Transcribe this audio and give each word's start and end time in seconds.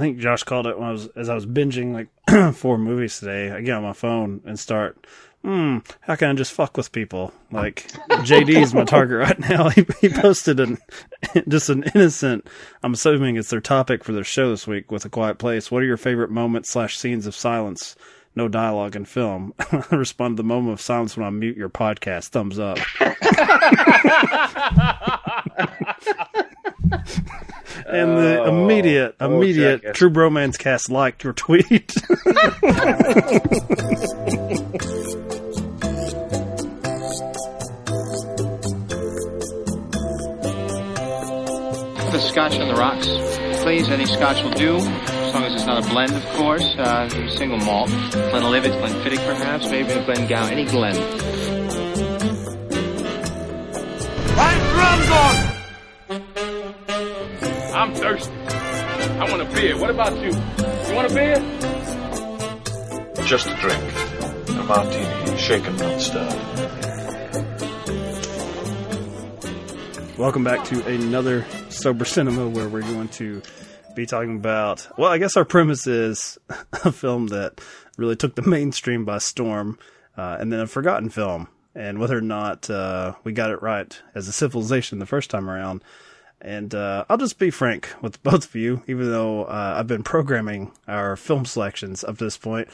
think 0.00 0.18
Josh 0.18 0.42
called 0.42 0.66
it 0.66 0.78
when 0.78 0.88
I 0.88 0.92
was 0.92 1.06
as 1.16 1.28
I 1.28 1.34
was 1.34 1.46
binging 1.46 1.92
like 1.92 2.54
four 2.54 2.78
movies 2.78 3.18
today. 3.20 3.50
I 3.50 3.60
get 3.60 3.76
on 3.76 3.82
my 3.82 3.92
phone 3.92 4.40
and 4.44 4.58
start. 4.58 5.06
Hmm, 5.42 5.78
how 6.02 6.16
can 6.16 6.28
I 6.28 6.34
just 6.34 6.52
fuck 6.52 6.76
with 6.76 6.92
people? 6.92 7.32
Like 7.50 7.86
JD's 8.10 8.74
my 8.74 8.84
target 8.84 9.18
right 9.18 9.38
now. 9.38 9.68
He, 9.70 9.86
he 10.00 10.08
posted 10.10 10.60
an 10.60 10.78
just 11.48 11.70
an 11.70 11.84
innocent. 11.94 12.46
I'm 12.82 12.92
assuming 12.92 13.36
it's 13.36 13.50
their 13.50 13.60
topic 13.60 14.04
for 14.04 14.12
their 14.12 14.24
show 14.24 14.50
this 14.50 14.66
week 14.66 14.90
with 14.92 15.04
a 15.04 15.08
quiet 15.08 15.38
place. 15.38 15.70
What 15.70 15.82
are 15.82 15.86
your 15.86 15.96
favorite 15.96 16.30
moments 16.30 16.70
slash 16.70 16.98
scenes 16.98 17.26
of 17.26 17.34
silence? 17.34 17.96
No 18.36 18.48
dialogue 18.48 18.94
in 18.94 19.06
film. 19.06 19.54
I 19.58 19.84
respond 19.90 20.36
to 20.36 20.42
the 20.42 20.46
moment 20.46 20.74
of 20.74 20.80
silence 20.80 21.16
when 21.16 21.26
I 21.26 21.30
mute 21.30 21.56
your 21.56 21.68
podcast. 21.68 22.28
Thumbs 22.28 22.58
up. 22.60 22.78
and 27.86 28.16
the 28.16 28.44
immediate, 28.46 29.16
oh, 29.20 29.26
immediate 29.26 29.82
jackass. 29.82 29.96
True 29.96 30.10
Bromance 30.10 30.58
cast 30.58 30.90
liked 30.90 31.24
your 31.24 31.32
tweet. 31.32 31.94
The 42.10 42.18
scotch 42.18 42.58
on 42.58 42.66
the 42.68 42.74
rocks, 42.74 43.06
please. 43.62 43.88
Any 43.88 44.06
scotch 44.06 44.42
will 44.42 44.50
do, 44.50 44.78
as 44.78 45.34
long 45.34 45.44
as 45.44 45.54
it's 45.54 45.64
not 45.64 45.84
a 45.84 45.88
blend, 45.88 46.12
of 46.12 46.26
course. 46.30 46.64
Uh, 46.76 47.08
single 47.28 47.58
malt. 47.58 47.88
Glenlivet, 48.10 48.72
Glenfiddich, 48.72 49.24
perhaps, 49.24 49.70
maybe 49.70 49.92
a 49.92 50.04
Glengow, 50.04 50.50
any 50.50 50.64
Glen. 50.64 50.96
I'm 54.36 54.70
thirsty. 57.70 58.32
I 58.32 59.30
want 59.30 59.42
a 59.42 59.44
beer. 59.54 59.78
What 59.78 59.90
about 59.90 60.16
you? 60.16 60.30
You 60.30 60.94
want 60.94 61.10
a 61.10 61.14
beer? 61.14 61.36
Just 63.24 63.46
a 63.46 63.54
drink. 63.60 63.82
A 64.48 64.62
martini, 64.64 65.38
shaken, 65.38 65.76
not 65.76 66.00
stirred. 66.00 66.34
Welcome 70.18 70.42
back 70.42 70.64
to 70.66 70.84
another 70.86 71.46
Sober 71.68 72.04
Cinema 72.04 72.48
where 72.48 72.68
we're 72.68 72.82
going 72.82 73.08
to 73.08 73.40
be 73.94 74.04
talking 74.04 74.36
about, 74.36 74.88
well, 74.98 75.10
I 75.10 75.18
guess 75.18 75.36
our 75.36 75.44
premise 75.44 75.86
is 75.86 76.38
a 76.84 76.90
film 76.90 77.28
that 77.28 77.60
really 77.96 78.16
took 78.16 78.34
the 78.34 78.42
mainstream 78.42 79.04
by 79.04 79.18
storm, 79.18 79.78
uh, 80.16 80.36
and 80.40 80.52
then 80.52 80.58
a 80.60 80.66
forgotten 80.66 81.08
film, 81.08 81.46
and 81.76 82.00
whether 82.00 82.18
or 82.18 82.22
not 82.22 82.68
uh, 82.68 83.14
we 83.22 83.32
got 83.32 83.50
it 83.50 83.62
right 83.62 84.02
as 84.14 84.26
a 84.26 84.32
civilization 84.32 84.98
the 84.98 85.06
first 85.06 85.30
time 85.30 85.48
around. 85.48 85.84
And 86.40 86.74
uh, 86.74 87.04
I'll 87.08 87.18
just 87.18 87.38
be 87.38 87.50
frank 87.50 87.88
with 88.00 88.22
both 88.22 88.44
of 88.46 88.54
you, 88.54 88.82
even 88.86 89.10
though 89.10 89.44
uh, 89.44 89.74
I've 89.78 89.86
been 89.86 90.02
programming 90.02 90.72
our 90.88 91.16
film 91.16 91.44
selections 91.44 92.04
up 92.04 92.18
to 92.18 92.24
this 92.24 92.38
point. 92.38 92.68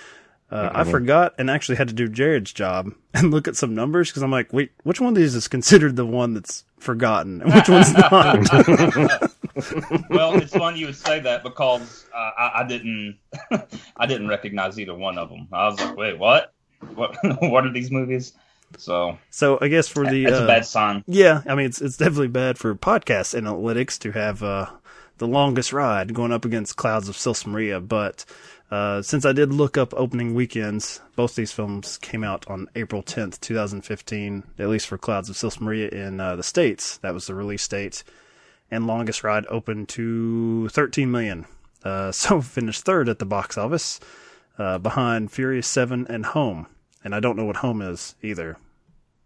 Uh, 0.48 0.70
I 0.73 0.84
forgot 0.84 1.34
and 1.39 1.50
actually 1.50 1.75
had 1.75 1.89
to 1.89 1.95
do 1.95 2.08
Jared's 2.08 2.53
job 2.53 2.92
and 3.14 3.33
look 3.33 3.48
at 3.48 3.56
some 3.56 3.75
numbers 3.75 4.11
because 4.11 4.23
I'm 4.23 4.31
like, 4.31 4.53
wait, 4.53 4.70
which 4.84 5.00
one 5.00 5.08
of 5.08 5.17
these 5.17 5.34
is 5.34 5.48
considered 5.48 5.97
the 5.97 6.06
one 6.06 6.34
that's 6.34 6.64
forgotten 6.78 7.42
and 7.42 7.53
which 7.53 7.69
one's 7.69 7.92
not? 7.98 8.12
well, 10.08 10.36
it's 10.36 10.53
funny 10.53 10.78
you 10.78 10.86
would 10.86 10.95
say 10.95 11.19
that 11.19 11.42
because 11.42 12.06
uh, 12.14 12.30
I, 12.39 12.61
I 12.61 12.67
didn't, 12.69 13.19
I 13.97 14.06
didn't 14.06 14.28
recognize 14.28 14.78
either 14.78 14.95
one 14.95 15.19
of 15.19 15.30
them. 15.30 15.48
I 15.53 15.67
was 15.67 15.80
like, 15.80 15.97
wait, 15.97 16.17
what? 16.17 16.53
What? 16.95 17.17
what 17.42 17.67
are 17.67 17.73
these 17.73 17.91
movies? 17.91 18.33
So 18.78 19.19
so 19.31 19.59
I 19.61 19.69
guess 19.69 19.89
for 19.89 20.05
the 20.06 20.25
that's 20.25 20.41
uh, 20.41 20.45
a 20.45 20.47
bad 20.47 20.67
sign. 20.67 21.05
yeah, 21.06 21.42
I 21.47 21.55
mean 21.55 21.67
it's 21.67 21.81
it's 21.81 21.97
definitely 21.97 22.28
bad 22.28 22.59
for 22.59 22.75
podcast 22.75 23.39
analytics 23.41 23.98
to 24.00 24.12
have 24.12 24.42
uh, 24.42 24.67
the 25.19 25.27
longest 25.27 25.73
ride 25.73 26.14
going 26.14 26.33
up 26.33 26.45
against 26.45 26.77
Clouds 26.77 27.08
of 27.08 27.17
Sils 27.17 27.47
Maria, 27.47 27.81
but. 27.81 28.25
Uh, 28.69 29.00
since 29.00 29.25
I 29.25 29.31
did 29.31 29.53
look 29.53 29.78
up 29.78 29.95
opening 29.95 30.34
weekends, 30.34 31.00
both 31.14 31.36
these 31.36 31.53
films 31.53 31.98
came 31.98 32.25
out 32.25 32.45
on 32.48 32.67
April 32.75 33.00
10th, 33.00 33.39
2015, 33.39 34.42
at 34.58 34.69
least 34.69 34.89
for 34.89 34.98
Clouds 34.98 35.29
of 35.30 35.36
Sils 35.36 35.61
Maria 35.61 35.89
in 35.89 36.18
uh, 36.18 36.35
the 36.35 36.42
States. 36.42 36.96
That 36.96 37.14
was 37.14 37.29
the 37.29 37.36
release 37.36 37.68
date. 37.68 38.02
And 38.68 38.89
Longest 38.89 39.23
Ride 39.23 39.46
opened 39.48 39.89
to 39.91 40.68
13 40.70 41.08
million. 41.08 41.46
Uh, 41.85 42.11
so 42.11 42.41
finished 42.41 42.83
third 42.83 43.08
at 43.08 43.20
the 43.20 43.24
box 43.24 43.57
office, 43.57 44.01
uh, 44.58 44.79
behind 44.79 45.30
Furious 45.30 45.68
7 45.68 46.05
and 46.08 46.27
Home. 46.27 46.67
And 47.06 47.14
I 47.14 47.20
don't 47.20 47.36
know 47.36 47.44
what 47.44 47.55
Home 47.58 47.83
is 47.83 48.17
either. 48.20 48.56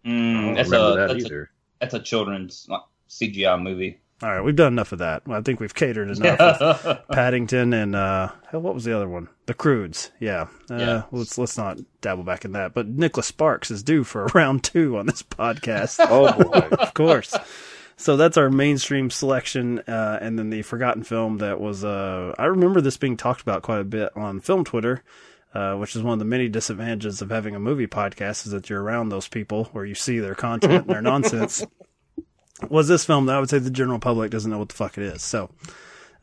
Mm, 0.05 0.55
that's 0.55 0.69
a 0.69 0.71
that 0.71 1.07
that's 1.07 1.31
a, 1.31 1.45
that's 1.79 1.93
a 1.95 1.99
children's 1.99 2.67
like, 2.69 2.81
CGI 3.09 3.59
movie. 3.59 3.99
All 4.21 4.29
right, 4.29 4.41
we've 4.43 4.55
done 4.55 4.73
enough 4.73 4.91
of 4.91 4.99
that. 4.99 5.27
Well, 5.27 5.39
I 5.39 5.41
think 5.41 5.59
we've 5.59 5.73
catered 5.73 6.11
enough 6.15 6.83
with 6.85 6.99
Paddington 7.11 7.73
and 7.73 7.95
uh, 7.95 8.29
hell, 8.51 8.61
what 8.61 8.75
was 8.75 8.83
the 8.83 8.95
other 8.95 9.09
one? 9.09 9.29
The 9.47 9.55
Croods. 9.55 10.11
Yeah. 10.19 10.45
Uh, 10.69 10.75
Yeah. 10.75 11.03
Let's 11.11 11.39
let's 11.39 11.57
not 11.57 11.79
dabble 12.01 12.21
back 12.21 12.45
in 12.45 12.51
that. 12.51 12.75
But 12.75 12.87
Nicholas 12.87 13.25
Sparks 13.25 13.71
is 13.71 13.81
due 13.81 14.03
for 14.03 14.25
a 14.25 14.31
round 14.35 14.63
two 14.63 14.95
on 14.99 15.07
this 15.07 15.23
podcast. 15.23 16.05
Oh 16.07 16.31
boy. 16.33 16.59
of 16.75 16.93
course. 16.93 17.35
So 17.97 18.15
that's 18.15 18.37
our 18.37 18.51
mainstream 18.51 19.09
selection, 19.09 19.79
uh, 19.87 20.19
and 20.21 20.37
then 20.37 20.51
the 20.51 20.61
forgotten 20.61 21.01
film 21.03 21.39
that 21.39 21.59
was. 21.59 21.83
Uh, 21.83 22.35
I 22.37 22.45
remember 22.45 22.79
this 22.79 22.97
being 22.97 23.17
talked 23.17 23.41
about 23.41 23.63
quite 23.63 23.79
a 23.79 23.83
bit 23.83 24.15
on 24.15 24.39
film 24.39 24.65
Twitter, 24.65 25.01
uh, 25.53 25.75
which 25.75 25.95
is 25.95 26.03
one 26.03 26.13
of 26.13 26.19
the 26.19 26.25
many 26.25 26.47
disadvantages 26.47 27.21
of 27.21 27.29
having 27.29 27.55
a 27.55 27.59
movie 27.59 27.87
podcast 27.87 28.45
is 28.45 28.51
that 28.51 28.69
you're 28.69 28.81
around 28.81 29.09
those 29.09 29.27
people 29.27 29.65
where 29.71 29.85
you 29.85 29.95
see 29.95 30.19
their 30.19 30.35
content 30.35 30.73
and 30.73 30.87
their 30.87 31.01
nonsense. 31.01 31.65
Was 32.69 32.87
this 32.87 33.05
film 33.05 33.25
that 33.25 33.35
I 33.35 33.39
would 33.39 33.49
say 33.49 33.59
the 33.59 33.69
general 33.69 33.99
public 33.99 34.31
doesn't 34.31 34.49
know 34.49 34.59
what 34.59 34.69
the 34.69 34.75
fuck 34.75 34.97
it 34.97 35.03
is? 35.03 35.21
So. 35.21 35.49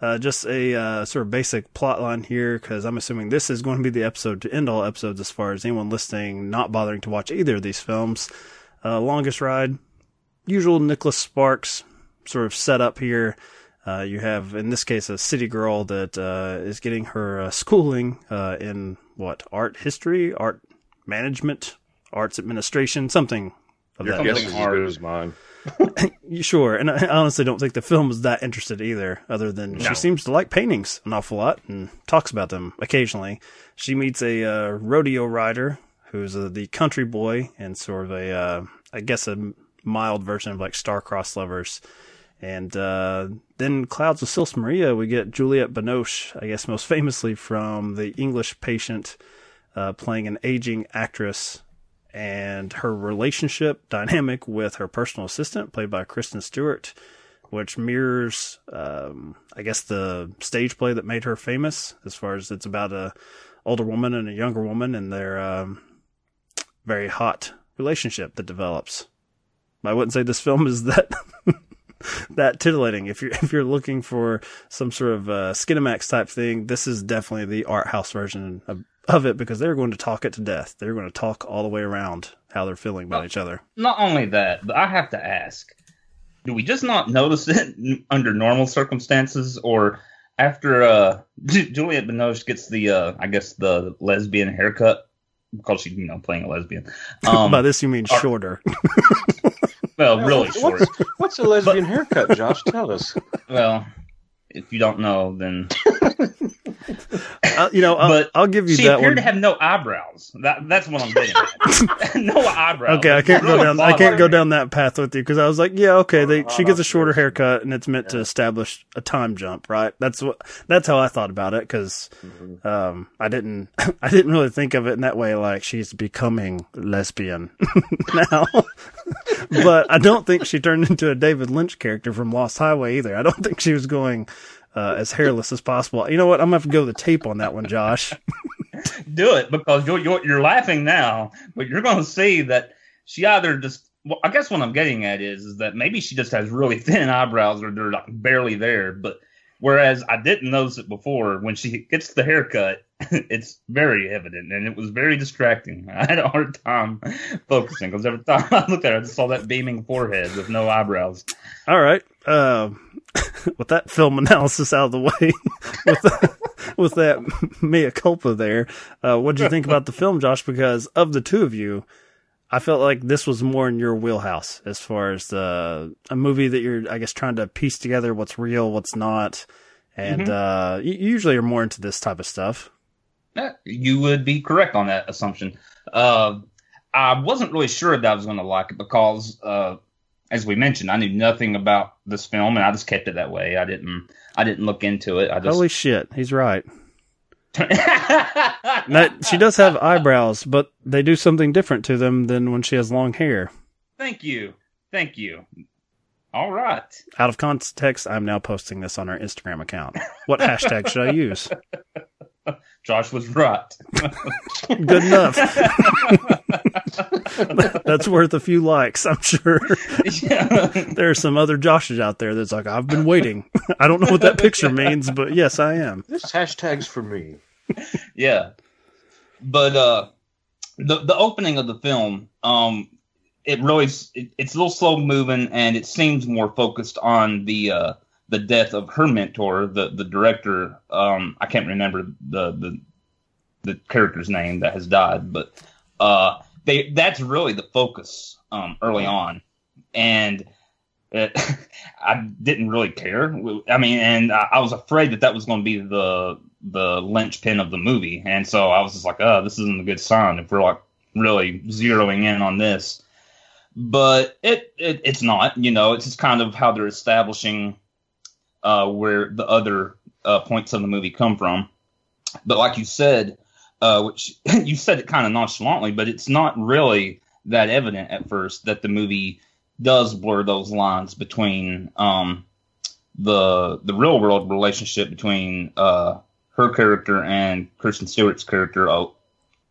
Uh, 0.00 0.16
just 0.16 0.46
a 0.46 0.76
uh, 0.76 1.04
sort 1.04 1.26
of 1.26 1.30
basic 1.32 1.74
plot 1.74 2.00
line 2.00 2.22
here, 2.22 2.56
because 2.56 2.84
I'm 2.84 2.96
assuming 2.96 3.30
this 3.30 3.50
is 3.50 3.62
going 3.62 3.78
to 3.78 3.82
be 3.82 3.90
the 3.90 4.04
episode 4.04 4.40
to 4.42 4.54
end 4.54 4.68
all 4.68 4.84
episodes 4.84 5.18
as 5.18 5.32
far 5.32 5.50
as 5.50 5.64
anyone 5.64 5.90
listening 5.90 6.50
not 6.50 6.70
bothering 6.70 7.00
to 7.00 7.10
watch 7.10 7.32
either 7.32 7.56
of 7.56 7.62
these 7.62 7.80
films. 7.80 8.30
Uh, 8.84 9.00
longest 9.00 9.40
ride, 9.40 9.76
usual 10.46 10.78
Nicholas 10.78 11.16
Sparks 11.16 11.82
sort 12.26 12.46
of 12.46 12.54
setup 12.54 12.98
here. 12.98 13.36
Uh, 13.86 14.02
you 14.02 14.20
have, 14.20 14.54
in 14.54 14.70
this 14.70 14.84
case, 14.84 15.08
a 15.08 15.16
city 15.16 15.48
girl 15.48 15.84
that 15.84 16.18
uh, 16.18 16.62
is 16.62 16.78
getting 16.78 17.06
her 17.06 17.40
uh, 17.40 17.50
schooling 17.50 18.18
uh, 18.30 18.56
in 18.60 18.98
what 19.18 19.42
art 19.52 19.76
history, 19.78 20.32
art 20.32 20.62
management, 21.06 21.76
arts 22.12 22.38
administration, 22.38 23.08
something 23.08 23.52
of 23.98 24.06
Your 24.06 24.16
that. 24.16 24.24
guess 24.24 24.36
Something 24.36 24.46
is 24.48 24.52
as 24.54 24.58
hard. 24.58 24.78
good 24.78 24.86
as 24.86 25.00
mine. 25.00 25.34
Sure, 26.40 26.76
and 26.76 26.90
I 26.90 27.06
honestly 27.08 27.44
don't 27.44 27.58
think 27.58 27.72
the 27.72 27.82
film 27.82 28.10
is 28.10 28.22
that 28.22 28.42
interested 28.42 28.80
either. 28.80 29.20
Other 29.28 29.50
than 29.50 29.80
she 29.80 29.94
seems 29.94 30.24
to 30.24 30.30
like 30.30 30.50
paintings 30.50 31.00
an 31.04 31.12
awful 31.12 31.38
lot 31.38 31.60
and 31.66 31.88
talks 32.06 32.30
about 32.30 32.50
them 32.50 32.74
occasionally. 32.78 33.40
She 33.76 33.94
meets 33.94 34.22
a 34.22 34.44
uh, 34.44 34.68
rodeo 34.70 35.24
rider 35.24 35.78
who's 36.10 36.36
uh, 36.36 36.48
the 36.50 36.66
country 36.68 37.04
boy 37.04 37.50
and 37.58 37.76
sort 37.76 38.04
of 38.04 38.10
a, 38.12 38.30
uh, 38.30 38.62
I 38.92 39.00
guess, 39.00 39.26
a 39.26 39.52
mild 39.84 40.22
version 40.22 40.52
of 40.52 40.60
like 40.60 40.74
star-crossed 40.74 41.36
lovers. 41.36 41.80
And 42.40 42.76
uh, 42.76 43.28
then 43.56 43.86
Clouds 43.86 44.22
of 44.22 44.28
Sils 44.28 44.56
Maria, 44.56 44.94
we 44.94 45.08
get 45.08 45.30
Juliette 45.30 45.72
Binoche, 45.72 46.36
I 46.40 46.46
guess 46.46 46.68
most 46.68 46.86
famously 46.86 47.34
from 47.34 47.96
The 47.96 48.10
English 48.12 48.60
Patient, 48.60 49.16
uh, 49.74 49.92
playing 49.92 50.28
an 50.28 50.38
aging 50.44 50.86
actress 50.92 51.62
and 52.14 52.72
her 52.74 52.94
relationship 52.94 53.86
dynamic 53.88 54.46
with 54.46 54.76
her 54.76 54.88
personal 54.88 55.26
assistant, 55.26 55.72
played 55.72 55.90
by 55.90 56.04
Kristen 56.04 56.40
Stewart, 56.40 56.94
which 57.50 57.76
mirrors, 57.76 58.60
um, 58.72 59.34
I 59.56 59.62
guess, 59.62 59.82
the 59.82 60.30
stage 60.40 60.78
play 60.78 60.92
that 60.92 61.04
made 61.04 61.24
her 61.24 61.34
famous. 61.34 61.94
As 62.04 62.14
far 62.14 62.36
as 62.36 62.50
it's 62.50 62.66
about 62.66 62.92
a 62.92 63.12
older 63.66 63.84
woman 63.84 64.14
and 64.14 64.28
a 64.28 64.32
younger 64.32 64.62
woman 64.62 64.94
and 64.94 65.12
their 65.12 65.40
um, 65.40 65.80
very 66.86 67.08
hot 67.08 67.52
relationship 67.76 68.34
that 68.36 68.46
develops. 68.46 69.06
I 69.84 69.92
wouldn't 69.92 70.12
say 70.12 70.22
this 70.22 70.40
film 70.40 70.66
is 70.66 70.84
that 70.84 71.12
that 72.30 72.60
titillating. 72.60 73.06
If 73.06 73.22
you're 73.22 73.30
if 73.42 73.52
you're 73.52 73.64
looking 73.64 74.02
for 74.02 74.40
some 74.68 74.90
sort 74.90 75.12
of 75.12 75.28
uh, 75.28 75.52
Skinamax 75.52 76.08
type 76.08 76.28
thing, 76.28 76.66
this 76.66 76.86
is 76.86 77.02
definitely 77.02 77.46
the 77.46 77.64
art 77.64 77.88
house 77.88 78.12
version 78.12 78.62
of, 78.66 78.84
of 79.08 79.26
it 79.26 79.36
because 79.36 79.58
they're 79.58 79.74
going 79.74 79.90
to 79.90 79.96
talk 79.96 80.24
it 80.24 80.34
to 80.34 80.40
death. 80.40 80.76
They're 80.78 80.94
going 80.94 81.06
to 81.06 81.12
talk 81.12 81.44
all 81.48 81.62
the 81.62 81.68
way 81.68 81.82
around 81.82 82.30
how 82.52 82.64
they're 82.64 82.76
feeling 82.76 83.06
about 83.06 83.24
each 83.24 83.36
other. 83.36 83.60
Not 83.76 83.98
only 83.98 84.26
that, 84.26 84.66
but 84.66 84.76
I 84.76 84.86
have 84.86 85.10
to 85.10 85.24
ask: 85.24 85.68
Do 86.44 86.54
we 86.54 86.62
just 86.62 86.82
not 86.82 87.10
notice 87.10 87.48
it 87.48 88.04
under 88.10 88.32
normal 88.32 88.66
circumstances, 88.66 89.58
or 89.58 90.00
after 90.38 90.82
uh, 90.82 91.20
Ju- 91.46 91.70
Juliette 91.70 92.06
Binoche 92.06 92.46
gets 92.46 92.68
the, 92.68 92.90
uh, 92.90 93.12
I 93.18 93.26
guess, 93.26 93.54
the 93.54 93.96
lesbian 94.00 94.54
haircut 94.54 95.08
because 95.56 95.80
she's 95.80 95.94
you 95.94 96.06
know 96.06 96.18
playing 96.18 96.44
a 96.44 96.48
lesbian? 96.48 96.86
Um, 97.26 97.50
By 97.50 97.62
this 97.62 97.82
you 97.82 97.88
mean 97.88 98.04
shorter. 98.04 98.60
Well, 99.98 100.20
really 100.20 100.50
short. 100.50 100.80
What's, 100.80 100.98
what's 101.18 101.38
a 101.38 101.42
lesbian 101.42 101.84
haircut, 101.84 102.36
Josh? 102.36 102.62
Tell 102.64 102.90
us. 102.90 103.14
Well, 103.50 103.86
if 104.50 104.70
you 104.74 104.78
don't 104.78 104.98
know, 105.00 105.34
then 105.34 105.68
uh, 107.56 107.70
you 107.72 107.80
know, 107.80 107.94
I'll, 107.96 108.08
but 108.08 108.30
I'll 108.34 108.46
give 108.46 108.68
you 108.68 108.76
she 108.76 108.84
that 108.84 108.96
appeared 108.96 109.10
one. 109.10 109.16
to 109.16 109.22
have 109.22 109.36
no 109.36 109.56
eyebrows. 109.60 110.30
That, 110.42 110.68
that's 110.68 110.88
what 110.88 111.02
I'm 111.02 111.12
getting 111.12 111.34
at. 111.36 112.14
no 112.16 112.40
eyebrows. 112.40 112.98
Okay, 112.98 113.16
I 113.16 113.22
can't 113.22 113.42
go 113.42 113.56
down. 113.62 113.80
I 113.80 113.92
can't 113.96 114.18
go 114.18 114.28
down 114.28 114.50
that 114.50 114.70
path 114.70 114.98
with 114.98 115.14
you 115.14 115.22
because 115.22 115.38
I 115.38 115.46
was 115.46 115.58
like, 115.58 115.72
yeah, 115.74 115.92
okay. 115.96 116.24
They 116.24 116.44
she 116.54 116.64
gets 116.64 116.78
a 116.78 116.84
shorter 116.84 117.12
haircut 117.12 117.62
and 117.62 117.72
it's 117.72 117.88
meant 117.88 118.10
to 118.10 118.18
establish 118.18 118.86
a 118.96 119.00
time 119.00 119.36
jump, 119.36 119.68
right? 119.68 119.94
That's 119.98 120.22
what. 120.22 120.40
That's 120.66 120.86
how 120.86 120.98
I 120.98 121.08
thought 121.08 121.30
about 121.30 121.54
it 121.54 121.62
because 121.62 122.10
um, 122.64 123.08
I 123.18 123.28
didn't. 123.28 123.68
I 124.02 124.10
didn't 124.10 124.32
really 124.32 124.50
think 124.50 124.74
of 124.74 124.86
it 124.86 124.92
in 124.92 125.00
that 125.00 125.16
way. 125.16 125.34
Like 125.34 125.64
she's 125.64 125.92
becoming 125.92 126.66
lesbian 126.74 127.50
now, 128.32 128.46
but 129.50 129.90
I 129.90 129.98
don't 129.98 130.26
think 130.26 130.44
she 130.46 130.60
turned 130.60 130.90
into 130.90 131.10
a 131.10 131.14
David 131.14 131.50
Lynch 131.50 131.78
character 131.78 132.12
from 132.12 132.32
Lost 132.32 132.58
Highway 132.58 132.98
either. 132.98 133.16
I 133.16 133.22
don't 133.22 133.42
think 133.42 133.60
she 133.60 133.72
was 133.72 133.86
going. 133.86 134.28
Uh, 134.74 134.94
as 134.96 135.10
hairless 135.10 135.50
as 135.50 135.60
possible. 135.60 136.08
You 136.08 136.16
know 136.16 136.26
what? 136.26 136.40
I'm 136.40 136.46
gonna 136.48 136.56
have 136.56 136.62
to 136.62 136.68
go 136.68 136.84
the 136.84 136.92
tape 136.92 137.26
on 137.26 137.38
that 137.38 137.52
one, 137.52 137.66
Josh. 137.66 138.12
do 139.14 139.34
it 139.34 139.50
because 139.50 139.86
you're, 139.86 139.98
you're 139.98 140.24
you're 140.24 140.40
laughing 140.40 140.84
now, 140.84 141.32
but 141.56 141.68
you're 141.68 141.82
going 141.82 141.96
to 141.96 142.04
see 142.04 142.42
that 142.42 142.74
she 143.04 143.24
either 143.26 143.58
just. 143.58 143.86
Well, 144.04 144.20
I 144.22 144.28
guess 144.28 144.48
what 144.48 144.62
I'm 144.62 144.72
getting 144.72 145.04
at 145.04 145.20
is 145.20 145.44
is 145.44 145.58
that 145.58 145.74
maybe 145.74 146.00
she 146.00 146.14
just 146.14 146.32
has 146.32 146.48
really 146.50 146.78
thin 146.78 147.08
eyebrows 147.08 147.62
or 147.62 147.70
they're 147.70 147.90
like 147.90 148.04
barely 148.08 148.54
there. 148.54 148.92
But 148.92 149.18
whereas 149.60 150.04
I 150.08 150.16
didn't 150.16 150.50
notice 150.50 150.78
it 150.78 150.88
before, 150.88 151.38
when 151.38 151.56
she 151.56 151.78
gets 151.90 152.14
the 152.14 152.22
haircut, 152.22 152.84
it's 153.10 153.60
very 153.68 154.08
evident 154.08 154.52
and 154.52 154.66
it 154.66 154.76
was 154.76 154.90
very 154.90 155.16
distracting. 155.16 155.88
I 155.92 156.06
had 156.06 156.18
a 156.18 156.28
hard 156.28 156.58
time 156.64 157.00
focusing 157.48 157.90
because 157.90 158.06
every 158.06 158.24
time 158.24 158.46
I 158.50 158.64
looked 158.68 158.84
at 158.84 158.92
her, 158.92 158.98
I 158.98 159.02
just 159.02 159.14
saw 159.14 159.26
that 159.28 159.48
beaming 159.48 159.84
forehead 159.84 160.34
with 160.36 160.48
no 160.48 160.68
eyebrows. 160.68 161.24
All 161.66 161.80
right. 161.80 162.02
Uh, 162.28 162.70
with 163.56 163.68
that 163.68 163.90
film 163.90 164.18
analysis 164.18 164.72
out 164.72 164.86
of 164.86 164.92
the 164.92 165.00
way, 165.00 165.10
with, 165.86 166.02
the, 166.02 166.36
with 166.76 166.94
that 166.94 167.62
mea 167.62 167.90
culpa 167.90 168.34
there, 168.34 168.66
uh, 169.02 169.18
what 169.18 169.36
did 169.36 169.44
you 169.44 169.48
think 169.48 169.66
about 169.66 169.86
the 169.86 169.92
film, 169.92 170.20
Josh? 170.20 170.44
Because 170.44 170.86
of 170.88 171.12
the 171.12 171.20
two 171.20 171.42
of 171.42 171.54
you, 171.54 171.84
I 172.50 172.58
felt 172.58 172.80
like 172.80 173.00
this 173.00 173.26
was 173.26 173.42
more 173.42 173.68
in 173.68 173.78
your 173.78 173.94
wheelhouse 173.94 174.60
as 174.64 174.78
far 174.78 175.12
as 175.12 175.28
the 175.28 175.94
a 176.10 176.16
movie 176.16 176.48
that 176.48 176.60
you're, 176.60 176.90
I 176.90 176.98
guess, 176.98 177.12
trying 177.12 177.36
to 177.36 177.46
piece 177.46 177.78
together 177.78 178.14
what's 178.14 178.38
real, 178.38 178.72
what's 178.72 178.94
not, 178.94 179.46
and 179.96 180.28
uh, 180.28 180.80
you 180.82 180.92
you 180.92 181.10
usually 181.10 181.36
are 181.36 181.42
more 181.42 181.62
into 181.62 181.80
this 181.80 182.00
type 182.00 182.20
of 182.20 182.26
stuff. 182.26 182.70
You 183.64 184.00
would 184.00 184.24
be 184.24 184.40
correct 184.40 184.74
on 184.74 184.88
that 184.88 185.08
assumption. 185.08 185.58
Uh, 185.92 186.40
I 186.92 187.20
wasn't 187.20 187.52
really 187.52 187.68
sure 187.68 187.96
that 187.96 188.10
I 188.10 188.14
was 188.14 188.24
going 188.24 188.38
to 188.38 188.42
like 188.42 188.70
it 188.70 188.78
because, 188.78 189.38
uh, 189.42 189.76
as 190.30 190.44
we 190.46 190.54
mentioned, 190.54 190.90
I 190.90 190.96
knew 190.96 191.08
nothing 191.08 191.56
about 191.56 191.94
this 192.06 192.26
film, 192.26 192.56
and 192.56 192.64
I 192.64 192.70
just 192.70 192.86
kept 192.86 193.08
it 193.08 193.14
that 193.14 193.30
way. 193.30 193.56
I 193.56 193.64
didn't. 193.64 194.08
I 194.36 194.44
didn't 194.44 194.66
look 194.66 194.84
into 194.84 195.18
it. 195.18 195.30
I 195.30 195.40
just. 195.40 195.54
Holy 195.54 195.68
shit, 195.68 196.08
he's 196.14 196.32
right. 196.32 196.64
Now, 198.88 199.08
she 199.28 199.36
does 199.36 199.56
have 199.56 199.76
eyebrows, 199.78 200.44
but 200.44 200.72
they 200.84 201.02
do 201.02 201.16
something 201.16 201.52
different 201.52 201.84
to 201.86 201.96
them 201.96 202.26
than 202.26 202.52
when 202.52 202.62
she 202.62 202.76
has 202.76 202.90
long 202.92 203.12
hair. 203.12 203.50
Thank 203.98 204.22
you. 204.22 204.54
Thank 204.92 205.18
you. 205.18 205.44
All 206.32 206.52
right. 206.52 206.84
Out 207.18 207.28
of 207.28 207.36
context, 207.38 208.06
I'm 208.06 208.24
now 208.24 208.38
posting 208.38 208.80
this 208.80 208.98
on 208.98 209.08
our 209.08 209.18
Instagram 209.18 209.60
account. 209.60 209.96
What 210.26 210.40
hashtag 210.40 210.88
should 210.88 211.08
I 211.08 211.12
use? 211.12 211.48
Josh 212.84 213.12
was 213.12 213.28
right. 213.28 213.74
Good 214.68 215.04
enough. 215.04 215.36
that's 217.84 218.08
worth 218.08 218.34
a 218.34 218.40
few 218.40 218.60
likes, 218.60 219.06
I'm 219.06 219.20
sure. 219.22 219.60
yeah. 220.22 220.66
There 220.94 221.10
are 221.10 221.14
some 221.14 221.36
other 221.36 221.58
Joshes 221.58 222.00
out 222.00 222.18
there 222.18 222.34
that's 222.34 222.52
like, 222.52 222.66
I've 222.66 222.86
been 222.86 223.04
waiting. 223.04 223.44
I 223.78 223.88
don't 223.88 224.00
know 224.00 224.10
what 224.10 224.22
that 224.22 224.38
picture 224.38 224.70
means, 224.70 225.10
but 225.10 225.34
yes, 225.34 225.58
I 225.58 225.74
am. 225.74 226.04
This 226.08 226.30
hashtag's 226.30 226.86
for 226.86 227.02
me. 227.02 227.36
yeah. 228.14 228.50
But 229.40 229.76
uh, 229.76 230.08
the 230.78 230.98
the 231.04 231.16
opening 231.16 231.58
of 231.58 231.66
the 231.66 231.76
film, 231.76 232.28
um, 232.42 232.88
it 233.44 233.62
really 233.62 233.86
it, 234.14 234.30
it's 234.38 234.54
a 234.54 234.58
little 234.58 234.70
slow 234.70 234.98
moving, 234.98 235.48
and 235.52 235.76
it 235.76 235.86
seems 235.86 236.26
more 236.26 236.52
focused 236.52 236.98
on 236.98 237.44
the 237.44 237.70
uh, 237.70 237.92
the 238.28 238.38
death 238.38 238.74
of 238.74 238.88
her 238.90 239.06
mentor, 239.06 239.66
the 239.66 239.90
the 239.90 240.04
director. 240.04 240.78
Um, 240.90 241.36
I 241.40 241.46
can't 241.46 241.66
remember 241.66 242.04
the 242.28 242.52
the 242.52 242.80
the 243.62 243.74
character's 243.88 244.28
name 244.28 244.60
that 244.60 244.74
has 244.74 244.86
died, 244.86 245.32
but 245.32 245.52
uh, 246.00 246.40
they 246.64 246.90
that's 246.90 247.20
really 247.20 247.52
the 247.52 247.68
focus 247.72 248.38
um, 248.52 248.76
early 248.82 249.06
on, 249.06 249.42
and. 249.94 250.44
It, 251.10 251.32
I 252.00 252.28
didn't 252.42 252.68
really 252.68 252.90
care. 252.90 253.32
I 253.66 253.78
mean, 253.78 253.98
and 253.98 254.30
I, 254.30 254.46
I 254.52 254.60
was 254.60 254.72
afraid 254.72 255.10
that 255.12 255.20
that 255.20 255.32
was 255.32 255.46
going 255.46 255.60
to 255.60 255.64
be 255.64 255.78
the 255.80 256.38
the 256.62 257.00
linchpin 257.00 257.60
of 257.60 257.70
the 257.70 257.78
movie, 257.78 258.22
and 258.24 258.46
so 258.46 258.70
I 258.70 258.80
was 258.82 258.92
just 258.92 259.04
like, 259.04 259.20
"Oh, 259.20 259.42
this 259.42 259.58
isn't 259.58 259.80
a 259.80 259.84
good 259.84 260.00
sign 260.00 260.38
if 260.38 260.50
we're 260.50 260.62
like 260.62 260.80
really 261.14 261.60
zeroing 261.60 262.24
in 262.24 262.42
on 262.42 262.58
this." 262.58 263.02
But 263.76 264.38
it, 264.42 264.72
it 264.76 265.00
it's 265.04 265.22
not. 265.22 265.56
You 265.56 265.70
know, 265.70 265.92
it's 265.92 266.04
just 266.04 266.18
kind 266.18 266.42
of 266.42 266.54
how 266.54 266.72
they're 266.72 266.86
establishing 266.86 267.76
uh, 268.62 268.88
where 268.88 269.30
the 269.30 269.46
other 269.46 269.96
uh, 270.24 270.40
points 270.40 270.72
of 270.72 270.82
the 270.82 270.88
movie 270.88 271.10
come 271.10 271.36
from. 271.36 271.68
But 272.44 272.58
like 272.58 272.76
you 272.76 272.84
said, 272.84 273.38
uh, 273.80 274.02
which 274.02 274.34
you 274.64 274.76
said 274.76 274.98
it 274.98 275.06
kind 275.06 275.26
of 275.26 275.32
nonchalantly, 275.32 275.92
but 275.92 276.08
it's 276.08 276.28
not 276.28 276.58
really 276.58 277.20
that 277.46 277.70
evident 277.70 278.10
at 278.10 278.28
first 278.28 278.64
that 278.66 278.82
the 278.82 278.88
movie 278.88 279.40
does 279.80 280.14
blur 280.14 280.42
those 280.42 280.70
lines 280.70 281.14
between 281.14 281.90
um, 281.96 282.44
the 283.18 283.78
the 283.84 283.94
real 283.94 284.20
world 284.20 284.50
relationship 284.50 285.10
between 285.10 285.72
uh, 285.76 286.18
her 286.50 286.70
character 286.70 287.22
and 287.22 287.68
Kristen 287.78 288.06
Stewart's 288.06 288.44
character 288.44 288.88
uh, 288.88 289.06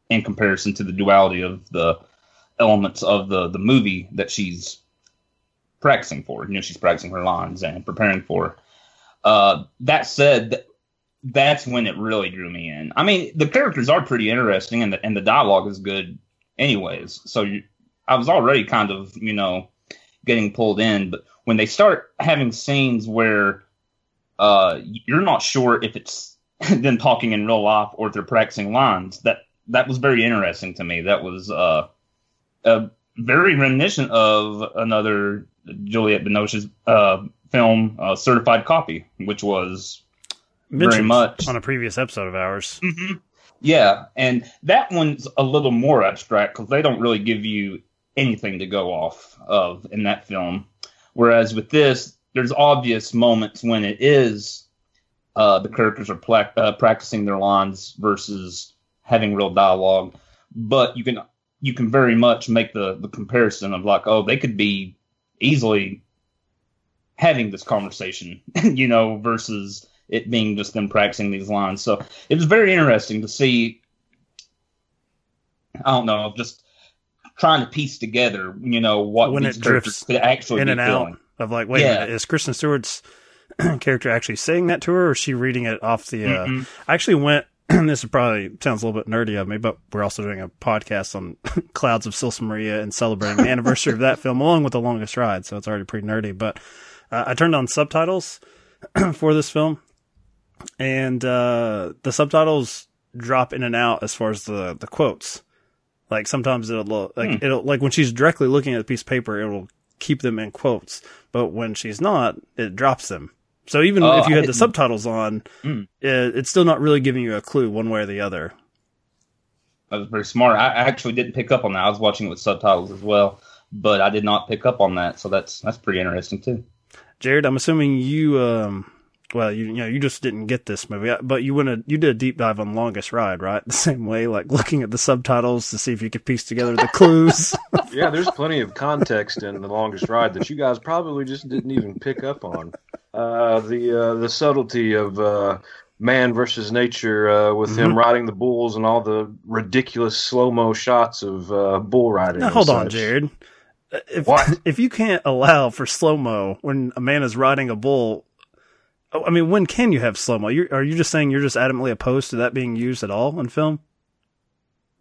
in 0.10 0.22
comparison 0.22 0.74
to 0.76 0.84
the 0.84 0.94
duality 0.94 1.42
of 1.42 1.70
the 1.70 2.00
elements 2.60 3.04
of 3.04 3.30
the 3.30 3.50
the 3.50 3.60
movie 3.60 4.08
that 4.14 4.32
she's 4.32 4.80
practicing 5.80 6.24
for. 6.24 6.46
You 6.46 6.54
know, 6.54 6.62
she's 6.62 6.78
practicing 6.78 7.12
her 7.12 7.24
lines 7.24 7.64
and 7.64 7.86
preparing 7.86 8.22
for. 8.22 8.58
Uh, 9.24 9.66
that 9.82 10.08
said, 10.08 10.64
that's 11.34 11.68
when 11.68 11.88
it 11.88 11.98
really 11.98 12.30
drew 12.30 12.50
me 12.50 12.70
in. 12.70 12.94
I 12.96 13.04
mean, 13.04 13.32
the 13.36 13.48
characters 13.48 13.90
are 13.90 14.06
pretty 14.06 14.30
interesting, 14.30 14.84
and 14.84 14.94
the 14.94 15.06
and 15.06 15.16
the 15.16 15.22
dialogue 15.22 15.68
is 15.68 15.80
good, 15.80 16.18
anyways. 16.58 17.22
So 17.26 17.44
you, 17.44 17.64
I 18.08 18.16
was 18.16 18.30
already 18.30 18.64
kind 18.64 18.92
of 18.92 19.16
you 19.18 19.34
know 19.34 19.70
getting 20.26 20.54
pulled 20.54 20.80
in, 20.80 21.10
but 21.10 21.24
when 21.46 21.58
they 21.58 21.66
start 21.66 22.12
having 22.20 22.52
scenes 22.52 23.08
where 23.08 23.64
uh, 24.40 24.80
you're 24.84 25.22
not 25.22 25.42
sure 25.42 25.84
if 25.84 25.96
it's 25.96 26.38
them 26.70 26.98
talking 26.98 27.32
in 27.32 27.46
real 27.46 27.64
life 27.64 27.90
or 27.94 28.08
if 28.08 28.14
they're 28.14 28.24
practicing 28.24 28.74
lines, 28.74 29.20
that 29.22 29.40
that 29.68 29.88
was 29.88 29.98
very 29.98 30.24
interesting 30.24 30.74
to 30.76 30.84
me. 30.84 31.02
That 31.02 31.24
was 31.24 31.52
uh, 31.52 31.88
very 33.18 33.56
reminiscent 33.56 34.12
of 34.12 34.72
another 34.76 35.48
Juliette 35.84 36.24
Binoche's 36.24 36.68
uh, 36.86 37.24
film, 37.52 37.98
uh, 38.00 38.16
Certified 38.16 38.66
Copy, 38.66 39.06
which 39.18 39.44
was 39.44 40.04
very 40.70 41.04
much 41.04 41.48
on 41.48 41.56
a 41.56 41.62
previous 41.62 41.98
episode 41.98 42.28
of 42.28 42.36
ours. 42.36 42.80
yeah, 43.62 44.06
and 44.16 44.50
that 44.64 44.92
one's 44.92 45.28
a 45.38 45.44
little 45.44 45.72
more 45.72 46.04
abstract 46.04 46.56
because 46.56 46.70
they 46.70 46.82
don't 46.82 47.00
really 47.00 47.20
give 47.20 47.46
you 47.46 47.82
anything 48.16 48.60
to 48.60 48.66
go 48.66 48.92
off 48.92 49.38
of 49.48 49.86
in 49.92 50.04
that 50.04 50.26
film. 50.26 50.66
Whereas 51.14 51.56
with 51.56 51.70
this, 51.70 52.18
there's 52.34 52.52
obvious 52.52 53.14
moments 53.14 53.64
when 53.64 53.84
it 53.84 53.98
is 54.02 54.68
uh, 55.36 55.60
the 55.60 55.70
characters 55.70 56.10
are 56.10 56.16
pla- 56.16 56.50
uh, 56.58 56.74
practicing 56.74 57.26
their 57.26 57.38
lines 57.38 57.96
versus 58.00 58.74
having 59.04 59.36
real 59.36 59.52
dialogue, 59.52 60.16
but 60.56 60.98
you 60.98 61.04
can 61.04 61.20
you 61.62 61.74
can 61.74 61.90
very 61.90 62.16
much 62.16 62.50
make 62.50 62.74
the 62.74 62.96
the 62.96 63.08
comparison 63.08 63.74
of 63.74 63.86
like, 63.86 64.08
oh, 64.08 64.24
they 64.24 64.38
could 64.38 64.58
be 64.58 64.96
easily 65.40 66.02
having 67.16 67.52
this 67.52 67.64
conversation, 67.64 68.42
you 68.64 68.88
know, 68.88 69.18
versus 69.18 69.88
it 70.10 70.30
being 70.30 70.56
just 70.58 70.74
them 70.74 70.90
practicing 70.90 71.32
these 71.32 71.50
lines. 71.50 71.82
So 71.82 72.02
it 72.30 72.36
was 72.36 72.46
very 72.46 72.74
interesting 72.74 73.22
to 73.22 73.28
see. 73.28 73.82
I 75.86 75.92
don't 75.92 76.06
know, 76.08 76.34
just 76.36 76.64
trying 77.38 77.62
to 77.62 77.68
piece 77.68 78.00
together, 78.00 78.56
you 78.62 78.82
know, 78.82 79.02
what 79.02 79.32
When 79.32 79.44
these 79.44 79.58
it 79.58 79.62
drifts 79.64 80.04
could 80.04 80.16
actually 80.16 80.62
in 80.62 80.68
be 80.68 80.72
and 80.72 80.82
feeling. 80.82 81.14
out 81.14 81.20
of 81.44 81.52
like, 81.52 81.68
wait 81.68 81.82
Yeah. 81.82 81.88
a 81.98 82.00
minute, 82.00 82.10
is 82.10 82.26
Kristen 82.26 82.54
Stewart's 82.56 83.04
character 83.80 84.10
actually 84.10 84.38
saying 84.38 84.68
that 84.68 84.82
to 84.82 84.92
her, 84.92 85.08
or 85.10 85.12
is 85.12 85.18
she 85.20 85.34
reading 85.36 85.66
it 85.66 85.82
off 85.84 86.08
the? 86.08 86.26
Uh, 86.26 86.46
Mm-mm. 86.48 86.68
I 86.88 86.94
actually 86.94 87.16
went. 87.16 87.46
this 87.70 88.06
probably 88.06 88.50
sounds 88.62 88.82
a 88.82 88.88
little 88.88 89.02
bit 89.02 89.12
nerdy 89.12 89.40
of 89.40 89.46
me, 89.48 89.58
but 89.58 89.78
we're 89.92 90.02
also 90.04 90.24
doing 90.24 90.40
a 90.40 90.48
podcast 90.48 91.16
on 91.16 91.36
Clouds 91.74 92.08
of 92.08 92.14
Silsa 92.14 92.42
Maria 92.42 92.82
and 92.82 92.94
celebrating 92.94 93.38
the 93.44 93.50
anniversary 93.50 93.92
of 93.94 94.00
that 94.00 94.20
film, 94.20 94.40
along 94.40 94.64
with 94.64 94.72
The 94.72 94.80
Longest 94.80 95.18
Ride. 95.18 95.46
So 95.46 95.58
it's 95.58 95.68
already 95.68 95.84
pretty 95.84 96.08
nerdy. 96.08 96.36
But 96.38 96.60
uh, 97.12 97.26
I 97.28 97.34
turned 97.34 97.54
on 97.56 97.68
subtitles 97.68 98.40
for 99.14 99.34
this 99.34 99.50
film, 99.50 99.80
and 100.80 101.24
uh, 101.24 101.94
the 102.04 102.12
subtitles 102.12 102.88
drop 103.16 103.54
in 103.54 103.64
and 103.64 103.76
out 103.76 104.04
as 104.04 104.14
far 104.14 104.30
as 104.30 104.44
the 104.46 104.76
the 104.80 104.88
quotes. 104.88 105.44
Like 106.10 106.28
sometimes 106.28 106.70
it'll 106.70 106.84
look 106.86 107.14
like 107.18 107.44
it'll 107.44 107.64
like 107.64 107.82
when 107.82 107.92
she's 107.92 108.14
directly 108.14 108.48
looking 108.48 108.74
at 108.74 108.82
a 108.82 108.86
piece 108.86 109.02
of 109.02 109.08
paper, 109.08 109.40
it'll 109.40 109.68
keep 110.00 110.22
them 110.22 110.40
in 110.40 110.52
quotes, 110.52 111.02
but 111.32 111.48
when 111.48 111.74
she's 111.74 112.00
not, 112.00 112.36
it 112.56 112.76
drops 112.76 113.08
them. 113.08 113.32
So 113.66 113.82
even 113.82 114.04
Oh, 114.04 114.20
if 114.20 114.28
you 114.30 114.36
had 114.36 114.46
the 114.46 114.54
subtitles 114.54 115.06
on, 115.06 115.42
Mm. 115.64 115.88
it, 116.00 116.38
it's 116.38 116.50
still 116.50 116.64
not 116.64 116.80
really 116.80 117.00
giving 117.02 117.24
you 117.24 117.36
a 117.36 117.42
clue 117.42 117.70
one 117.70 117.90
way 117.90 118.02
or 118.02 118.06
the 118.06 118.22
other. 118.22 118.54
That 119.90 119.98
was 119.98 120.08
very 120.10 120.26
smart. 120.26 120.58
I 120.58 120.68
I 120.68 120.84
actually 120.88 121.14
didn't 121.14 121.34
pick 121.34 121.52
up 121.52 121.66
on 121.66 121.74
that. 121.74 121.84
I 121.84 121.90
was 121.90 122.00
watching 122.00 122.28
it 122.28 122.30
with 122.30 122.40
subtitles 122.40 122.92
as 122.92 123.02
well, 123.02 123.42
but 123.72 124.00
I 124.02 124.10
did 124.10 124.24
not 124.24 124.48
pick 124.48 124.66
up 124.66 124.80
on 124.82 124.96
that. 124.96 125.20
So 125.20 125.28
that's 125.30 125.60
that's 125.62 125.78
pretty 125.78 126.00
interesting 126.00 126.40
too. 126.42 126.64
Jared, 127.20 127.46
I'm 127.46 127.56
assuming 127.56 127.98
you, 127.98 128.40
um, 128.40 128.90
well, 129.34 129.52
you, 129.52 129.66
you 129.66 129.74
know, 129.74 129.86
you 129.86 130.00
just 130.00 130.22
didn't 130.22 130.46
get 130.46 130.66
this 130.66 130.90
movie, 130.90 131.14
but 131.22 131.44
you 131.44 131.54
went 131.54 131.70
a, 131.70 131.84
you 131.86 131.98
did 131.98 132.10
a 132.10 132.14
deep 132.14 132.38
dive 132.38 132.60
on 132.60 132.74
Longest 132.74 133.12
Ride, 133.12 133.42
right? 133.42 133.64
The 133.68 133.74
same 133.74 134.06
way, 134.06 134.28
like 134.28 134.48
looking 134.52 134.84
at 134.84 134.92
the 134.92 134.98
subtitles 134.98 135.70
to 135.72 135.78
see 135.78 135.92
if 135.94 136.02
you 136.02 136.10
could 136.10 136.26
piece 136.26 136.44
together 136.44 136.76
the 136.76 136.88
clues. 136.88 137.56
Yeah, 137.94 138.10
there's 138.10 138.30
plenty 138.32 138.60
of 138.60 138.74
context 138.74 139.44
in 139.44 139.62
the 139.62 139.68
longest 139.68 140.10
ride 140.10 140.34
that 140.34 140.50
you 140.50 140.56
guys 140.58 140.78
probably 140.78 141.24
just 141.24 141.48
didn't 141.48 141.72
even 141.72 141.98
pick 141.98 142.22
up 142.24 142.44
on. 142.44 142.74
Uh, 143.14 143.62
the 143.62 144.00
uh, 144.00 144.14
the 144.16 144.28
subtlety 144.28 144.94
of 144.94 145.18
uh, 145.18 145.58
man 145.98 146.34
versus 146.34 146.72
nature 146.72 147.30
uh, 147.30 147.54
with 147.54 147.78
him 147.78 147.98
riding 147.98 148.26
the 148.26 148.34
bulls 148.34 148.76
and 148.76 148.86
all 148.86 149.02
the 149.02 149.34
ridiculous 149.46 150.18
slow 150.18 150.52
mo 150.52 150.74
shots 150.74 151.24
of 151.24 151.52
uh, 151.52 151.80
bull 151.80 152.12
riding. 152.12 152.42
now, 152.42 152.48
and 152.48 152.54
hold 152.54 152.70
on. 152.70 152.90
Jared. 152.90 153.30
If, 154.12 154.28
What? 154.28 154.60
if 154.66 154.80
you 154.80 154.90
can't 154.90 155.22
allow 155.26 155.70
for 155.70 155.86
slow 155.86 156.18
mo 156.18 156.58
when 156.62 156.92
a 156.98 157.02
man 157.02 157.24
is 157.24 157.38
riding 157.38 157.70
a 157.70 157.76
bull, 157.76 158.26
I 159.26 159.30
mean, 159.30 159.50
when 159.50 159.66
can 159.66 159.92
you 159.92 160.00
have 160.00 160.18
slow 160.18 160.40
mo? 160.40 160.48
Are 160.48 160.84
you 160.84 160.96
just 160.96 161.12
saying 161.12 161.32
you're 161.32 161.42
just 161.42 161.56
adamantly 161.56 161.92
opposed 161.92 162.30
to 162.32 162.36
that 162.38 162.54
being 162.54 162.76
used 162.76 163.04
at 163.04 163.12
all 163.12 163.40
in 163.40 163.50
film? 163.50 163.80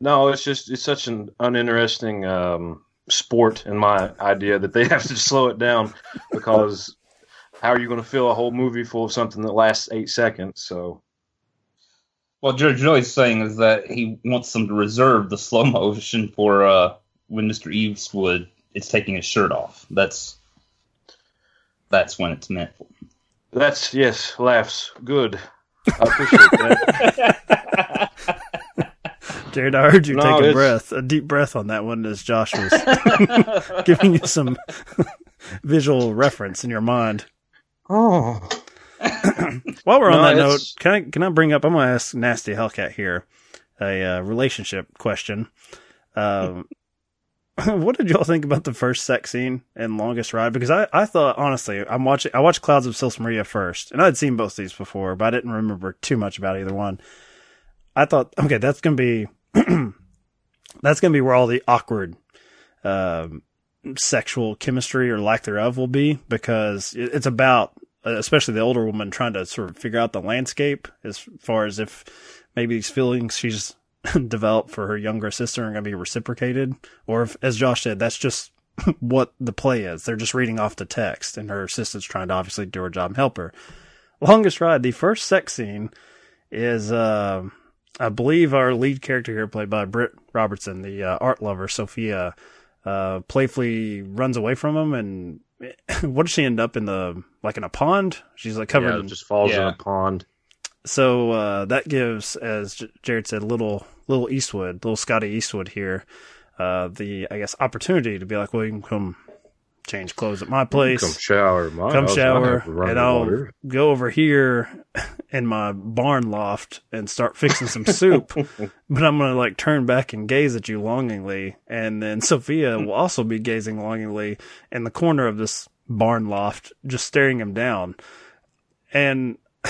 No, 0.01 0.29
it's 0.29 0.45
just 0.45 0.71
it's 0.71 0.83
such 0.83 1.07
an 1.09 1.31
uninteresting 1.41 2.25
um, 2.25 2.85
sport 3.09 3.65
in 3.67 3.77
my 3.77 4.13
idea 4.21 4.59
that 4.59 4.73
they 4.73 4.85
have 4.89 5.03
to 5.05 5.17
slow 5.17 5.49
it 5.49 5.59
down 5.59 5.95
because 6.31 6.95
how 7.61 7.71
are 7.71 7.81
you 7.81 7.89
going 7.89 8.01
to 8.01 8.07
fill 8.07 8.31
a 8.31 8.35
whole 8.35 8.53
movie 8.53 8.85
full 8.85 9.05
of 9.05 9.13
something 9.13 9.43
that 9.43 9.53
lasts 9.53 9.89
eight 9.93 10.11
seconds? 10.11 10.63
So 10.63 11.03
What 12.41 12.59
George 12.59 12.79
Joy's 12.79 13.13
saying 13.13 13.41
is 13.41 13.57
that 13.57 13.91
he 13.91 14.19
wants 14.25 14.53
them 14.53 14.69
to 14.69 14.75
reserve 14.75 15.31
the 15.31 15.39
slow 15.39 15.65
motion 15.65 16.29
for 16.29 16.67
uh, 16.67 16.95
when 17.29 17.49
Mr. 17.49 17.73
Eastwood 17.73 18.49
is 18.75 18.89
taking 18.89 19.15
his 19.17 19.25
shirt 19.25 19.53
off. 19.53 19.87
That's 19.91 20.37
that's 21.89 22.19
when 22.19 22.33
it's 22.33 22.51
meant 22.51 22.75
for. 22.77 22.87
That's 23.57 23.93
yes, 23.95 24.39
laughs 24.39 24.93
good. 25.05 25.39
I 25.89 25.97
appreciate 26.01 26.41
that. 26.53 28.13
Jared, 29.53 29.75
I 29.75 29.91
heard 29.91 30.07
you 30.07 30.17
No, 30.17 30.23
take 30.23 30.33
a 30.33 30.39
it's- 30.39 30.53
breath, 30.55 30.93
a 30.93 31.01
deep 31.03 31.25
breath 31.25 31.57
on 31.57 31.69
that 31.69 31.85
one 31.85 32.05
as 32.05 32.23
Josh 32.23 32.53
was 32.55 32.73
giving 33.85 34.13
you 34.15 34.21
some 34.27 34.57
visual 35.63 36.13
reference 36.15 36.63
in 36.65 36.71
your 36.71 36.81
mind. 36.83 37.25
Oh, 37.89 38.47
While 39.85 40.01
we're 40.01 40.11
on 40.11 40.21
No, 40.21 40.23
that 40.23 40.37
note, 40.37 40.61
can 40.79 40.93
I 40.93 41.01
can 41.03 41.23
I 41.23 41.29
bring 41.31 41.53
up? 41.53 41.65
I'm 41.65 41.73
going 41.73 41.87
to 41.87 41.93
ask 41.95 42.15
Nasty 42.15 42.53
Hellcat 42.53 42.93
here 42.93 43.25
a 43.81 44.03
uh, 44.03 44.21
relationship 44.23 44.89
question. 44.99 45.49
Um, 46.17 46.67
what 47.65 47.97
did 47.97 48.11
y'all 48.11 48.25
think 48.25 48.45
about 48.45 48.65
the 48.65 48.75
first 48.75 49.05
sex 49.05 49.31
scene 49.31 49.63
in 49.75 49.97
Longest 49.97 50.35
Ride? 50.35 50.53
Because 50.53 50.71
I, 50.71 50.87
I 50.93 51.07
thought 51.07 51.39
honestly, 51.39 51.85
I'm 51.89 52.05
watching 52.05 52.31
I 52.35 52.41
watched 52.41 52.61
Clouds 52.61 52.87
of 52.87 52.97
Sils 52.97 53.19
Maria 53.19 53.45
first, 53.45 53.93
and 53.93 54.03
I'd 54.03 54.19
seen 54.19 54.37
both 54.37 54.57
these 54.57 54.75
before, 54.75 55.17
but 55.17 55.27
I 55.27 55.31
didn't 55.39 55.53
remember 55.53 55.97
too 56.03 56.19
much 56.19 56.37
about 56.37 56.59
either 56.59 56.75
one. 56.75 57.01
I 57.95 58.05
thought, 58.05 58.35
okay, 58.39 58.59
that's 58.59 58.83
gonna 58.83 58.97
be 58.97 59.27
that's 60.83 61.01
gonna 61.01 61.13
be 61.13 61.23
where 61.23 61.35
all 61.35 61.47
the 61.47 61.63
awkward 61.67 62.17
um, 62.85 63.43
sexual 63.97 64.55
chemistry 64.57 65.11
or 65.11 65.19
lack 65.19 65.45
thereof 65.45 65.79
will 65.79 65.87
be 65.87 66.19
because 66.29 66.93
it's 66.95 67.27
about 67.27 67.73
especially 68.05 68.55
the 68.55 68.61
older 68.61 68.85
woman 68.85 69.11
trying 69.11 69.33
to 69.33 69.47
sort 69.47 69.71
of 69.71 69.79
figure 69.79 69.99
out 69.99 70.13
the 70.13 70.21
landscape 70.21 70.89
as 71.03 71.27
far 71.41 71.65
as 71.65 71.79
if 71.79 72.05
maybe 72.55 72.75
these 72.75 72.91
feelings 72.91 73.37
she's 73.37 73.75
developed 74.29 74.71
for 74.71 74.87
her 74.87 74.97
younger 74.97 75.31
sister 75.31 75.63
are 75.63 75.73
going 75.73 75.83
to 75.85 75.91
be 75.91 75.95
reciprocated 75.95 76.75
or 77.07 77.23
if 77.23 77.37
as 77.43 77.57
Josh 77.57 77.83
said 77.83 77.99
that's 77.99 78.19
just 78.19 78.53
what 79.01 79.33
the 79.41 79.53
play 79.53 79.83
is 79.83 80.05
they're 80.05 80.17
just 80.17 80.35
reading 80.35 80.59
off 80.61 80.77
the 80.77 80.85
text 80.85 81.37
and 81.39 81.51
her 81.51 81.67
sister's 81.69 82.05
trying 82.05 82.29
to 82.29 82.35
obviously 82.35 82.67
do 82.67 82.81
her 82.83 82.91
job 82.91 83.11
and 83.11 83.17
help 83.17 83.37
her 83.37 83.53
longest 84.21 84.61
ride 84.61 84.83
the 84.83 84.91
first 84.91 85.27
sex 85.27 85.53
scene 85.55 85.91
is 86.51 86.93
uh 86.93 87.43
I 87.99 88.11
believe 88.11 88.53
our 88.53 88.75
lead 88.75 89.01
character 89.01 89.33
here 89.33 89.47
played 89.49 89.71
by 89.71 89.87
Britt 89.87 90.13
Robertson 90.35 90.83
the 90.83 91.03
uh, 91.03 91.19
art 91.19 91.41
lover 91.43 91.67
Sophia 91.69 92.35
uh, 92.85 93.21
playfully 93.21 94.03
runs 94.03 94.37
away 94.37 94.55
from 94.55 94.77
him 94.77 94.93
and 94.95 95.41
what 96.03 96.27
does 96.27 96.33
she 96.33 96.45
end 96.45 96.61
up 96.61 96.77
in 96.77 96.85
the 96.85 97.23
like 97.43 97.57
in 97.57 97.65
a 97.65 97.69
pond? 97.71 98.19
She's 98.35 98.59
like 98.59 98.69
covered 98.69 98.91
yeah, 98.95 99.01
in 99.01 99.09
just 99.09 99.25
falls 99.25 99.51
in 99.53 99.57
Yeah. 99.57 99.71
a 99.71 99.73
pond. 99.73 100.27
so 100.85 101.31
uh, 101.31 101.65
that 101.65 101.89
gives, 101.89 102.37
as 102.37 102.75
J- 102.75 102.91
Jared 103.03 103.27
said, 103.27 103.43
a 103.43 103.47
little 103.47 103.87
little 104.09 104.31
Eastwood, 104.31 104.85
little 104.85 104.97
Scotty 104.97 105.29
Eastwood 105.29 105.69
here, 105.69 106.05
uh, 106.59 106.89
the 106.89 107.27
I 107.31 107.39
guess 107.39 107.55
opportunity 107.61 108.19
to 108.19 108.27
be 108.27 108.37
like, 108.37 108.53
well, 108.53 108.65
you 108.65 108.71
can 108.71 108.83
come 108.83 109.17
change 109.87 110.17
clothes 110.17 110.43
at 110.43 110.49
my 110.49 110.65
place, 110.65 111.01
Come 111.01 111.13
shower, 111.13 111.71
my 111.71 111.93
come 111.93 112.09
shower, 112.09 112.59
and 112.89 112.99
I'll 112.99 113.21
water. 113.21 113.53
go 113.67 113.91
over 113.91 114.11
here 114.11 114.85
in 115.31 115.47
my 115.47 115.73
barn 115.73 116.31
loft 116.31 116.81
and 116.91 117.09
start 117.09 117.37
fixing 117.37 117.69
some 117.69 117.87
soup. 117.87 118.33
but 118.35 119.05
I'm 119.05 119.19
gonna 119.19 119.35
like 119.35 119.57
turn 119.57 119.87
back 119.87 120.13
and 120.13 120.29
gaze 120.29 120.57
at 120.57 120.69
you 120.69 120.81
longingly, 120.81 121.57
and 121.69 122.03
then 122.03 122.21
Sophia 122.21 122.79
will 122.79 122.93
also 122.93 123.23
be 123.23 123.39
gazing 123.39 123.81
longingly 123.81 124.39
in 124.73 124.85
the 124.85 124.91
corner 124.91 125.27
of 125.27 125.37
this 125.37 125.69
barn 125.89 126.29
loft, 126.29 126.73
just 126.85 127.07
staring 127.07 127.41
him 127.41 127.55
down. 127.55 127.95
And 128.93 129.39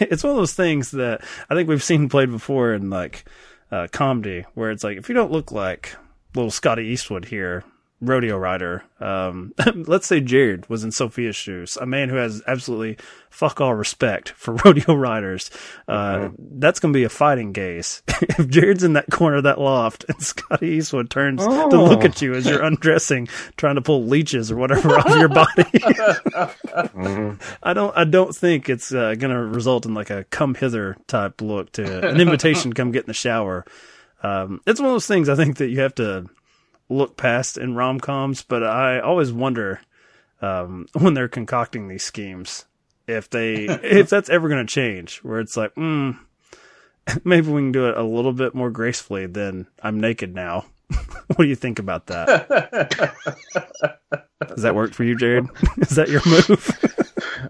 it's 0.00 0.24
one 0.24 0.32
of 0.32 0.36
those 0.36 0.54
things 0.54 0.90
that 0.92 1.22
I 1.48 1.54
think 1.54 1.68
we've 1.68 1.82
seen 1.82 2.08
played 2.08 2.30
before 2.30 2.74
in 2.74 2.90
like 2.90 3.24
uh, 3.72 3.88
comedy, 3.90 4.44
where 4.54 4.70
it's 4.70 4.84
like 4.84 4.98
if 4.98 5.08
you 5.08 5.14
don't 5.14 5.32
look 5.32 5.50
like 5.50 5.96
little 6.34 6.50
Scotty 6.50 6.84
Eastwood 6.84 7.24
here, 7.24 7.64
rodeo 8.02 8.36
rider. 8.36 8.82
Um, 9.00 9.54
let's 9.74 10.06
say 10.06 10.20
Jared 10.20 10.68
was 10.68 10.84
in 10.84 10.90
Sophia's 10.90 11.36
shoes, 11.36 11.78
a 11.80 11.86
man 11.86 12.08
who 12.08 12.16
has 12.16 12.42
absolutely 12.46 12.98
fuck 13.30 13.60
all 13.60 13.74
respect 13.74 14.30
for 14.30 14.54
rodeo 14.64 14.94
riders. 14.94 15.50
Uh, 15.88 16.30
that's 16.38 16.80
going 16.80 16.92
to 16.92 16.96
be 16.96 17.04
a 17.04 17.08
fighting 17.08 17.52
gaze. 17.52 18.02
if 18.08 18.48
Jared's 18.48 18.82
in 18.82 18.94
that 18.94 19.10
corner 19.10 19.36
of 19.36 19.44
that 19.44 19.60
loft 19.60 20.04
and 20.08 20.20
Scotty 20.20 20.66
Eastwood 20.66 21.08
turns 21.08 21.42
to 21.46 21.82
look 21.82 22.04
at 22.04 22.20
you 22.20 22.34
as 22.34 22.44
you're 22.44 22.62
undressing, 22.62 23.28
trying 23.56 23.76
to 23.76 23.82
pull 23.82 24.04
leeches 24.04 24.50
or 24.50 24.56
whatever 24.56 24.98
off 24.98 25.16
your 25.16 25.28
body. 25.28 25.64
I 27.62 27.72
don't, 27.72 27.96
I 27.96 28.04
don't 28.04 28.34
think 28.34 28.68
it's 28.68 28.92
uh, 28.92 29.14
going 29.14 29.32
to 29.32 29.40
result 29.40 29.86
in 29.86 29.94
like 29.94 30.10
a 30.10 30.24
come 30.24 30.54
hither 30.54 30.96
type 31.06 31.40
look 31.40 31.72
to 31.72 32.10
an 32.10 32.20
invitation 32.20 32.72
to 32.72 32.74
come 32.74 32.90
get 32.90 33.04
in 33.04 33.06
the 33.06 33.14
shower. 33.14 33.64
Um, 34.22 34.60
it's 34.66 34.80
one 34.80 34.90
of 34.90 34.94
those 34.94 35.06
things 35.06 35.28
I 35.28 35.34
think 35.34 35.56
that 35.58 35.68
you 35.68 35.80
have 35.80 35.94
to 35.96 36.26
look 36.92 37.16
past 37.16 37.56
in 37.56 37.74
rom 37.74 38.00
coms, 38.00 38.42
but 38.42 38.62
I 38.62 39.00
always 39.00 39.32
wonder 39.32 39.80
um, 40.40 40.86
when 40.92 41.14
they're 41.14 41.28
concocting 41.28 41.88
these 41.88 42.04
schemes 42.04 42.66
if 43.06 43.28
they 43.30 43.64
if 43.82 44.08
that's 44.10 44.30
ever 44.30 44.48
going 44.48 44.64
to 44.66 44.72
change. 44.72 45.18
Where 45.18 45.40
it's 45.40 45.56
like, 45.56 45.74
mm, 45.74 46.18
maybe 47.24 47.48
we 47.50 47.62
can 47.62 47.72
do 47.72 47.88
it 47.88 47.96
a 47.96 48.02
little 48.02 48.32
bit 48.32 48.54
more 48.54 48.70
gracefully 48.70 49.26
than 49.26 49.66
I'm 49.82 50.00
naked 50.00 50.34
now. 50.34 50.66
what 51.26 51.38
do 51.38 51.46
you 51.46 51.56
think 51.56 51.78
about 51.78 52.06
that? 52.08 52.48
Does 54.46 54.62
that 54.62 54.74
work 54.74 54.92
for 54.92 55.04
you, 55.04 55.16
Jared? 55.16 55.48
Is 55.78 55.96
that 55.96 56.10
your 56.10 56.20
move? 56.26 56.98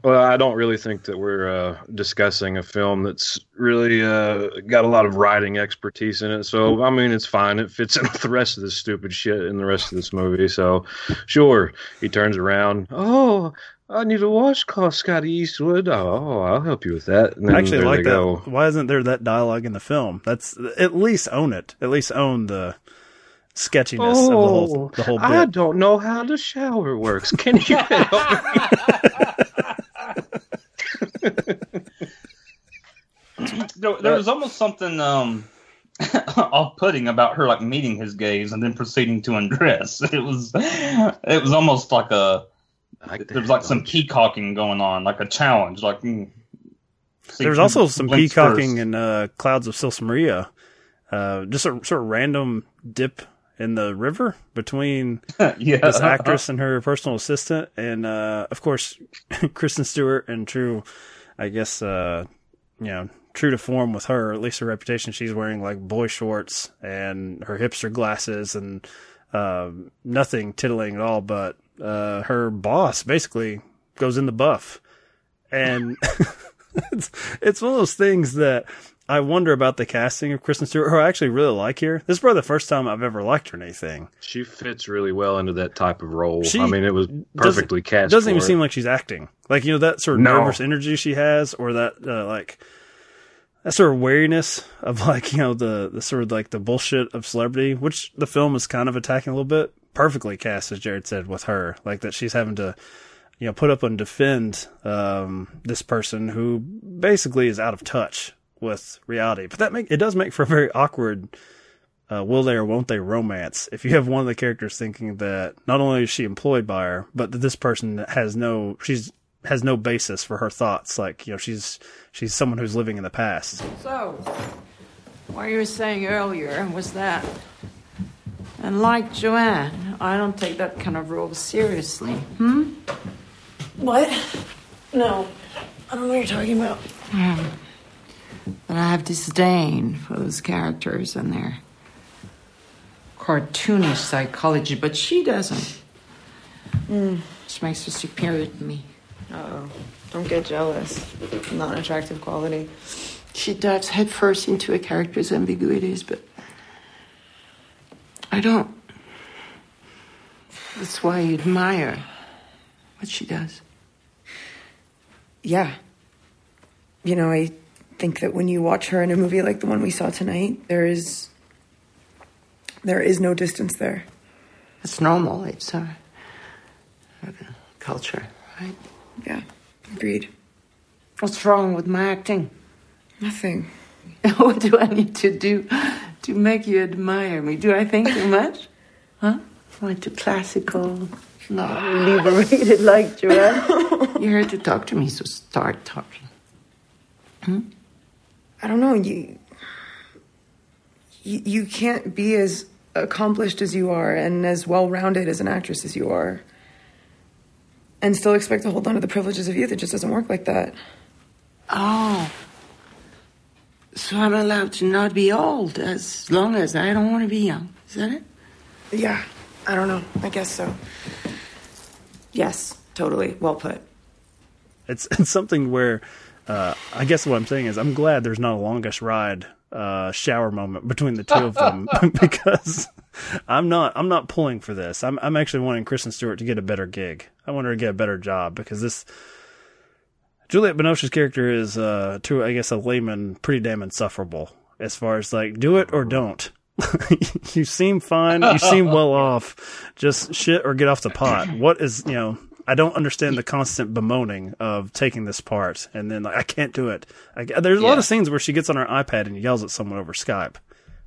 Well, 0.05 0.21
I 0.21 0.37
don't 0.37 0.57
really 0.57 0.77
think 0.77 1.05
that 1.05 1.17
we're 1.19 1.49
uh, 1.49 1.79
discussing 1.95 2.57
a 2.57 2.63
film 2.63 3.05
that's 3.05 3.39
really 3.57 4.03
uh, 4.03 4.49
got 4.67 4.85
a 4.85 4.89
lot 4.89 5.07
of 5.07 5.15
writing 5.17 5.59
expertise 5.59 6.23
in 6.23 6.31
it. 6.33 6.45
So, 6.45 6.83
I 6.83 6.91
mean, 6.91 7.13
it's 7.13 7.27
fine. 7.27 7.61
It 7.61 7.71
fits 7.71 7.97
in 7.97 8.03
with 8.13 8.21
the 8.21 8.29
rest 8.29 8.57
of 8.57 8.65
this 8.65 8.77
stupid 8.77 9.13
shit 9.13 9.43
in 9.43 9.59
the 9.59 9.65
rest 9.65 9.93
of 9.93 9.97
this 9.97 10.13
movie. 10.13 10.49
So, 10.49 10.85
sure, 11.27 11.73
he 12.01 12.09
turns 12.09 12.37
around. 12.37 12.89
Oh, 12.91 13.53
I 13.89 14.05
need 14.05 14.23
a 14.23 14.29
washcloth, 14.29 14.95
Scotty 14.95 15.31
Eastwood. 15.31 15.87
Oh, 15.89 16.41
I'll 16.41 16.63
help 16.63 16.85
you 16.85 16.95
with 16.95 17.07
that. 17.07 17.35
I 17.49 17.59
actually 17.59 17.83
like 17.83 17.99
that. 17.99 18.11
go. 18.11 18.37
Why 18.47 18.67
isn't 18.69 18.87
there 18.89 19.03
that 19.05 19.23
dialogue 19.23 19.67
in 19.67 19.73
the 19.73 19.81
film? 19.81 20.23
That's 20.25 20.57
at 20.79 20.97
least 20.97 21.29
own 21.31 21.53
it. 21.53 21.75
At 21.81 21.91
least 21.91 22.11
own 22.11 22.47
the 22.47 22.75
sketchiness 23.55 24.19
of 24.19 24.31
the 24.31 24.37
whole 24.37 24.89
the 24.97 25.03
whole 25.03 25.19
Oh, 25.21 25.25
I 25.25 25.45
don't 25.45 25.77
know 25.77 25.99
how 25.99 26.25
the 26.25 26.39
shower 26.39 26.97
works. 26.97 27.31
Can 27.33 27.59
you 27.59 27.77
help 27.77 28.13
me? 28.13 28.63
There, 33.77 33.97
there 34.01 34.15
was 34.15 34.29
almost 34.29 34.57
something 34.57 35.01
um, 35.01 35.45
off-putting 36.37 37.09
about 37.09 37.37
her 37.37 37.47
like 37.47 37.61
meeting 37.61 37.97
his 37.97 38.15
gaze 38.15 38.53
and 38.53 38.63
then 38.63 38.75
proceeding 38.75 39.23
to 39.23 39.37
undress. 39.37 40.01
It 40.13 40.21
was 40.21 40.53
it 40.55 41.43
was 41.43 41.53
almost 41.53 41.93
like 41.93 42.11
a 42.11 42.47
there 43.07 43.41
was 43.41 43.51
like 43.51 43.65
some 43.65 43.83
peacocking 43.83 44.55
going 44.55 44.81
on, 44.81 45.05
like 45.05 45.21
a 45.21 45.27
challenge. 45.27 45.83
Like 45.83 46.01
mm, 46.03 46.31
see 47.29 47.45
There's 47.45 47.59
also 47.59 47.87
some 47.87 48.09
peacocking 48.09 48.71
first. 48.73 48.83
in 48.83 48.95
uh, 48.95 49.29
Clouds 49.39 49.67
of 49.67 49.75
Silsa 49.75 50.03
Maria. 50.03 50.51
Uh, 51.11 51.45
just 51.47 51.67
a 51.67 51.81
sort 51.85 52.01
of 52.01 52.07
random 52.07 52.65
dip 52.91 53.23
in 53.63 53.77
the 53.77 53.95
river 53.95 54.35
between 54.55 55.21
yeah. 55.39 55.77
this 55.77 56.01
actress 56.01 56.49
and 56.49 56.59
her 56.59 56.81
personal 56.81 57.15
assistant, 57.15 57.69
and 57.77 58.05
uh, 58.05 58.49
of 58.51 58.61
course, 58.61 58.99
Kristen 59.55 59.85
Stewart 59.85 60.27
and 60.29 60.49
true, 60.49 60.83
I 61.39 61.49
guess, 61.49 61.81
uh, 61.81 62.25
you 62.81 62.89
know, 62.89 63.09
true 63.35 63.53
to 63.53 63.59
form 63.59 63.93
with 63.93 64.07
her, 64.07 64.33
at 64.33 64.41
least 64.41 64.59
her 64.59 64.67
reputation, 64.67 65.13
she's 65.13 65.33
wearing 65.33 65.63
like 65.63 65.79
boy 65.79 66.09
shorts 66.09 66.73
and 66.83 67.45
her 67.45 67.57
hipster 67.57 67.91
glasses 67.91 68.57
and 68.57 68.85
uh, 69.33 69.71
nothing 70.05 70.53
titillating 70.53 70.97
at 70.97 71.01
all. 71.01 71.21
But 71.21 71.57
uh, 71.81 72.23
her 72.23 72.51
boss 72.51 73.05
basically 73.05 73.61
goes 73.95 74.19
in 74.19 74.27
the 74.27 74.33
buff, 74.33 74.81
and 75.53 75.97
it's 76.93 77.13
it's 77.41 77.63
one 77.63 77.73
of 77.73 77.79
those 77.79 77.95
things 77.95 78.35
that. 78.35 78.65
I 79.13 79.21
wonder 79.21 79.53
about 79.53 79.77
the 79.77 79.85
casting 79.85 80.33
of 80.33 80.43
Kristen 80.43 80.67
Stewart, 80.67 80.89
who 80.89 80.97
I 80.97 81.07
actually 81.07 81.29
really 81.29 81.53
like 81.55 81.79
here. 81.79 82.03
This 82.07 82.17
is 82.17 82.21
probably 82.21 82.39
the 82.39 82.47
first 82.47 82.67
time 82.71 82.89
I've 82.89 83.03
ever 83.03 83.23
liked 83.23 83.51
her 83.51 83.59
in 83.59 83.63
anything. 83.63 84.09
She 84.21 84.43
fits 84.43 84.89
really 84.89 85.13
well 85.13 85.39
into 85.39 85.53
that 85.53 85.75
type 85.77 86.01
of 86.01 86.15
role. 86.15 86.43
She 86.45 86.59
I 86.59 86.67
mean, 86.67 86.83
it 86.83 86.95
was 86.95 87.09
perfectly 87.37 87.83
cast. 87.83 88.11
It 88.11 88.17
doesn't 88.17 88.31
even 88.31 88.43
it. 88.43 88.47
seem 88.47 88.59
like 88.59 88.73
she's 88.73 88.87
acting. 88.87 89.29
Like 89.51 89.67
you 89.67 89.73
know 89.73 89.79
that 89.81 90.01
sort 90.01 90.17
of 90.17 90.23
No. 90.23 90.39
nervous 90.41 90.63
energy 90.63 90.97
she 90.97 91.13
has, 91.13 91.53
or 91.53 91.75
that 91.75 91.97
uh, 92.07 92.25
like 92.27 92.57
that 93.65 93.73
sort 93.75 93.93
of 93.93 94.01
wariness 94.01 94.67
of 94.81 95.01
like 95.07 95.33
you 95.33 95.39
know 95.41 95.53
the 95.53 95.91
the 95.93 96.01
sort 96.01 96.23
of 96.23 96.33
like 96.33 96.49
the 96.49 96.59
bullshit 96.59 97.13
of 97.13 97.27
celebrity, 97.27 97.75
which 97.75 98.15
the 98.17 98.27
film 98.27 98.57
is 98.57 98.67
kind 98.67 98.89
of 98.89 98.97
attacking 98.97 99.31
a 99.35 99.37
little 99.37 99.45
bit. 99.45 99.75
Perfectly 99.93 100.39
cast, 100.39 100.73
as 100.73 100.79
Jared 100.79 101.07
said, 101.07 101.27
with 101.27 101.43
her, 101.43 101.77
like 101.85 102.01
that 102.01 102.15
she's 102.15 102.33
having 102.33 102.55
to 102.57 102.75
you 103.39 103.47
know 103.47 103.53
put 103.53 103.69
up 103.69 103.83
and 103.83 103.99
defend 103.99 104.69
um, 104.85 105.49
this 105.65 105.83
person 105.83 106.31
who 106.31 106.61
basically 106.61 107.49
is 107.49 107.61
out 107.61 107.75
of 107.75 107.85
touch 107.85 108.33
with 108.63 108.99
reality. 109.07 109.47
But 109.47 109.59
that 109.59 109.73
make 109.73 109.91
it 109.91 109.99
does 109.99 110.17
make 110.17 110.33
for 110.33 110.45
a 110.45 110.47
very 110.47 110.71
awkward 110.73 111.29
uh, 112.11 112.23
will 112.25 112.43
they 112.43 112.55
or 112.55 112.65
won't 112.65 112.89
they 112.89 112.99
romance 112.99 113.69
if 113.73 113.85
you 113.85 113.91
have 113.93 114.07
one 114.09 114.21
of 114.21 114.27
the 114.27 114.35
characters 114.35 114.77
thinking 114.79 115.17
that 115.17 115.55
not 115.67 115.81
only 115.81 116.03
is 116.03 116.11
she 116.11 116.25
employed 116.25 116.67
by 116.67 116.83
her 116.85 117.07
but 117.15 117.33
that 117.33 117.39
this 117.39 117.57
person 117.57 118.05
has 118.09 118.37
no 118.37 118.77
she's 118.83 119.13
has 119.45 119.65
no 119.65 119.77
basis 119.77 120.23
for 120.23 120.37
her 120.39 120.51
thoughts 120.51 120.99
like 120.99 121.27
you 121.27 121.33
know 121.33 121.39
she's 121.39 121.79
she's 122.13 122.35
someone 122.35 122.59
who's 122.59 122.77
living 122.77 122.97
in 122.99 123.03
the 123.03 123.11
past 123.11 123.63
So, 123.83 124.13
what 125.29 125.45
you 125.45 125.57
were 125.57 125.65
saying 125.65 126.05
earlier 126.07 126.69
was 126.75 126.93
that, 126.93 127.25
and 128.63 128.83
like 128.83 129.15
Joanne, 129.15 129.97
I 130.01 130.19
don't 130.19 130.37
take 130.37 130.59
that 130.59 130.79
kind 130.79 130.97
of 130.97 131.11
role 131.11 131.33
seriously. 131.33 132.13
Hmm? 132.37 132.75
What? 133.79 134.09
No. 134.93 135.27
I 135.91 135.95
don't 135.95 136.09
know 136.09 136.09
what 136.09 136.19
you're 136.19 136.27
talking 136.27 136.61
about. 136.61 136.79
But 138.67 138.77
I 138.77 138.91
have 138.91 139.05
disdain 139.05 139.95
for 139.95 140.15
those 140.15 140.41
characters 140.41 141.15
and 141.17 141.33
their 141.33 141.59
cartoonish 143.19 143.97
psychology, 143.97 144.75
but 144.75 144.97
she 144.97 145.23
doesn't. 145.23 145.81
Mm. 146.89 147.21
Which 147.45 147.63
makes 147.63 147.85
her 147.85 147.91
superior 147.91 148.47
to 148.47 148.65
me. 148.65 148.85
Uh-oh. 149.31 149.71
Don't 150.11 150.29
get 150.29 150.45
jealous. 150.45 151.07
Not 151.53 151.73
an 151.73 151.79
attractive 151.79 152.21
quality. 152.21 152.69
She 153.33 153.55
dives 153.55 153.89
headfirst 153.89 154.49
into 154.49 154.75
a 154.75 154.79
character's 154.79 155.33
ambiguities, 155.33 156.03
but 156.03 156.21
I 158.31 158.41
don't. 158.41 158.75
That's 160.77 161.03
why 161.03 161.19
I 161.19 161.35
admire 161.35 162.03
what 162.99 163.09
she 163.09 163.25
does. 163.25 163.61
Yeah. 165.43 165.75
You 167.05 167.17
know, 167.17 167.31
I 167.31 167.53
think 168.03 168.19
that 168.19 168.35
when 168.35 168.49
you 168.49 168.61
watch 168.61 168.89
her 168.89 169.01
in 169.01 169.13
a 169.13 169.17
movie 169.17 169.43
like 169.43 169.61
the 169.61 169.67
one 169.69 169.81
we 169.81 169.89
saw 169.89 170.11
tonight, 170.11 170.67
there 170.67 170.85
is 170.85 171.29
there 172.83 173.01
is 173.01 173.21
no 173.21 173.33
distance 173.33 173.77
there. 173.77 174.03
It's 174.83 175.01
normal. 175.01 175.45
It's 175.45 175.73
our, 175.73 175.97
our 177.23 177.33
culture, 177.79 178.27
right? 178.61 178.75
Yeah. 179.25 179.43
Agreed. 179.95 180.29
What's 181.21 181.45
wrong 181.45 181.75
with 181.75 181.87
my 181.87 182.11
acting? 182.11 182.51
Nothing. 183.21 183.71
what 184.37 184.59
do 184.59 184.77
I 184.77 184.87
need 184.87 185.15
to 185.23 185.31
do 185.39 185.69
to 186.23 186.35
make 186.35 186.67
you 186.67 186.83
admire 186.83 187.41
me? 187.41 187.55
Do 187.55 187.73
I 187.73 187.85
think 187.85 188.09
too 188.09 188.27
much? 188.27 188.69
Huh? 189.23 189.39
I 189.81 189.95
too 189.95 190.11
classical? 190.11 191.09
Not 191.49 191.81
liberated 192.09 192.81
like 192.81 193.19
Joanne? 193.19 193.63
You're 194.21 194.41
here 194.41 194.45
to 194.47 194.59
talk 194.59 194.89
to 194.89 194.97
me, 194.97 195.09
so 195.09 195.25
start 195.25 195.85
talking. 195.85 196.27
Hmm? 197.45 197.61
I 198.63 198.69
don't 198.69 198.81
know, 198.81 198.95
you 198.95 199.39
you, 201.23 201.43
you 201.45 201.67
can't 201.67 202.15
be 202.15 202.35
as 202.35 202.67
accomplished 202.95 203.63
as 203.63 203.75
you 203.75 203.91
are 203.91 204.15
and 204.15 204.45
as 204.45 204.67
well-rounded 204.67 205.29
as 205.29 205.41
an 205.41 205.49
actress 205.49 205.85
as 205.85 205.97
you 205.97 206.11
are 206.11 206.41
and 208.03 208.17
still 208.17 208.35
expect 208.35 208.65
to 208.65 208.71
hold 208.71 208.87
on 208.89 208.95
to 208.95 209.01
the 209.01 209.09
privileges 209.09 209.49
of 209.49 209.57
youth. 209.57 209.71
It 209.71 209.77
just 209.77 209.93
doesn't 209.93 210.11
work 210.11 210.29
like 210.29 210.45
that. 210.47 210.75
Oh. 211.71 212.31
So 213.95 214.17
I'm 214.17 214.35
allowed 214.35 214.73
to 214.75 214.85
not 214.85 215.15
be 215.15 215.31
old 215.31 215.79
as 215.79 216.31
long 216.31 216.57
as 216.57 216.75
I 216.75 216.93
don't 216.93 217.13
want 217.13 217.23
to 217.23 217.29
be 217.29 217.47
young. 217.47 217.73
Is 217.89 217.95
that 217.95 218.11
it? 218.11 218.23
Yeah, 218.91 219.23
I 219.67 219.75
don't 219.75 219.89
know. 219.89 220.03
I 220.23 220.29
guess 220.29 220.51
so. 220.51 220.75
Yes, 222.33 222.77
totally. 222.95 223.37
Well 223.39 223.55
put. 223.55 223.81
it's 224.89 225.07
it's 225.19 225.31
something 225.31 225.71
where 225.71 226.01
uh, 226.49 226.75
I 226.95 227.05
guess 227.05 227.27
what 227.27 227.37
I'm 227.37 227.47
saying 227.47 227.67
is 227.67 227.79
I'm 227.79 227.95
glad 227.95 228.25
there's 228.25 228.39
not 228.39 228.55
a 228.55 228.57
longest 228.57 229.03
ride 229.03 229.47
uh, 229.71 230.13
shower 230.13 230.51
moment 230.51 230.87
between 230.87 231.15
the 231.15 231.25
two 231.25 231.35
of 231.35 231.55
them 231.55 231.89
because 232.21 232.89
I'm 233.49 233.69
not 233.69 233.93
I'm 233.97 234.09
not 234.09 234.29
pulling 234.29 234.61
for 234.61 234.75
this. 234.75 235.03
I'm 235.03 235.19
I'm 235.23 235.37
actually 235.37 235.61
wanting 235.61 235.85
Kristen 235.85 236.13
Stewart 236.13 236.39
to 236.39 236.45
get 236.45 236.59
a 236.59 236.63
better 236.63 236.87
gig. 236.87 237.27
I 237.47 237.51
want 237.53 237.67
her 237.67 237.73
to 237.73 237.77
get 237.77 237.91
a 237.91 237.95
better 237.95 238.19
job 238.19 238.55
because 238.55 238.81
this 238.81 239.05
Juliette 240.49 240.77
Binoche's 240.77 241.11
character 241.11 241.51
is 241.51 241.79
uh, 241.79 242.19
to 242.25 242.45
I 242.45 242.53
guess 242.53 242.71
a 242.71 242.77
layman 242.77 243.37
pretty 243.37 243.61
damn 243.61 243.83
insufferable 243.83 244.51
as 244.79 244.97
far 244.97 245.19
as 245.19 245.33
like 245.33 245.59
do 245.59 245.79
it 245.79 245.91
or 245.93 246.05
don't. 246.05 246.51
you 247.53 247.65
seem 247.65 248.01
fine. 248.01 248.43
You 248.43 248.59
seem 248.59 248.87
well 248.87 249.13
off. 249.13 249.93
Just 249.95 250.35
shit 250.35 250.63
or 250.65 250.75
get 250.75 250.89
off 250.89 251.03
the 251.03 251.11
pot. 251.11 251.51
What 251.53 251.81
is 251.81 252.03
you 252.07 252.15
know? 252.15 252.39
I 252.67 252.75
don't 252.75 252.95
understand 252.95 253.37
the 253.37 253.43
constant 253.43 253.93
bemoaning 253.93 254.55
of 254.61 254.93
taking 254.93 255.25
this 255.25 255.41
part, 255.41 255.89
and 255.93 256.11
then 256.11 256.23
like 256.23 256.37
I 256.37 256.43
can't 256.43 256.73
do 256.73 256.89
it. 256.91 257.07
I, 257.37 257.45
there's 257.45 257.81
a 257.81 257.87
lot 257.87 257.99
of 257.99 258.05
scenes 258.05 258.31
where 258.31 258.39
she 258.39 258.53
gets 258.53 258.71
on 258.71 258.77
her 258.77 258.87
iPad 258.87 259.27
and 259.27 259.37
yells 259.37 259.63
at 259.63 259.71
someone 259.71 259.99
over 259.99 260.13
Skype, 260.13 260.57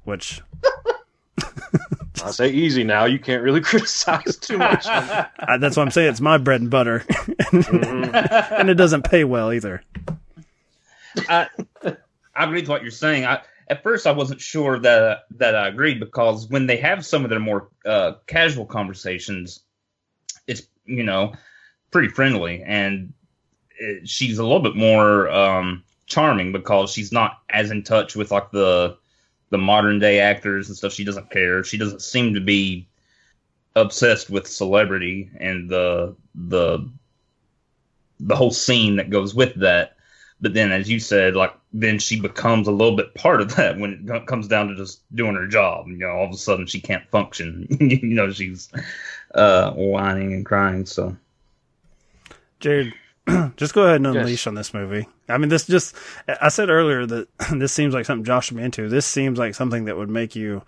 which 0.03 0.41
I 2.23 2.31
say 2.31 2.49
easy 2.49 2.83
now. 2.83 3.05
You 3.05 3.19
can't 3.19 3.43
really 3.43 3.61
criticize 3.61 4.37
too 4.37 4.57
much. 4.57 4.85
I, 4.87 5.57
that's 5.59 5.77
what 5.77 5.83
I'm 5.83 5.91
saying. 5.91 6.09
It's 6.09 6.21
my 6.21 6.37
bread 6.37 6.61
and 6.61 6.69
butter, 6.69 7.03
and 7.51 8.69
it 8.69 8.75
doesn't 8.75 9.03
pay 9.03 9.23
well 9.23 9.51
either. 9.53 9.83
I, 11.29 11.47
I 11.83 12.43
agree 12.43 12.61
with 12.61 12.69
what 12.69 12.81
you're 12.81 12.91
saying. 12.91 13.25
I, 13.25 13.41
at 13.67 13.83
first, 13.83 14.05
I 14.05 14.11
wasn't 14.11 14.41
sure 14.41 14.79
that 14.79 15.25
that 15.37 15.55
I 15.55 15.67
agreed 15.67 15.99
because 15.99 16.47
when 16.47 16.67
they 16.67 16.77
have 16.77 17.05
some 17.05 17.23
of 17.23 17.29
their 17.29 17.39
more 17.39 17.69
uh, 17.85 18.13
casual 18.27 18.65
conversations, 18.65 19.61
it's 20.47 20.63
you 20.85 21.03
know 21.03 21.33
pretty 21.95 22.09
friendly, 22.09 22.61
and 22.61 23.13
it, 23.79 24.09
she's 24.09 24.37
a 24.37 24.43
little 24.43 24.59
bit 24.59 24.75
more 24.75 25.29
um, 25.29 25.81
charming 26.07 26.51
because 26.51 26.91
she's 26.91 27.13
not 27.13 27.39
as 27.49 27.71
in 27.71 27.83
touch 27.83 28.17
with 28.17 28.31
like 28.31 28.51
the 28.51 28.97
the 29.49 29.57
modern 29.57 29.97
day 29.97 30.19
actors 30.19 30.67
and 30.67 30.75
stuff. 30.75 30.91
She 30.91 31.05
doesn't 31.05 31.31
care. 31.31 31.63
She 31.63 31.77
doesn't 31.77 32.01
seem 32.01 32.33
to 32.33 32.41
be 32.41 32.85
obsessed 33.77 34.29
with 34.29 34.45
celebrity 34.45 35.31
and 35.39 35.69
the 35.69 36.17
the 36.35 36.85
the 38.19 38.35
whole 38.35 38.51
scene 38.51 38.97
that 38.97 39.09
goes 39.09 39.33
with 39.33 39.55
that. 39.61 39.95
But 40.41 40.53
then, 40.53 40.73
as 40.73 40.89
you 40.89 40.99
said, 40.99 41.37
like 41.37 41.53
then 41.71 41.97
she 41.97 42.19
becomes 42.19 42.67
a 42.67 42.73
little 42.73 42.97
bit 42.97 43.15
part 43.15 43.39
of 43.39 43.55
that 43.55 43.79
when 43.79 44.05
it 44.13 44.27
comes 44.27 44.49
down 44.49 44.67
to 44.67 44.75
just 44.75 45.01
doing 45.15 45.35
her 45.35 45.47
job. 45.47 45.87
You 45.87 45.95
know, 45.95 46.09
all 46.09 46.25
of 46.25 46.33
a 46.33 46.37
sudden 46.37 46.65
she 46.65 46.81
can't 46.81 47.09
function. 47.09 47.67
you 47.79 48.15
know, 48.15 48.31
she's 48.31 48.69
uh, 49.33 49.71
whining 49.71 50.33
and 50.33 50.45
crying. 50.45 50.85
So 50.85 51.15
Jared, 52.65 52.93
just 53.57 53.75
go 53.75 53.83
ahead 53.83 53.97
and 53.97 54.05
Yes. 54.05 54.15
unleash 54.15 54.47
on 54.47 54.55
this 54.55 54.73
movie. 54.73 55.07
I 55.29 55.37
mean, 55.37 55.49
this 55.49 55.67
just, 55.67 55.95
I 56.27 56.49
said 56.49 56.71
earlier 56.71 57.05
that 57.05 57.27
this 57.53 57.71
seems 57.71 57.93
like 57.93 58.05
something 58.05 58.25
Josh 58.25 58.51
would 58.51 58.57
be 58.57 58.63
into. 58.63 58.89
This 58.89 59.05
seems 59.05 59.37
like 59.37 59.53
something 59.53 59.85
that 59.85 59.97
would 59.97 60.09
make 60.09 60.35
you 60.35 60.63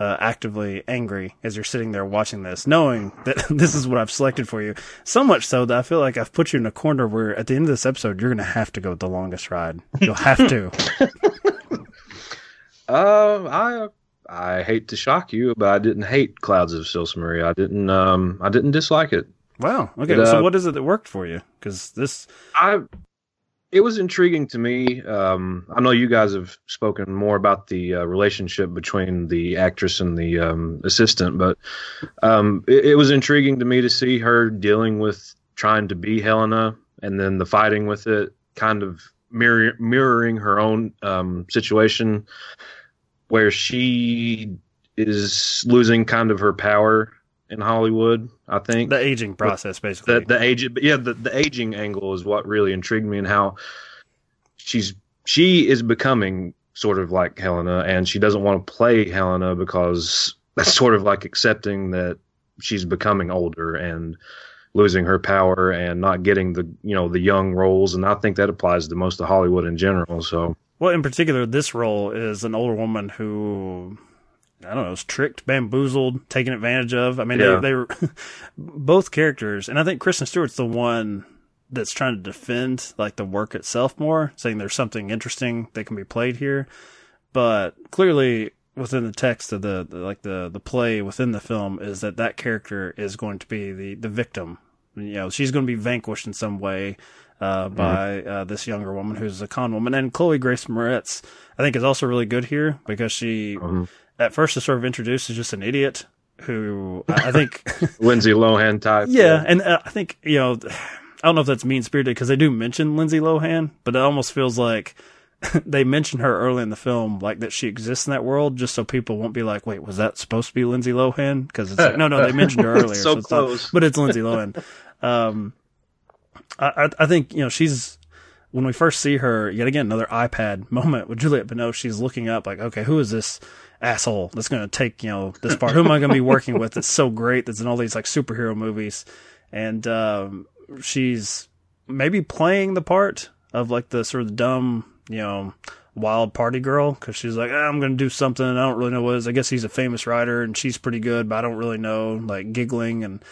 uh, 0.00 0.16
actively 0.18 0.82
angry 0.88 1.36
as 1.44 1.54
you're 1.56 1.62
sitting 1.64 1.92
there 1.92 2.04
watching 2.04 2.42
this, 2.42 2.66
knowing 2.66 3.12
that 3.26 3.46
this 3.50 3.76
is 3.76 3.86
what 3.86 3.98
I've 3.98 4.10
selected 4.10 4.48
for 4.48 4.60
you. 4.60 4.74
So 5.04 5.22
much 5.22 5.46
so 5.46 5.64
that 5.66 5.78
I 5.78 5.82
feel 5.82 6.00
like 6.00 6.16
I've 6.16 6.32
put 6.32 6.52
you 6.52 6.58
in 6.58 6.66
a 6.66 6.72
corner 6.72 7.06
where 7.06 7.36
at 7.36 7.46
the 7.46 7.54
end 7.54 7.66
of 7.66 7.68
this 7.70 7.86
episode, 7.86 8.20
you're 8.20 8.30
going 8.30 8.38
to 8.38 8.42
have 8.44 8.72
to 8.72 8.80
go 8.80 8.90
with 8.90 8.98
the 8.98 9.08
longest 9.08 9.52
ride. 9.52 9.78
You'll 10.00 10.14
have 10.14 10.38
to. 10.48 10.72
Uh, 12.88 13.44
I 13.48 13.88
I 14.28 14.62
hate 14.64 14.88
to 14.88 14.96
shock 14.96 15.32
you, 15.32 15.54
but 15.56 15.68
I 15.68 15.78
didn't 15.78 16.02
hate 16.02 16.40
Clouds 16.40 16.72
of 16.72 16.84
Silsa 16.86 17.18
Maria. 17.18 17.48
I 17.48 17.52
didn't 17.52 17.88
um 17.88 18.40
I 18.42 18.48
didn't 18.48 18.72
dislike 18.72 19.12
it. 19.12 19.28
Wow. 19.60 19.90
Okay. 19.98 20.14
It, 20.14 20.26
so 20.26 20.38
uh, 20.38 20.42
what 20.42 20.54
is 20.54 20.66
it 20.66 20.74
that 20.74 20.82
worked 20.82 21.08
for 21.08 21.26
you? 21.26 21.40
Because 21.58 21.92
this, 21.92 22.26
I 22.54 22.80
it 23.72 23.80
was 23.80 23.98
intriguing 23.98 24.46
to 24.48 24.58
me. 24.58 25.02
Um, 25.02 25.66
I 25.74 25.80
know 25.80 25.90
you 25.90 26.08
guys 26.08 26.34
have 26.34 26.56
spoken 26.66 27.12
more 27.12 27.36
about 27.36 27.66
the 27.66 27.96
uh, 27.96 28.04
relationship 28.04 28.72
between 28.72 29.28
the 29.28 29.56
actress 29.56 30.00
and 30.00 30.16
the 30.16 30.38
um, 30.38 30.80
assistant, 30.84 31.36
but 31.36 31.58
um, 32.22 32.64
it, 32.68 32.84
it, 32.86 32.94
was 32.94 33.10
intriguing 33.10 33.58
to 33.58 33.64
me 33.64 33.80
to 33.80 33.90
see 33.90 34.18
her 34.18 34.50
dealing 34.50 34.98
with 35.00 35.34
trying 35.56 35.88
to 35.88 35.94
be 35.94 36.20
Helena 36.20 36.76
and 37.02 37.18
then 37.18 37.38
the 37.38 37.46
fighting 37.46 37.86
with 37.86 38.06
it, 38.06 38.32
kind 38.54 38.82
of 38.82 39.02
mirror, 39.30 39.74
mirroring 39.78 40.36
her 40.36 40.60
own 40.60 40.92
um, 41.02 41.44
situation 41.50 42.26
where 43.28 43.50
she 43.50 44.56
is 44.96 45.64
losing 45.66 46.04
kind 46.04 46.30
of 46.30 46.38
her 46.38 46.52
power 46.52 47.12
in 47.50 47.60
Hollywood. 47.60 48.28
I 48.48 48.58
think 48.58 48.90
the 48.90 48.98
aging 48.98 49.34
process, 49.34 49.78
basically. 49.78 50.20
The, 50.20 50.26
the 50.26 50.42
age, 50.42 50.68
yeah, 50.80 50.96
the, 50.96 51.14
the 51.14 51.36
aging 51.36 51.74
angle 51.74 52.14
is 52.14 52.24
what 52.24 52.46
really 52.46 52.72
intrigued 52.72 53.06
me, 53.06 53.18
and 53.18 53.26
how 53.26 53.56
she's 54.56 54.94
she 55.26 55.68
is 55.68 55.82
becoming 55.82 56.54
sort 56.74 56.98
of 56.98 57.10
like 57.10 57.38
Helena, 57.38 57.80
and 57.80 58.08
she 58.08 58.18
doesn't 58.18 58.42
want 58.42 58.66
to 58.66 58.72
play 58.72 59.08
Helena 59.08 59.54
because 59.54 60.34
that's 60.56 60.74
sort 60.74 60.94
of 60.94 61.02
like 61.02 61.24
accepting 61.24 61.90
that 61.92 62.18
she's 62.60 62.84
becoming 62.84 63.30
older 63.30 63.74
and 63.74 64.16
losing 64.74 65.04
her 65.04 65.18
power 65.18 65.70
and 65.70 66.00
not 66.00 66.22
getting 66.22 66.52
the 66.52 66.66
you 66.82 66.94
know 66.94 67.08
the 67.08 67.20
young 67.20 67.52
roles, 67.52 67.94
and 67.94 68.04
I 68.04 68.14
think 68.16 68.36
that 68.36 68.48
applies 68.48 68.88
to 68.88 68.94
most 68.94 69.20
of 69.20 69.28
Hollywood 69.28 69.64
in 69.64 69.76
general. 69.76 70.22
So, 70.22 70.56
well, 70.78 70.92
in 70.92 71.02
particular, 71.02 71.46
this 71.46 71.74
role 71.74 72.10
is 72.10 72.44
an 72.44 72.54
older 72.54 72.74
woman 72.74 73.08
who 73.08 73.98
I 74.66 74.74
don't 74.74 74.84
know, 74.84 74.90
was 74.90 75.04
tricked, 75.04 75.46
bamboozled, 75.46 76.28
taken 76.28 76.52
advantage 76.52 76.94
of. 76.94 77.20
I 77.20 77.24
mean, 77.24 77.40
yeah. 77.40 77.56
they, 77.56 77.68
they 77.68 77.72
were 77.74 77.88
both 78.58 79.10
characters, 79.10 79.68
and 79.68 79.78
I 79.78 79.84
think 79.84 80.00
Kristen 80.00 80.26
Stewart's 80.26 80.56
the 80.56 80.66
one 80.66 81.24
that's 81.70 81.92
trying 81.92 82.14
to 82.14 82.22
defend 82.22 82.92
like 82.96 83.16
the 83.16 83.24
work 83.24 83.54
itself 83.54 83.98
more, 83.98 84.32
saying 84.36 84.58
there's 84.58 84.74
something 84.74 85.10
interesting 85.10 85.68
that 85.74 85.84
can 85.84 85.96
be 85.96 86.04
played 86.04 86.36
here. 86.36 86.66
But 87.32 87.74
clearly, 87.90 88.52
within 88.76 89.04
the 89.04 89.12
text 89.12 89.52
of 89.52 89.62
the, 89.62 89.86
the 89.88 89.98
like 89.98 90.22
the 90.22 90.48
the 90.52 90.60
play 90.60 91.02
within 91.02 91.32
the 91.32 91.40
film 91.40 91.80
is 91.80 92.00
that 92.02 92.16
that 92.16 92.36
character 92.36 92.94
is 92.96 93.16
going 93.16 93.38
to 93.40 93.46
be 93.46 93.72
the 93.72 93.94
the 93.94 94.08
victim. 94.08 94.58
You 94.94 95.14
know, 95.14 95.30
she's 95.30 95.50
going 95.50 95.66
to 95.66 95.70
be 95.70 95.74
vanquished 95.74 96.26
in 96.26 96.32
some 96.32 96.58
way 96.58 96.96
uh, 97.40 97.66
mm-hmm. 97.66 97.74
by 97.74 98.22
uh, 98.22 98.44
this 98.44 98.66
younger 98.66 98.92
woman 98.92 99.16
who's 99.16 99.42
a 99.42 99.48
con 99.48 99.72
woman. 99.72 99.94
And 99.94 100.12
Chloe 100.12 100.38
Grace 100.38 100.66
Moretz, 100.66 101.22
I 101.58 101.62
think, 101.62 101.76
is 101.76 101.84
also 101.84 102.06
really 102.06 102.26
good 102.26 102.46
here 102.46 102.78
because 102.86 103.12
she. 103.12 103.56
Mm-hmm 103.56 103.84
at 104.18 104.32
first 104.32 104.56
is 104.56 104.64
sort 104.64 104.78
of 104.78 104.84
introduced 104.84 105.30
as 105.30 105.36
just 105.36 105.52
an 105.52 105.62
idiot 105.62 106.06
who 106.42 107.04
I 107.08 107.32
think 107.32 107.62
Lindsay 108.00 108.32
Lohan 108.32 108.80
type. 108.80 109.08
Yeah, 109.10 109.42
and 109.46 109.62
uh, 109.62 109.80
I 109.84 109.90
think 109.90 110.18
you 110.22 110.38
know 110.38 110.58
I 110.62 111.28
don't 111.28 111.34
know 111.34 111.40
if 111.40 111.46
that's 111.46 111.64
mean 111.64 111.82
spirited 111.82 112.14
because 112.14 112.28
they 112.28 112.36
do 112.36 112.50
mention 112.50 112.96
Lindsay 112.96 113.20
Lohan, 113.20 113.70
but 113.84 113.96
it 113.96 114.02
almost 114.02 114.32
feels 114.32 114.58
like 114.58 114.94
they 115.66 115.84
mention 115.84 116.20
her 116.20 116.40
early 116.40 116.62
in 116.62 116.70
the 116.70 116.76
film, 116.76 117.18
like 117.20 117.40
that 117.40 117.52
she 117.52 117.68
exists 117.68 118.06
in 118.06 118.10
that 118.10 118.24
world, 118.24 118.56
just 118.56 118.74
so 118.74 118.84
people 118.84 119.18
won't 119.18 119.32
be 119.32 119.42
like, 119.42 119.66
"Wait, 119.66 119.82
was 119.82 119.96
that 119.96 120.18
supposed 120.18 120.48
to 120.48 120.54
be 120.54 120.64
Lindsay 120.64 120.92
Lohan?" 120.92 121.46
Because 121.46 121.72
it's 121.72 121.80
like, 121.80 121.96
no, 121.96 122.08
no, 122.08 122.24
they 122.24 122.32
mentioned 122.32 122.64
her 122.64 122.74
earlier, 122.74 122.94
so, 122.94 123.20
so 123.20 123.22
close, 123.22 123.64
not, 123.64 123.72
but 123.72 123.84
it's 123.84 123.96
Lindsay 123.96 124.20
Lohan. 124.20 124.62
Um, 125.02 125.52
I, 126.58 126.88
I 126.98 127.06
think 127.06 127.32
you 127.32 127.40
know 127.40 127.48
she's 127.48 127.98
when 128.50 128.64
we 128.64 128.72
first 128.72 129.00
see 129.00 129.18
her 129.18 129.50
yet 129.50 129.66
again 129.66 129.86
another 129.86 130.06
iPad 130.06 130.70
moment 130.70 131.08
with 131.08 131.18
Juliette 131.18 131.46
Binoche. 131.46 131.74
She's 131.74 132.00
looking 132.00 132.28
up 132.28 132.46
like, 132.46 132.58
okay, 132.58 132.84
who 132.84 132.98
is 132.98 133.10
this? 133.10 133.40
asshole 133.82 134.30
that's 134.32 134.48
going 134.48 134.62
to 134.62 134.68
take 134.68 135.02
you 135.02 135.10
know 135.10 135.34
this 135.42 135.56
part. 135.56 135.72
Who 135.72 135.80
am 135.80 135.90
I 135.90 135.98
going 135.98 136.08
to 136.08 136.14
be 136.14 136.20
working 136.20 136.58
with? 136.58 136.72
That's 136.72 136.86
so 136.86 137.10
great. 137.10 137.46
That's 137.46 137.60
in 137.60 137.66
all 137.66 137.76
these 137.76 137.94
like 137.94 138.06
superhero 138.06 138.56
movies, 138.56 139.04
and 139.52 139.86
um, 139.86 140.46
she's 140.80 141.48
maybe 141.86 142.22
playing 142.22 142.74
the 142.74 142.82
part 142.82 143.30
of 143.52 143.70
like 143.70 143.90
the 143.90 144.04
sort 144.04 144.22
of 144.22 144.36
dumb, 144.36 144.84
you 145.08 145.18
know, 145.18 145.54
wild 145.94 146.34
party 146.34 146.60
girl 146.60 146.92
because 146.92 147.16
she's 147.16 147.36
like, 147.36 147.50
ah, 147.50 147.68
I'm 147.68 147.80
going 147.80 147.92
to 147.92 147.96
do 147.96 148.08
something. 148.08 148.44
I 148.44 148.54
don't 148.54 148.78
really 148.78 148.90
know 148.90 149.02
what 149.02 149.14
it 149.14 149.18
is. 149.18 149.28
I 149.28 149.32
guess 149.32 149.48
he's 149.48 149.64
a 149.64 149.68
famous 149.68 150.06
writer 150.06 150.42
and 150.42 150.56
she's 150.56 150.78
pretty 150.78 151.00
good, 151.00 151.28
but 151.28 151.36
I 151.36 151.40
don't 151.42 151.56
really 151.56 151.78
know. 151.78 152.14
Like 152.14 152.52
giggling 152.52 153.04
and 153.04 153.24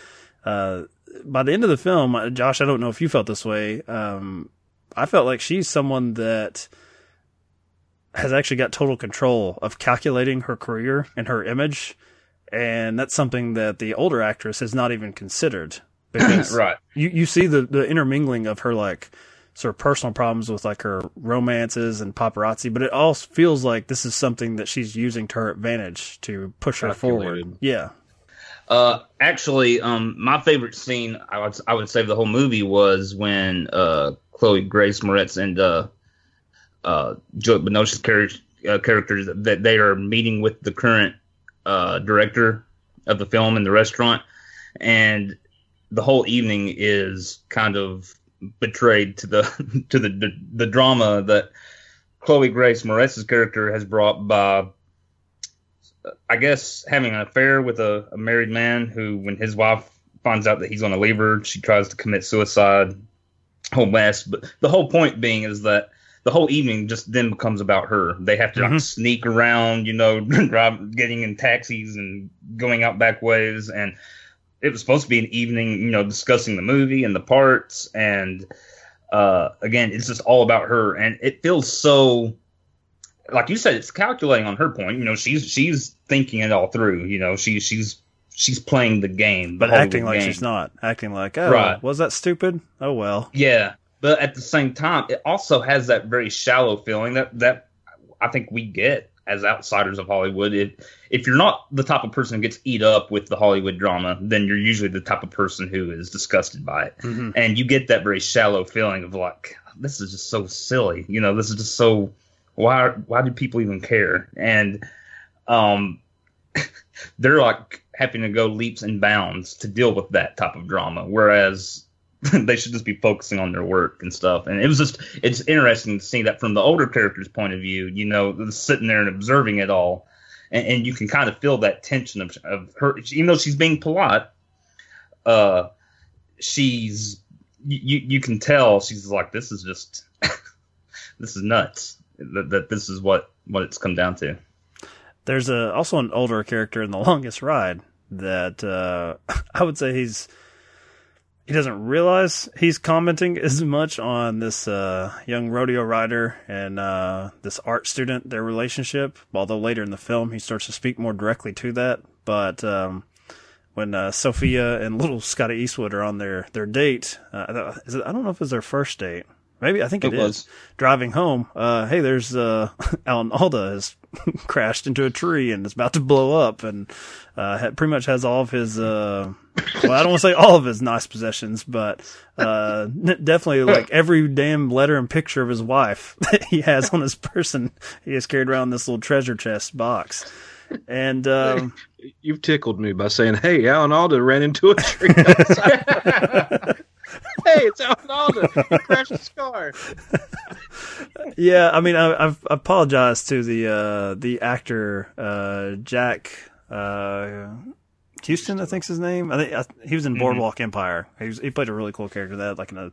uh, 0.44 0.84
by 1.24 1.42
the 1.42 1.52
end 1.52 1.64
of 1.64 1.70
the 1.70 1.76
film, 1.76 2.14
uh, 2.14 2.30
Josh, 2.30 2.60
I 2.60 2.64
don't 2.64 2.80
know 2.80 2.88
if 2.88 3.00
you 3.00 3.08
felt 3.08 3.26
this 3.26 3.44
way. 3.44 3.82
Um, 3.82 4.50
I 4.96 5.06
felt 5.06 5.26
like 5.26 5.40
she's 5.40 5.68
someone 5.68 6.14
that 6.14 6.68
has 8.14 8.32
actually 8.32 8.58
got 8.58 8.72
total 8.72 8.96
control 8.96 9.58
of 9.60 9.78
calculating 9.78 10.42
her 10.42 10.56
career 10.56 11.06
and 11.16 11.28
her 11.28 11.44
image. 11.44 11.96
And 12.52 12.98
that's 12.98 13.14
something 13.14 13.54
that 13.54 13.80
the 13.80 13.94
older 13.94 14.22
actress 14.22 14.60
has 14.60 14.74
not 14.74 14.92
even 14.92 15.12
considered. 15.12 15.76
Because 16.14 16.54
right. 16.54 16.76
you, 16.94 17.08
you 17.08 17.26
see 17.26 17.48
the, 17.48 17.62
the 17.62 17.84
intermingling 17.84 18.46
of 18.46 18.60
her 18.60 18.72
like 18.72 19.10
sort 19.54 19.74
of 19.74 19.78
personal 19.78 20.12
problems 20.12 20.48
with 20.48 20.64
like 20.64 20.82
her 20.82 21.02
romances 21.16 22.00
and 22.00 22.14
paparazzi, 22.14 22.72
but 22.72 22.82
it 22.82 22.92
all 22.92 23.14
feels 23.14 23.64
like 23.64 23.88
this 23.88 24.04
is 24.04 24.14
something 24.14 24.54
that 24.54 24.68
she's 24.68 24.94
using 24.94 25.26
to 25.26 25.34
her 25.40 25.50
advantage 25.50 26.20
to 26.20 26.54
push 26.60 26.82
her 26.82 26.94
forward. 26.94 27.56
Yeah. 27.58 27.88
Uh, 28.68 29.00
actually, 29.20 29.80
um, 29.80 30.14
my 30.18 30.40
favorite 30.40 30.74
scene 30.74 31.18
I 31.28 31.38
would 31.38 31.58
I 31.66 31.74
would 31.74 31.88
say 31.88 32.02
the 32.02 32.16
whole 32.16 32.26
movie 32.26 32.62
was 32.62 33.14
when 33.14 33.68
uh 33.72 34.12
Chloe 34.32 34.62
Grace 34.62 35.00
Moretz 35.00 35.36
and 35.36 35.58
uh 35.58 35.88
uh, 36.84 37.14
Joe 37.38 37.56
uh, 37.56 38.78
characters 38.78 39.28
that 39.34 39.62
they 39.62 39.78
are 39.78 39.94
meeting 39.94 40.40
with 40.40 40.60
the 40.60 40.72
current 40.72 41.16
uh, 41.66 41.98
director 42.00 42.66
of 43.06 43.18
the 43.18 43.26
film 43.26 43.56
in 43.56 43.64
the 43.64 43.70
restaurant, 43.70 44.22
and 44.80 45.36
the 45.90 46.02
whole 46.02 46.24
evening 46.26 46.74
is 46.76 47.38
kind 47.48 47.76
of 47.76 48.14
betrayed 48.60 49.16
to 49.18 49.26
the 49.26 49.84
to 49.88 49.98
the, 49.98 50.08
the, 50.08 50.30
the 50.54 50.66
drama 50.66 51.22
that 51.22 51.50
Chloe 52.20 52.48
Grace 52.48 52.82
Moretz's 52.82 53.24
character 53.24 53.72
has 53.72 53.84
brought 53.84 54.26
by, 54.26 54.66
I 56.28 56.36
guess, 56.36 56.84
having 56.88 57.14
an 57.14 57.20
affair 57.20 57.62
with 57.62 57.80
a, 57.80 58.06
a 58.12 58.16
married 58.16 58.50
man 58.50 58.88
who, 58.88 59.18
when 59.18 59.36
his 59.36 59.56
wife 59.56 59.88
finds 60.22 60.46
out 60.46 60.58
that 60.60 60.70
he's 60.70 60.80
going 60.80 60.92
to 60.92 60.98
leave 60.98 61.16
her, 61.18 61.42
she 61.44 61.60
tries 61.60 61.88
to 61.88 61.96
commit 61.96 62.24
suicide. 62.24 62.94
Whole 63.72 63.86
mess. 63.86 64.22
But 64.24 64.44
the 64.60 64.68
whole 64.68 64.90
point 64.90 65.20
being 65.20 65.44
is 65.44 65.62
that 65.62 65.90
the 66.24 66.30
whole 66.30 66.50
evening 66.50 66.88
just 66.88 67.12
then 67.12 67.30
becomes 67.30 67.60
about 67.60 67.86
her. 67.88 68.14
They 68.18 68.36
have 68.36 68.52
to 68.54 68.60
mm-hmm. 68.60 68.74
like, 68.74 68.82
sneak 68.82 69.26
around, 69.26 69.86
you 69.86 69.92
know, 69.92 70.20
drive, 70.48 70.96
getting 70.96 71.22
in 71.22 71.36
taxis 71.36 71.96
and 71.96 72.30
going 72.56 72.82
out 72.82 72.98
back 72.98 73.22
ways. 73.22 73.68
And 73.68 73.94
it 74.62 74.70
was 74.70 74.80
supposed 74.80 75.04
to 75.04 75.08
be 75.08 75.18
an 75.18 75.26
evening, 75.26 75.80
you 75.80 75.90
know, 75.90 76.02
discussing 76.02 76.56
the 76.56 76.62
movie 76.62 77.04
and 77.04 77.14
the 77.14 77.20
parts. 77.20 77.88
And 77.94 78.46
uh, 79.12 79.50
again, 79.60 79.92
it's 79.92 80.06
just 80.06 80.22
all 80.22 80.42
about 80.42 80.68
her. 80.68 80.94
And 80.94 81.18
it 81.22 81.42
feels 81.42 81.70
so, 81.70 82.34
like 83.32 83.48
you 83.48 83.56
said, 83.56 83.74
it's 83.74 83.90
calculating 83.90 84.46
on 84.46 84.56
her 84.56 84.70
point. 84.70 84.98
You 84.98 85.04
know, 85.04 85.16
she's 85.16 85.46
she's 85.46 85.90
thinking 86.08 86.40
it 86.40 86.52
all 86.52 86.68
through. 86.68 87.04
You 87.04 87.18
know, 87.18 87.36
she 87.36 87.60
she's 87.60 87.96
she's 88.34 88.58
playing 88.58 89.00
the 89.00 89.08
game, 89.08 89.58
but 89.58 89.72
acting 89.72 90.04
like 90.04 90.20
game. 90.20 90.28
she's 90.28 90.42
not. 90.42 90.72
Acting 90.82 91.12
like, 91.12 91.38
oh, 91.38 91.50
right. 91.50 91.82
was 91.82 91.98
that 91.98 92.12
stupid? 92.12 92.60
Oh 92.80 92.92
well. 92.92 93.30
Yeah, 93.32 93.74
but 94.00 94.18
at 94.20 94.34
the 94.34 94.40
same 94.40 94.74
time, 94.74 95.06
it 95.08 95.22
also 95.24 95.62
has 95.62 95.86
that 95.86 96.06
very 96.06 96.30
shallow 96.30 96.76
feeling 96.76 97.14
that 97.14 97.38
that 97.38 97.68
I 98.20 98.28
think 98.28 98.50
we 98.50 98.64
get 98.66 99.10
as 99.26 99.44
outsiders 99.44 99.98
of 99.98 100.06
Hollywood. 100.06 100.52
If 100.52 100.72
if 101.10 101.26
you're 101.26 101.36
not 101.36 101.66
the 101.72 101.82
type 101.82 102.04
of 102.04 102.12
person 102.12 102.36
who 102.36 102.42
gets 102.42 102.58
eat 102.64 102.82
up 102.82 103.10
with 103.10 103.28
the 103.28 103.36
Hollywood 103.36 103.78
drama, 103.78 104.18
then 104.20 104.46
you're 104.46 104.58
usually 104.58 104.90
the 104.90 105.00
type 105.00 105.22
of 105.22 105.30
person 105.30 105.68
who 105.68 105.90
is 105.90 106.10
disgusted 106.10 106.64
by 106.64 106.86
it, 106.86 106.98
mm-hmm. 106.98 107.30
and 107.34 107.58
you 107.58 107.64
get 107.64 107.88
that 107.88 108.02
very 108.04 108.20
shallow 108.20 108.64
feeling 108.64 109.04
of 109.04 109.14
like 109.14 109.56
this 109.76 110.00
is 110.00 110.10
just 110.10 110.28
so 110.28 110.46
silly. 110.46 111.04
You 111.08 111.20
know, 111.20 111.34
this 111.34 111.50
is 111.50 111.56
just 111.56 111.76
so 111.76 112.12
why 112.54 112.90
why 112.90 113.22
do 113.22 113.30
people 113.30 113.60
even 113.60 113.80
care? 113.80 114.28
And 114.36 114.84
um, 115.48 116.00
they're 117.18 117.40
like 117.40 117.82
having 117.94 118.22
to 118.22 118.28
go 118.28 118.46
leaps 118.46 118.82
and 118.82 119.00
bounds 119.00 119.54
to 119.54 119.68
deal 119.68 119.94
with 119.94 120.08
that 120.10 120.36
type 120.36 120.56
of 120.56 120.66
drama, 120.68 121.04
whereas 121.04 121.84
they 122.32 122.56
should 122.56 122.72
just 122.72 122.84
be 122.84 122.96
focusing 122.96 123.38
on 123.38 123.52
their 123.52 123.64
work 123.64 124.02
and 124.02 124.12
stuff. 124.12 124.46
And 124.46 124.60
it 124.60 124.68
was 124.68 124.78
just 124.78 125.00
it's 125.22 125.42
interesting 125.42 125.98
to 125.98 126.04
see 126.04 126.22
that 126.22 126.40
from 126.40 126.54
the 126.54 126.62
older 126.62 126.86
character's 126.86 127.28
point 127.28 127.52
of 127.52 127.60
view, 127.60 127.86
you 127.86 128.04
know, 128.04 128.50
sitting 128.50 128.86
there 128.86 129.00
and 129.00 129.08
observing 129.08 129.58
it 129.58 129.70
all, 129.70 130.06
and, 130.50 130.66
and 130.66 130.86
you 130.86 130.94
can 130.94 131.08
kind 131.08 131.28
of 131.28 131.38
feel 131.38 131.58
that 131.58 131.82
tension 131.82 132.20
of, 132.20 132.36
of 132.44 132.74
her, 132.78 132.96
even 133.12 133.26
though 133.26 133.36
she's 133.36 133.56
being 133.56 133.80
polite. 133.80 134.22
Uh, 135.26 135.68
she's 136.38 137.20
you 137.66 137.98
you 137.98 138.20
can 138.20 138.38
tell 138.38 138.80
she's 138.80 139.06
like 139.06 139.32
this 139.32 139.50
is 139.50 139.62
just 139.62 140.04
this 141.18 141.36
is 141.36 141.42
nuts 141.42 141.96
that, 142.18 142.50
that 142.50 142.68
this 142.68 142.88
is 142.88 143.00
what 143.00 143.30
what 143.46 143.62
it's 143.62 143.78
come 143.78 143.94
down 143.94 144.14
to. 144.16 144.38
There's 145.24 145.48
a 145.48 145.72
also 145.72 145.98
an 145.98 146.10
older 146.12 146.42
character 146.44 146.82
in 146.82 146.90
the 146.90 146.98
longest 147.06 147.42
ride 147.42 147.80
that 148.10 148.62
uh, 148.62 149.16
I 149.54 149.64
would 149.64 149.78
say 149.78 149.94
he's 149.94 150.28
he 151.46 151.52
doesn't 151.52 151.84
realize 151.84 152.48
he's 152.58 152.78
commenting 152.78 153.36
as 153.36 153.62
much 153.62 153.98
on 153.98 154.38
this 154.38 154.66
uh, 154.66 155.12
young 155.26 155.50
rodeo 155.50 155.82
rider 155.82 156.36
and 156.48 156.78
uh, 156.78 157.30
this 157.42 157.58
art 157.60 157.86
student, 157.86 158.30
their 158.30 158.42
relationship. 158.42 159.18
Although 159.34 159.58
later 159.58 159.82
in 159.82 159.90
the 159.90 159.98
film, 159.98 160.32
he 160.32 160.38
starts 160.38 160.66
to 160.66 160.72
speak 160.72 160.98
more 160.98 161.12
directly 161.12 161.52
to 161.54 161.72
that. 161.72 162.00
But 162.24 162.64
um, 162.64 163.04
when 163.74 163.94
uh, 163.94 164.10
Sophia 164.10 164.80
and 164.80 164.98
little 164.98 165.20
Scotty 165.20 165.56
Eastwood 165.56 165.92
are 165.92 166.02
on 166.02 166.16
their 166.18 166.46
their 166.52 166.66
date, 166.66 167.18
uh, 167.32 167.74
it, 167.86 168.02
I 168.06 168.12
don't 168.12 168.24
know 168.24 168.30
if 168.30 168.40
it's 168.40 168.50
their 168.50 168.62
first 168.62 168.98
date, 168.98 169.26
Maybe 169.60 169.82
I 169.82 169.88
think 169.88 170.04
It 170.04 170.12
it 170.12 170.18
is. 170.18 170.20
was. 170.20 170.48
Driving 170.76 171.12
home, 171.12 171.46
uh, 171.56 171.86
hey, 171.86 172.00
there's 172.00 172.34
uh, 172.36 172.70
Alan 173.06 173.32
Alda 173.32 173.70
has 173.70 173.96
crashed 174.46 174.86
into 174.86 175.04
a 175.04 175.10
tree 175.10 175.52
and 175.52 175.64
is 175.64 175.72
about 175.72 175.92
to 175.94 176.00
blow 176.00 176.38
up, 176.40 176.62
and 176.64 176.90
uh, 177.36 177.58
ha- 177.58 177.70
pretty 177.70 177.90
much 177.90 178.06
has 178.06 178.24
all 178.24 178.42
of 178.42 178.50
his. 178.50 178.78
Uh, 178.78 179.32
well, 179.82 179.92
I 179.92 180.02
don't 180.02 180.10
want 180.10 180.20
to 180.20 180.28
say 180.28 180.32
all 180.32 180.56
of 180.56 180.64
his 180.64 180.82
nice 180.82 181.06
possessions, 181.06 181.62
but 181.64 182.00
uh, 182.36 182.88
n- 182.88 183.20
definitely 183.22 183.62
like 183.64 183.88
every 183.90 184.26
damn 184.28 184.68
letter 184.70 184.96
and 184.98 185.08
picture 185.08 185.42
of 185.42 185.48
his 185.48 185.62
wife 185.62 186.16
that 186.32 186.44
he 186.44 186.60
has 186.62 186.90
on 186.90 187.00
his 187.00 187.14
person. 187.14 187.70
He 188.04 188.12
has 188.14 188.26
carried 188.26 188.48
around 188.50 188.70
this 188.70 188.86
little 188.88 189.00
treasure 189.00 189.36
chest 189.36 189.76
box, 189.76 190.30
and 190.88 191.26
um, 191.28 191.72
You've 192.20 192.42
tickled 192.42 192.78
me 192.80 192.92
by 192.92 193.08
saying, 193.08 193.36
"Hey, 193.36 193.66
Alan 193.68 193.92
Alda 193.92 194.20
ran 194.20 194.42
into 194.42 194.70
a 194.70 194.74
tree." 194.74 195.08
Outside." 197.46 197.60
hey, 197.60 197.66
it's 197.66 197.80
Alan 197.80 198.10
Alda. 198.10 198.66
He 198.70 198.78
crashed 198.78 199.10
his 199.10 199.28
car. 199.30 199.72
Yeah, 201.36 201.70
I 201.72 201.80
mean, 201.80 201.96
I, 201.96 202.26
I've 202.26 202.46
apologized 202.50 203.28
to 203.28 203.42
the 203.42 203.66
uh, 203.68 204.14
the 204.14 204.40
actor 204.40 205.12
uh, 205.16 205.76
Jack 205.82 206.30
uh, 206.70 207.48
Huston, 208.26 208.60
I 208.60 208.64
think's 208.64 208.88
his 208.88 208.98
name. 208.98 209.30
I 209.30 209.36
think 209.36 209.52
I, 209.52 209.64
he 209.86 209.94
was 209.94 210.06
in 210.06 210.18
Boardwalk 210.18 210.60
Empire. 210.60 211.06
He 211.18 211.26
was, 211.26 211.38
he 211.38 211.50
played 211.50 211.68
a 211.68 211.72
really 211.72 211.92
cool 211.92 212.08
character 212.08 212.36
that, 212.36 212.58
like 212.58 212.72
in 212.72 212.78
a 212.78 212.92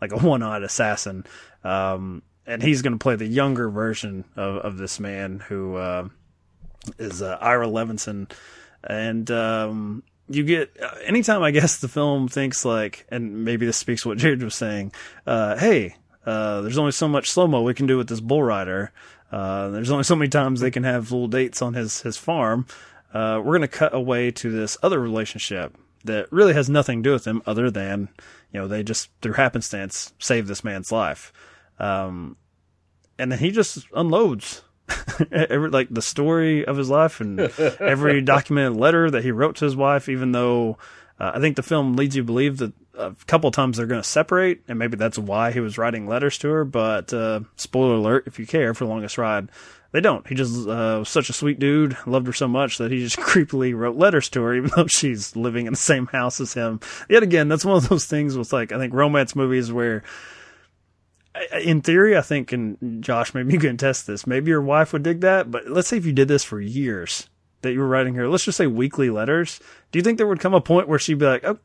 like 0.00 0.12
a 0.12 0.18
one 0.18 0.42
eyed 0.42 0.62
assassin. 0.62 1.24
Um, 1.64 2.22
and 2.46 2.62
he's 2.62 2.82
going 2.82 2.92
to 2.92 2.98
play 2.98 3.16
the 3.16 3.26
younger 3.26 3.68
version 3.68 4.24
of, 4.36 4.56
of 4.56 4.78
this 4.78 5.00
man 5.00 5.40
who 5.40 5.76
uh, 5.76 6.08
is 6.98 7.22
uh, 7.22 7.38
Ira 7.40 7.66
Levinson, 7.66 8.30
and 8.84 9.30
um, 9.30 10.02
you 10.28 10.44
get 10.44 10.76
uh, 10.80 10.94
anytime 11.04 11.42
I 11.42 11.50
guess 11.50 11.78
the 11.78 11.88
film 11.88 12.28
thinks 12.28 12.64
like, 12.64 13.06
and 13.10 13.44
maybe 13.44 13.66
this 13.66 13.76
speaks 13.76 14.02
to 14.02 14.08
what 14.08 14.18
Jared 14.18 14.42
was 14.42 14.54
saying. 14.54 14.92
Uh, 15.26 15.56
hey, 15.56 15.96
uh, 16.24 16.60
there's 16.62 16.78
only 16.78 16.92
so 16.92 17.08
much 17.08 17.30
slow 17.30 17.46
mo 17.46 17.62
we 17.62 17.74
can 17.74 17.86
do 17.86 17.96
with 17.96 18.08
this 18.08 18.20
bull 18.20 18.42
rider. 18.42 18.92
Uh, 19.30 19.68
there's 19.70 19.90
only 19.90 20.04
so 20.04 20.16
many 20.16 20.28
times 20.28 20.60
they 20.60 20.70
can 20.70 20.84
have 20.84 21.12
little 21.12 21.28
dates 21.28 21.62
on 21.62 21.74
his 21.74 22.02
his 22.02 22.16
farm. 22.16 22.66
Uh, 23.12 23.40
we're 23.42 23.54
gonna 23.54 23.68
cut 23.68 23.94
away 23.94 24.30
to 24.30 24.50
this 24.50 24.76
other 24.82 25.00
relationship 25.00 25.76
that 26.04 26.30
really 26.32 26.54
has 26.54 26.68
nothing 26.68 27.02
to 27.02 27.08
do 27.08 27.12
with 27.12 27.24
them 27.24 27.42
other 27.46 27.70
than 27.70 28.08
you 28.52 28.60
know 28.60 28.68
they 28.68 28.82
just 28.82 29.10
through 29.22 29.34
happenstance 29.34 30.12
saved 30.18 30.48
this 30.48 30.64
man's 30.64 30.92
life. 30.92 31.32
Um, 31.78 32.36
and 33.18 33.32
then 33.32 33.38
he 33.38 33.50
just 33.50 33.86
unloads 33.94 34.62
every 35.32 35.70
like 35.70 35.88
the 35.90 36.02
story 36.02 36.64
of 36.64 36.76
his 36.76 36.90
life 36.90 37.20
and 37.20 37.40
every 37.80 38.20
documented 38.22 38.78
letter 38.78 39.10
that 39.10 39.24
he 39.24 39.30
wrote 39.30 39.56
to 39.56 39.64
his 39.64 39.76
wife. 39.76 40.08
Even 40.08 40.32
though 40.32 40.78
uh, 41.18 41.32
I 41.34 41.40
think 41.40 41.56
the 41.56 41.62
film 41.62 41.96
leads 41.96 42.16
you 42.16 42.22
to 42.22 42.26
believe 42.26 42.58
that 42.58 42.72
a 42.94 43.14
couple 43.26 43.48
of 43.48 43.54
times 43.54 43.76
they're 43.76 43.86
going 43.86 44.02
to 44.02 44.08
separate, 44.08 44.62
and 44.68 44.78
maybe 44.78 44.96
that's 44.96 45.18
why 45.18 45.52
he 45.52 45.60
was 45.60 45.78
writing 45.78 46.06
letters 46.06 46.38
to 46.38 46.48
her. 46.48 46.64
But 46.64 47.12
uh, 47.12 47.40
spoiler 47.56 47.94
alert, 47.94 48.24
if 48.26 48.38
you 48.38 48.46
care 48.46 48.74
for 48.74 48.86
Longest 48.86 49.18
Ride, 49.18 49.50
they 49.92 50.00
don't. 50.00 50.26
He 50.26 50.34
just 50.34 50.68
uh, 50.68 50.96
was 51.00 51.08
such 51.08 51.30
a 51.30 51.32
sweet 51.32 51.58
dude, 51.58 51.96
loved 52.06 52.26
her 52.26 52.32
so 52.32 52.48
much 52.48 52.78
that 52.78 52.90
he 52.90 53.00
just 53.00 53.16
creepily 53.18 53.74
wrote 53.74 53.96
letters 53.96 54.28
to 54.30 54.42
her, 54.42 54.54
even 54.54 54.70
though 54.76 54.86
she's 54.86 55.36
living 55.36 55.66
in 55.66 55.72
the 55.72 55.78
same 55.78 56.06
house 56.06 56.40
as 56.40 56.54
him. 56.54 56.80
Yet 57.08 57.22
again, 57.22 57.48
that's 57.48 57.64
one 57.64 57.76
of 57.76 57.88
those 57.88 58.06
things 58.06 58.36
with 58.36 58.52
like 58.52 58.72
I 58.72 58.78
think 58.78 58.92
romance 58.92 59.34
movies 59.34 59.72
where 59.72 60.02
in 61.62 61.80
theory, 61.82 62.16
I 62.16 62.20
think, 62.22 62.52
and 62.52 63.02
Josh, 63.02 63.34
maybe 63.34 63.52
you 63.52 63.58
can 63.58 63.76
test 63.76 64.06
this. 64.06 64.26
Maybe 64.26 64.50
your 64.50 64.62
wife 64.62 64.92
would 64.92 65.02
dig 65.02 65.20
that, 65.20 65.50
but 65.50 65.68
let's 65.68 65.88
say 65.88 65.96
if 65.96 66.06
you 66.06 66.12
did 66.12 66.28
this 66.28 66.44
for 66.44 66.60
years, 66.60 67.28
that 67.62 67.72
you 67.72 67.80
were 67.80 67.88
writing 67.88 68.14
her, 68.14 68.28
let's 68.28 68.44
just 68.44 68.58
say 68.58 68.66
weekly 68.66 69.10
letters. 69.10 69.60
Do 69.92 69.98
you 69.98 70.02
think 70.02 70.18
there 70.18 70.26
would 70.26 70.40
come 70.40 70.54
a 70.54 70.60
point 70.60 70.88
where 70.88 70.98
she'd 70.98 71.18
be 71.18 71.26
like, 71.26 71.44
oh, 71.44 71.58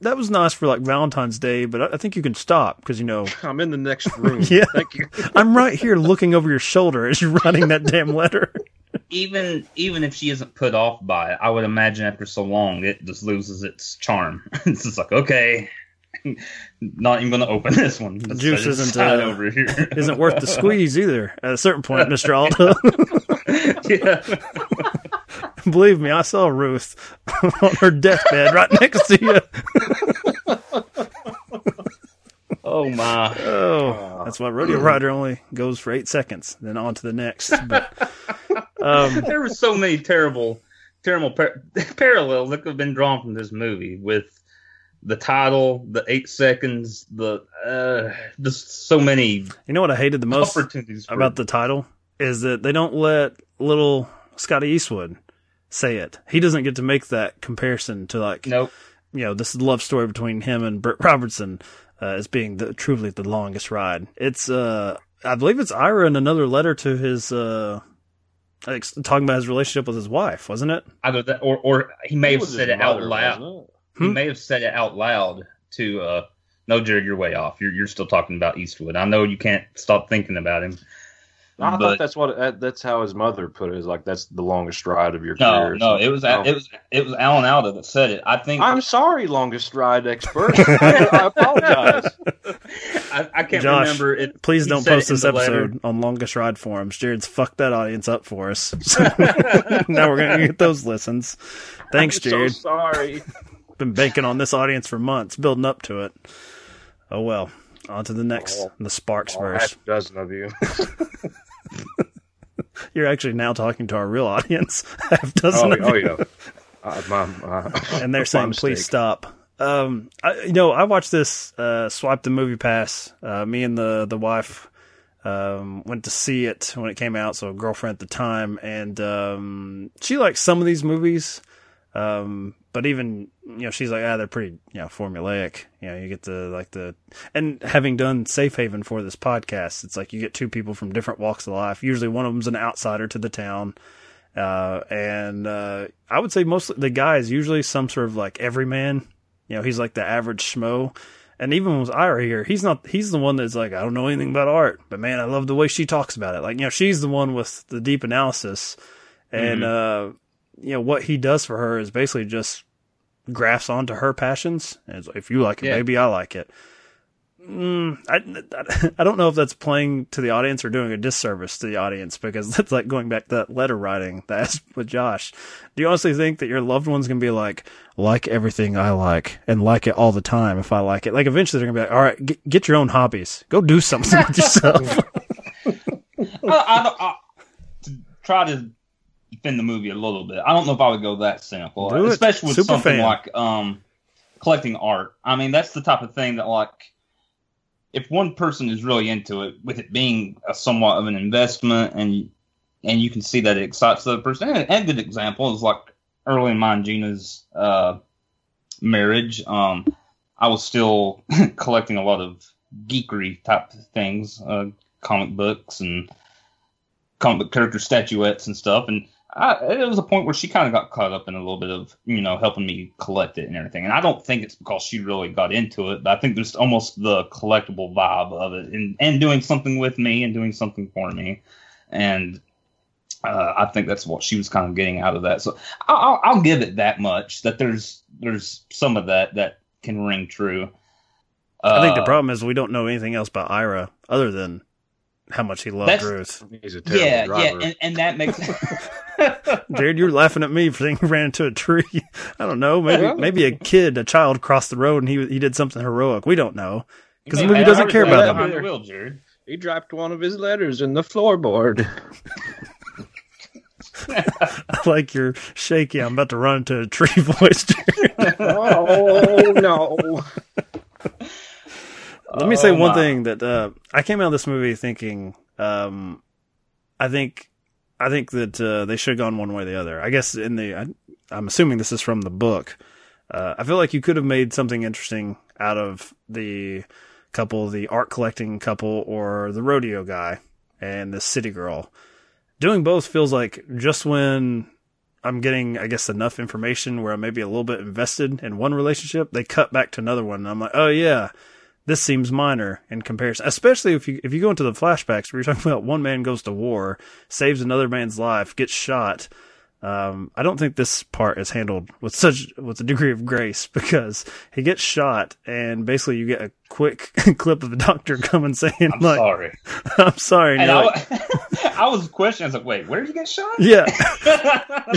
that 0.00 0.16
was 0.16 0.30
nice 0.30 0.52
for 0.54 0.66
like 0.66 0.80
Valentine's 0.80 1.38
Day, 1.38 1.64
but 1.64 1.82
I- 1.82 1.94
I 1.94 1.96
think 1.96 2.14
you 2.16 2.22
can 2.22 2.34
stop 2.34 2.78
because, 2.80 2.98
you 3.00 3.04
know, 3.06 3.26
I'm 3.42 3.60
in 3.60 3.70
the 3.70 3.76
next 3.76 4.16
room. 4.16 4.42
Yeah. 4.48 4.64
Thank 4.74 4.94
you. 4.94 5.08
I'm 5.34 5.56
right 5.56 5.78
here 5.78 5.96
looking 5.96 6.34
over 6.34 6.48
your 6.48 6.58
shoulder 6.60 7.06
as 7.06 7.20
you're 7.20 7.32
writing 7.44 7.68
that 7.68 7.84
damn 7.84 8.14
letter. 8.14 8.52
Even 9.10 9.66
even 9.76 10.04
if 10.04 10.14
she 10.14 10.30
isn't 10.30 10.54
put 10.54 10.74
off 10.74 11.04
by 11.04 11.32
it, 11.32 11.38
I 11.42 11.50
would 11.50 11.64
imagine 11.64 12.06
after 12.06 12.24
so 12.26 12.42
long 12.44 12.84
it 12.84 13.04
just 13.04 13.22
loses 13.22 13.62
its 13.62 13.96
charm. 13.96 14.48
it's 14.66 14.84
just 14.84 14.96
like 14.98 15.12
okay, 15.12 15.68
not 16.80 17.20
even 17.20 17.30
going 17.30 17.40
to 17.40 17.48
open 17.48 17.74
this 17.74 18.00
one. 18.00 18.18
The 18.18 18.34
juice 18.34 18.66
isn't 18.66 19.00
uh, 19.00 19.22
over 19.24 19.50
here. 19.50 19.66
isn't 19.96 20.18
worth 20.18 20.40
the 20.40 20.46
squeeze 20.58 20.98
either. 20.98 21.34
At 21.42 21.52
a 21.52 21.58
certain 21.58 21.82
point, 21.82 22.08
Mr. 22.08 22.36
Alda, 22.36 22.74
yeah. 23.88 25.70
believe 25.70 26.00
me, 26.00 26.10
I 26.10 26.22
saw 26.22 26.48
Ruth 26.48 27.16
on 27.42 27.74
her 27.76 27.90
deathbed 27.90 28.54
right 28.54 28.70
next 28.80 29.06
to 29.08 29.20
you. 29.20 29.40
Oh 32.70 32.90
my. 32.90 33.34
Oh, 33.40 34.22
that's 34.24 34.38
why 34.38 34.50
Rodeo 34.50 34.78
Rider 34.78 35.08
only 35.08 35.40
goes 35.54 35.78
for 35.78 35.90
eight 35.90 36.06
seconds, 36.06 36.56
then 36.60 36.76
on 36.76 36.94
to 36.94 37.02
the 37.02 37.14
next. 37.14 37.52
But 37.66 38.10
um, 38.82 39.22
there 39.26 39.40
were 39.40 39.48
so 39.48 39.74
many 39.74 39.98
terrible, 39.98 40.60
terrible 41.02 41.30
par- 41.30 41.62
parallels 41.96 42.50
that 42.50 42.58
could 42.58 42.68
have 42.68 42.76
been 42.76 42.94
drawn 42.94 43.22
from 43.22 43.32
this 43.34 43.52
movie 43.52 43.96
with 43.96 44.37
the 45.02 45.16
title, 45.16 45.86
the 45.90 46.04
eight 46.08 46.28
seconds, 46.28 47.06
the 47.10 47.44
uh, 47.64 48.14
just 48.40 48.86
so 48.88 48.98
many 49.00 49.26
you 49.66 49.74
know 49.74 49.80
what 49.80 49.90
I 49.90 49.96
hated 49.96 50.20
the 50.20 50.26
most 50.26 50.56
opportunities 50.56 51.06
about 51.08 51.36
the 51.36 51.44
title 51.44 51.86
is 52.18 52.40
that 52.40 52.62
they 52.62 52.72
don't 52.72 52.94
let 52.94 53.34
little 53.58 54.08
Scotty 54.36 54.68
Eastwood 54.68 55.16
say 55.70 55.96
it. 55.98 56.18
He 56.28 56.40
doesn't 56.40 56.64
get 56.64 56.76
to 56.76 56.82
make 56.82 57.08
that 57.08 57.40
comparison 57.40 58.06
to 58.08 58.18
like 58.18 58.46
Nope. 58.46 58.72
you 59.12 59.24
know 59.24 59.34
this 59.34 59.54
love 59.54 59.82
story 59.82 60.06
between 60.06 60.40
him 60.40 60.64
and 60.64 60.82
Burt 60.82 60.96
Robertson 61.00 61.60
uh, 62.00 62.06
as 62.06 62.26
being 62.26 62.56
the, 62.56 62.72
truly 62.74 63.10
the 63.10 63.28
longest 63.28 63.70
ride. 63.70 64.06
It's 64.16 64.48
uh 64.48 64.96
I 65.24 65.34
believe 65.34 65.58
it's 65.60 65.72
Ira 65.72 66.06
in 66.06 66.16
another 66.16 66.46
letter 66.46 66.74
to 66.74 66.96
his 66.96 67.30
uh 67.32 67.80
like, 68.66 68.84
talking 69.04 69.24
about 69.24 69.36
his 69.36 69.48
relationship 69.48 69.86
with 69.86 69.94
his 69.96 70.08
wife, 70.08 70.48
wasn't 70.48 70.72
it? 70.72 70.84
Either 71.04 71.22
that, 71.22 71.38
or 71.42 71.58
or 71.58 71.90
he 72.04 72.16
may 72.16 72.34
It 72.34 72.40
have 72.40 72.48
said 72.48 72.68
his 72.68 72.76
it 72.78 72.80
out 72.80 73.02
loud. 73.02 73.68
Wasn't? 73.98 74.04
He 74.04 74.06
Hmm? 74.08 74.14
may 74.14 74.26
have 74.26 74.38
said 74.38 74.62
it 74.62 74.72
out 74.74 74.96
loud 74.96 75.42
to. 75.72 76.00
uh 76.00 76.22
No, 76.66 76.80
Jared, 76.80 77.04
you're 77.04 77.16
way 77.16 77.34
off. 77.34 77.60
You're 77.60 77.72
you're 77.72 77.86
still 77.86 78.06
talking 78.06 78.36
about 78.36 78.58
Eastwood. 78.58 78.96
I 78.96 79.04
know 79.04 79.22
you 79.24 79.36
can't 79.38 79.64
stop 79.74 80.08
thinking 80.08 80.36
about 80.36 80.62
him. 80.62 80.78
I 81.60 81.70
But- 81.72 81.78
thought 81.80 81.98
that's 81.98 82.14
what 82.14 82.36
that, 82.38 82.60
that's 82.60 82.82
how 82.82 83.02
his 83.02 83.16
mother 83.16 83.48
put 83.48 83.70
it. 83.70 83.74
it. 83.74 83.78
Is 83.78 83.86
like 83.86 84.04
that's 84.04 84.26
the 84.26 84.42
longest 84.42 84.86
ride 84.86 85.16
of 85.16 85.24
your 85.24 85.34
No, 85.40 85.50
career. 85.58 85.72
or 85.72 85.76
no, 85.76 85.96
it 85.96 86.06
was 86.06 86.24
Oh. 86.24 86.42
it 86.44 86.54
was 86.54 86.68
it 86.92 87.04
was 87.04 87.14
Alan 87.14 87.44
Alda 87.44 87.72
that 87.72 87.84
said 87.84 88.10
it. 88.10 88.22
I 88.24 88.36
think 88.36 88.62
I'm 88.62 88.80
sorry, 88.80 89.26
longest 89.26 89.74
ride 89.74 90.06
expert. 90.06 90.52
I, 90.56 91.08
I 91.12 91.26
apologize. 91.26 92.16
I, 93.12 93.28
I 93.34 93.42
can't 93.42 93.62
Josh, 93.64 93.86
remember 93.86 94.14
it. 94.14 94.40
Please 94.42 94.68
don't 94.68 94.86
post 94.86 95.08
this 95.08 95.22
the 95.22 95.32
letter. 95.32 95.64
episode 95.64 95.80
on 95.82 96.00
longest 96.00 96.36
ride 96.36 96.58
forums. 96.58 96.96
Jared's 96.96 97.26
fucked 97.26 97.56
that 97.56 97.72
audience 97.72 98.06
up 98.06 98.24
for 98.24 98.52
us. 98.52 98.72
Now 99.88 100.10
we're 100.10 100.16
gonna 100.18 100.46
get 100.46 100.58
those 100.58 100.86
listens. 100.86 101.34
Thanks, 101.90 102.24
I'm 102.24 102.30
Jared. 102.30 102.52
So 102.54 102.60
sorry. 102.60 103.22
Been 103.78 103.92
banking 103.92 104.24
on 104.24 104.38
this 104.38 104.52
audience 104.52 104.86
for 104.88 104.98
months, 104.98 105.36
building 105.36 105.64
up 105.64 105.82
to 105.82 106.00
it. 106.02 106.12
Oh 107.10 107.20
well. 107.22 107.50
On 107.88 108.04
to 108.04 108.12
the 108.12 108.24
next, 108.24 108.58
Oh. 108.60 108.72
the 108.80 108.90
Sparks 108.90 109.34
Oh, 109.36 109.40
verse. 109.40 109.60
half 109.60 109.72
a 109.82 109.86
dozen 109.86 110.18
of 110.18 110.30
you. 110.30 110.50
You're 112.94 113.06
actually 113.06 113.32
now 113.34 113.52
talking 113.52 113.86
to 113.88 113.96
our 113.96 114.06
real 114.06 114.26
audience, 114.26 114.84
half 115.10 115.24
Oh, 115.24 115.30
dozen 115.40 115.72
of 115.72 115.80
oh 115.82 115.94
you, 115.94 116.16
yeah. 116.18 116.24
Uh, 116.82 117.02
my, 117.08 117.26
my, 117.26 117.82
and 118.02 118.14
they're 118.14 118.24
saying, 118.24 118.52
"Please 118.52 118.84
stop." 118.84 119.26
Um, 119.58 120.10
I, 120.22 120.42
you 120.42 120.52
know, 120.52 120.70
I 120.72 120.84
watched 120.84 121.10
this. 121.10 121.52
Uh, 121.58 121.88
swipe 121.88 122.22
the 122.22 122.30
movie 122.30 122.56
pass. 122.56 123.12
Uh, 123.22 123.44
me 123.44 123.64
and 123.64 123.76
the 123.76 124.06
the 124.06 124.16
wife 124.18 124.68
um, 125.24 125.82
went 125.84 126.04
to 126.04 126.10
see 126.10 126.46
it 126.46 126.72
when 126.76 126.88
it 126.90 126.96
came 126.96 127.16
out. 127.16 127.36
So 127.36 127.52
girlfriend 127.52 127.94
at 127.94 128.00
the 128.00 128.06
time, 128.06 128.58
and 128.62 128.98
um, 129.00 129.90
she 130.00 130.16
likes 130.18 130.40
some 130.40 130.60
of 130.60 130.66
these 130.66 130.84
movies. 130.84 131.40
Um, 131.94 132.54
but 132.72 132.86
even 132.86 133.28
you 133.46 133.58
know, 133.58 133.70
she's 133.70 133.90
like, 133.90 134.04
ah, 134.04 134.16
they're 134.16 134.26
pretty 134.26 134.58
you 134.72 134.80
know 134.80 134.86
formulaic. 134.86 135.64
You 135.80 135.88
know, 135.88 135.96
you 135.96 136.08
get 136.08 136.22
the 136.22 136.48
like 136.52 136.70
the 136.70 136.94
and 137.34 137.62
having 137.62 137.96
done 137.96 138.26
Safe 138.26 138.56
Haven 138.56 138.82
for 138.82 139.02
this 139.02 139.16
podcast, 139.16 139.84
it's 139.84 139.96
like 139.96 140.12
you 140.12 140.20
get 140.20 140.34
two 140.34 140.48
people 140.48 140.74
from 140.74 140.92
different 140.92 141.20
walks 141.20 141.46
of 141.46 141.54
life. 141.54 141.82
Usually, 141.82 142.08
one 142.08 142.26
of 142.26 142.32
them's 142.32 142.48
an 142.48 142.56
outsider 142.56 143.08
to 143.08 143.18
the 143.18 143.28
town. 143.28 143.74
Uh, 144.36 144.84
and, 144.88 145.46
uh, 145.48 145.88
I 146.08 146.20
would 146.20 146.30
say 146.30 146.44
mostly 146.44 146.76
the 146.78 146.90
guy 146.90 147.16
is 147.16 147.28
usually 147.30 147.62
some 147.62 147.88
sort 147.88 148.06
of 148.06 148.14
like 148.14 148.38
everyman. 148.38 149.08
You 149.48 149.56
know, 149.56 149.62
he's 149.62 149.78
like 149.78 149.94
the 149.94 150.04
average 150.04 150.44
schmo. 150.44 150.96
And 151.40 151.54
even 151.54 151.80
with 151.80 151.90
Ira 151.90 152.22
here, 152.22 152.44
he's 152.44 152.62
not, 152.62 152.86
he's 152.86 153.10
the 153.10 153.18
one 153.18 153.36
that's 153.36 153.54
like, 153.54 153.72
I 153.72 153.80
don't 153.80 153.94
know 153.94 154.06
anything 154.06 154.30
about 154.30 154.48
art, 154.48 154.80
but 154.88 155.00
man, 155.00 155.18
I 155.18 155.24
love 155.24 155.46
the 155.46 155.54
way 155.54 155.66
she 155.66 155.86
talks 155.86 156.16
about 156.16 156.34
it. 156.34 156.40
Like, 156.40 156.58
you 156.58 156.66
know, 156.66 156.70
she's 156.70 157.00
the 157.00 157.08
one 157.08 157.34
with 157.34 157.64
the 157.68 157.80
deep 157.80 158.04
analysis. 158.04 158.76
And, 159.32 159.64
uh, 159.64 160.10
you 160.60 160.72
know, 160.72 160.80
what 160.80 161.02
he 161.04 161.16
does 161.16 161.44
for 161.44 161.56
her 161.58 161.78
is 161.78 161.90
basically 161.90 162.24
just 162.24 162.64
grafts 163.32 163.68
onto 163.70 163.94
her 163.94 164.12
passions. 164.12 164.78
And 164.86 164.96
it's 164.98 165.06
like, 165.06 165.16
if 165.16 165.30
you 165.30 165.42
like 165.42 165.62
it, 165.62 165.66
Yeah. 165.66 165.76
maybe 165.76 165.96
I 165.96 166.06
like 166.06 166.34
it. 166.36 166.50
mm, 167.46 167.96
I, 168.08 168.90
I 168.98 169.04
don't 169.04 169.16
know 169.16 169.28
if 169.28 169.34
that's 169.34 169.54
playing 169.54 170.06
to 170.12 170.20
the 170.20 170.30
audience 170.30 170.64
or 170.64 170.70
doing 170.70 170.92
a 170.92 170.96
disservice 170.96 171.58
to 171.58 171.66
the 171.66 171.76
audience 171.76 172.18
because 172.18 172.50
that's 172.56 172.72
like 172.72 172.88
going 172.88 173.08
back 173.08 173.28
to 173.28 173.36
that 173.36 173.50
letter 173.54 173.76
writing 173.76 174.22
that 174.28 174.40
asked 174.40 174.62
with 174.76 174.86
Josh. 174.86 175.32
Do 175.76 175.82
you 175.82 175.88
honestly 175.88 176.14
think 176.14 176.40
that 176.40 176.46
your 176.48 176.60
loved 176.60 176.86
one's 176.86 177.06
gonna 177.08 177.20
be 177.20 177.30
like 177.30 177.64
like 177.96 178.28
everything 178.28 178.76
I 178.76 178.90
like 178.90 179.38
and 179.46 179.62
like 179.62 179.86
it 179.86 179.94
all 179.94 180.12
the 180.12 180.20
time 180.20 180.58
if 180.58 180.72
I 180.72 180.80
like 180.80 181.06
it? 181.06 181.14
Like 181.14 181.26
eventually 181.26 181.60
they're 181.60 181.72
gonna 181.72 181.86
be 181.86 181.88
like, 181.88 181.96
all 181.96 182.02
right, 182.02 182.26
get, 182.26 182.48
get 182.48 182.68
your 182.68 182.76
own 182.76 182.88
hobbies, 182.88 183.44
go 183.48 183.60
do 183.60 183.80
something 183.80 184.18
with 184.26 184.36
yourself. 184.38 184.98
I, 185.68 186.48
I, 186.48 186.94
I, 187.00 187.14
to 187.82 187.96
try 188.22 188.44
to 188.46 188.70
defend 189.30 189.58
the 189.58 189.62
movie 189.62 189.90
a 189.90 189.94
little 189.94 190.24
bit. 190.24 190.38
I 190.44 190.52
don't 190.52 190.66
know 190.66 190.72
if 190.72 190.80
I 190.80 190.88
would 190.88 191.02
go 191.02 191.16
that 191.16 191.42
cynical, 191.44 191.90
Do 191.90 192.06
it. 192.06 192.08
especially 192.12 192.48
with 192.48 192.56
Super 192.56 192.74
something 192.74 192.96
fan. 192.96 193.02
like 193.04 193.28
um, 193.34 193.82
collecting 194.40 194.76
art. 194.76 195.14
I 195.24 195.36
mean, 195.36 195.50
that's 195.50 195.72
the 195.72 195.82
type 195.82 196.02
of 196.02 196.14
thing 196.14 196.36
that 196.36 196.46
like. 196.48 196.70
If 197.94 198.10
one 198.10 198.34
person 198.34 198.68
is 198.68 198.84
really 198.84 199.08
into 199.08 199.42
it, 199.44 199.54
with 199.64 199.78
it 199.78 199.90
being 199.92 200.36
a 200.46 200.52
somewhat 200.54 200.98
of 200.98 201.06
an 201.06 201.16
investment, 201.16 201.94
and 201.94 202.30
and 202.84 203.00
you 203.00 203.08
can 203.10 203.22
see 203.22 203.40
that 203.40 203.56
it 203.56 203.62
excites 203.62 204.04
the 204.04 204.12
other 204.12 204.22
person. 204.22 204.50
And, 204.50 204.70
and 204.70 204.84
a 204.88 204.92
good 204.92 205.02
example 205.04 205.54
is 205.54 205.62
like 205.62 205.78
early 206.26 206.50
in 206.52 206.58
mine, 206.58 206.84
Gina's 206.84 207.44
uh, 207.54 207.98
marriage. 208.82 209.42
Um, 209.46 209.86
I 210.38 210.48
was 210.48 210.62
still 210.64 211.24
collecting 211.56 211.96
a 211.96 212.02
lot 212.04 212.20
of 212.20 212.44
geekery 212.86 213.42
type 213.42 213.72
things, 213.94 214.40
uh, 214.42 214.66
comic 215.00 215.34
books 215.34 215.80
and 215.80 216.10
comic 217.18 217.38
book 217.38 217.52
character 217.52 217.78
statuettes 217.78 218.46
and 218.46 218.56
stuff. 218.56 218.84
And 218.88 219.06
I, 219.34 219.54
it 219.82 219.88
was 219.88 219.98
a 219.98 220.02
point 220.02 220.24
where 220.24 220.34
she 220.34 220.48
kind 220.48 220.66
of 220.66 220.72
got 220.72 220.90
caught 220.90 221.12
up 221.12 221.28
in 221.28 221.34
a 221.34 221.38
little 221.38 221.58
bit 221.60 221.70
of, 221.70 221.94
you 222.06 222.20
know, 222.20 222.38
helping 222.38 222.66
me 222.66 222.92
collect 222.98 223.38
it 223.38 223.46
and 223.46 223.56
everything. 223.56 223.84
And 223.84 223.92
I 223.92 224.00
don't 224.00 224.24
think 224.24 224.42
it's 224.42 224.54
because 224.54 224.82
she 224.82 225.00
really 225.00 225.28
got 225.28 225.52
into 225.52 225.90
it, 225.90 226.02
but 226.02 226.16
I 226.16 226.20
think 226.20 226.34
there's 226.34 226.56
almost 226.56 227.00
the 227.02 227.24
collectible 227.26 227.94
vibe 227.94 228.32
of 228.32 228.54
it 228.54 228.72
and, 228.72 228.96
and 229.00 229.20
doing 229.20 229.40
something 229.42 229.78
with 229.78 229.98
me 229.98 230.24
and 230.24 230.32
doing 230.32 230.52
something 230.52 230.90
for 230.94 231.10
me. 231.12 231.42
And 231.90 232.40
uh, 233.24 233.54
I 233.56 233.66
think 233.66 233.86
that's 233.86 234.06
what 234.06 234.22
she 234.22 234.36
was 234.36 234.48
kind 234.48 234.68
of 234.68 234.74
getting 234.74 235.00
out 235.00 235.16
of 235.16 235.22
that. 235.22 235.42
So 235.42 235.58
I'll, 235.88 235.96
I'll- 235.96 236.20
I'll 236.24 236.42
give 236.42 236.62
it 236.62 236.76
that 236.76 237.00
much 237.00 237.42
that 237.42 237.58
there's 237.58 238.02
there's 238.20 238.64
some 238.70 238.96
of 238.96 239.06
that 239.06 239.34
that 239.34 239.60
can 239.82 240.00
ring 240.04 240.26
true. 240.28 240.70
I 241.70 241.80
think 241.80 241.94
the 241.94 242.02
Uh, 242.02 242.04
problem 242.04 242.30
is 242.30 242.44
we 242.44 242.54
don't 242.54 242.72
know 242.72 242.86
anything 242.86 243.14
else 243.14 243.28
about 243.28 243.50
Ira 243.50 243.90
other 244.08 244.30
than 244.30 244.62
how 245.30 245.42
much 245.42 245.62
he 245.62 245.70
loved 245.70 245.90
That's- 245.90 246.10
Ruth. 246.10 246.44
He's 246.62 246.74
a 246.74 246.80
terrible 246.80 247.04
Yeah, 247.06 247.26
driver. 247.26 247.44
yeah, 247.60 247.66
and, 247.66 247.76
and 247.80 247.96
that 247.96 248.16
makes 248.16 248.38
Jared, 249.76 249.98
you're 249.98 250.10
laughing 250.12 250.42
at 250.42 250.50
me 250.50 250.70
for 250.70 250.84
saying 250.84 250.98
he 250.98 251.06
ran 251.06 251.26
into 251.26 251.44
a 251.44 251.50
tree. 251.50 251.82
I 252.38 252.46
don't 252.46 252.60
know. 252.60 252.80
Maybe 252.80 253.14
maybe 253.20 253.44
a 253.44 253.50
kid, 253.52 253.98
a 253.98 254.04
child, 254.04 254.40
crossed 254.40 254.70
the 254.70 254.76
road 254.76 255.02
and 255.02 255.08
he 255.08 255.26
he 255.26 255.38
did 255.38 255.56
something 255.56 255.82
heroic. 255.82 256.24
We 256.26 256.34
don't 256.36 256.54
know 256.56 256.86
because 257.24 257.40
the 257.40 257.46
movie 257.46 257.64
doesn't 257.64 257.82
already 257.82 257.92
care 257.92 258.04
put 258.04 258.14
about 258.14 258.36
that 258.36 258.40
them. 258.42 258.50
the 258.56 258.62
wheel, 258.62 258.78
Jared. 258.80 259.20
he 259.46 259.56
dropped 259.56 259.92
one 259.92 260.12
of 260.12 260.20
his 260.20 260.36
letters 260.36 260.80
in 260.82 260.94
the 260.94 261.02
floorboard. 261.02 261.86
I 264.08 264.78
like 264.86 265.14
your 265.14 265.34
shaky. 265.54 266.00
I'm 266.00 266.12
about 266.14 266.28
to 266.30 266.36
run 266.36 266.58
into 266.58 266.80
a 266.80 266.86
tree 266.86 267.08
voice. 267.22 267.64
Jared. 267.64 268.36
oh 268.38 269.52
no! 269.56 270.24
Let 272.38 272.48
me 272.48 272.56
say 272.56 272.70
Oh, 272.70 272.74
one 272.74 272.94
thing 272.94 273.24
that 273.24 273.42
uh, 273.42 273.70
I 273.92 274.02
came 274.02 274.20
out 274.20 274.26
of 274.26 274.32
this 274.32 274.46
movie 274.46 274.74
thinking. 274.74 275.34
Um, 275.58 276.22
I 277.00 277.08
think, 277.08 277.50
I 278.00 278.08
think 278.08 278.30
that 278.32 278.60
uh, 278.60 278.84
they 278.84 278.96
should 278.96 279.12
have 279.12 279.18
gone 279.18 279.38
one 279.38 279.52
way 279.52 279.62
or 279.62 279.66
the 279.66 279.78
other. 279.78 280.00
I 280.00 280.10
guess 280.10 280.34
in 280.34 280.56
the, 280.56 280.74
I, 280.74 280.86
I'm 281.30 281.48
assuming 281.48 281.78
this 281.78 281.92
is 281.92 282.00
from 282.00 282.22
the 282.22 282.30
book. 282.30 282.76
Uh, 283.30 283.54
I 283.58 283.64
feel 283.64 283.76
like 283.76 283.92
you 283.92 284.00
could 284.00 284.16
have 284.16 284.24
made 284.24 284.52
something 284.52 284.82
interesting 284.82 285.36
out 285.60 285.76
of 285.76 286.14
the 286.28 286.84
couple, 287.32 287.68
the 287.68 287.88
art 287.88 288.10
collecting 288.10 288.58
couple, 288.58 289.04
or 289.06 289.52
the 289.52 289.62
rodeo 289.62 290.04
guy 290.04 290.38
and 290.80 291.12
the 291.12 291.20
city 291.20 291.50
girl. 291.50 291.92
Doing 292.60 292.82
both 292.82 293.06
feels 293.06 293.32
like 293.32 293.64
just 293.76 294.06
when 294.06 294.68
I'm 295.22 295.40
getting, 295.40 295.76
I 295.78 295.86
guess, 295.88 296.08
enough 296.08 296.38
information 296.38 297.02
where 297.02 297.12
I'm 297.12 297.20
maybe 297.20 297.40
a 297.40 297.46
little 297.46 297.64
bit 297.64 297.80
invested 297.80 298.40
in 298.42 298.58
one 298.58 298.74
relationship, 298.74 299.30
they 299.32 299.44
cut 299.44 299.72
back 299.72 299.90
to 299.92 300.00
another 300.00 300.24
one. 300.24 300.40
And 300.40 300.48
I'm 300.48 300.60
like, 300.60 300.70
oh 300.74 300.88
yeah, 300.88 301.30
this 301.88 302.02
seems 302.02 302.30
minor 302.30 302.82
in 302.90 303.00
comparison. 303.00 303.46
Especially 303.48 303.94
if 303.94 304.06
you 304.06 304.20
if 304.22 304.34
you 304.34 304.40
go 304.42 304.50
into 304.50 304.62
the 304.62 304.72
flashbacks 304.72 305.32
where 305.32 305.40
you're 305.40 305.54
talking 305.54 305.70
about 305.72 305.84
one 305.84 306.02
man 306.02 306.22
goes 306.22 306.42
to 306.42 306.52
war, 306.52 306.98
saves 307.28 307.62
another 307.62 307.88
man's 307.88 308.18
life, 308.18 308.54
gets 308.54 308.72
shot. 308.72 309.28
Um, 309.80 310.32
I 310.34 310.42
don't 310.42 310.58
think 310.58 310.74
this 310.76 311.04
part 311.04 311.38
is 311.38 311.50
handled 311.50 311.88
with 312.00 312.14
such 312.14 312.52
with 312.58 312.80
a 312.80 312.84
degree 312.84 313.12
of 313.12 313.24
grace 313.24 313.66
because 313.72 314.26
he 314.52 314.62
gets 314.62 314.82
shot 314.82 315.36
and 315.46 315.86
basically 315.86 316.16
you 316.18 316.26
get 316.26 316.42
a 316.42 316.50
quick 316.68 317.12
clip 317.38 317.62
of 317.62 317.70
the 317.70 317.76
doctor 317.76 318.16
coming 318.18 318.52
saying 318.52 318.74
I'm 318.80 319.00
like, 319.00 319.16
sorry. 319.16 319.58
"I'm 319.96 320.18
sorry." 320.18 320.58
And 320.58 320.62
And 320.62 320.70
I, 320.70 320.84
like, 320.84 321.64
I 321.78 321.88
was 321.88 322.06
questioning. 322.08 322.46
I 322.46 322.48
was 322.48 322.54
like, 322.54 322.66
"Wait, 322.66 322.86
where 322.86 323.00
did 323.00 323.08
you 323.08 323.14
get 323.14 323.28
shot?" 323.28 323.58
yeah. 323.58 323.86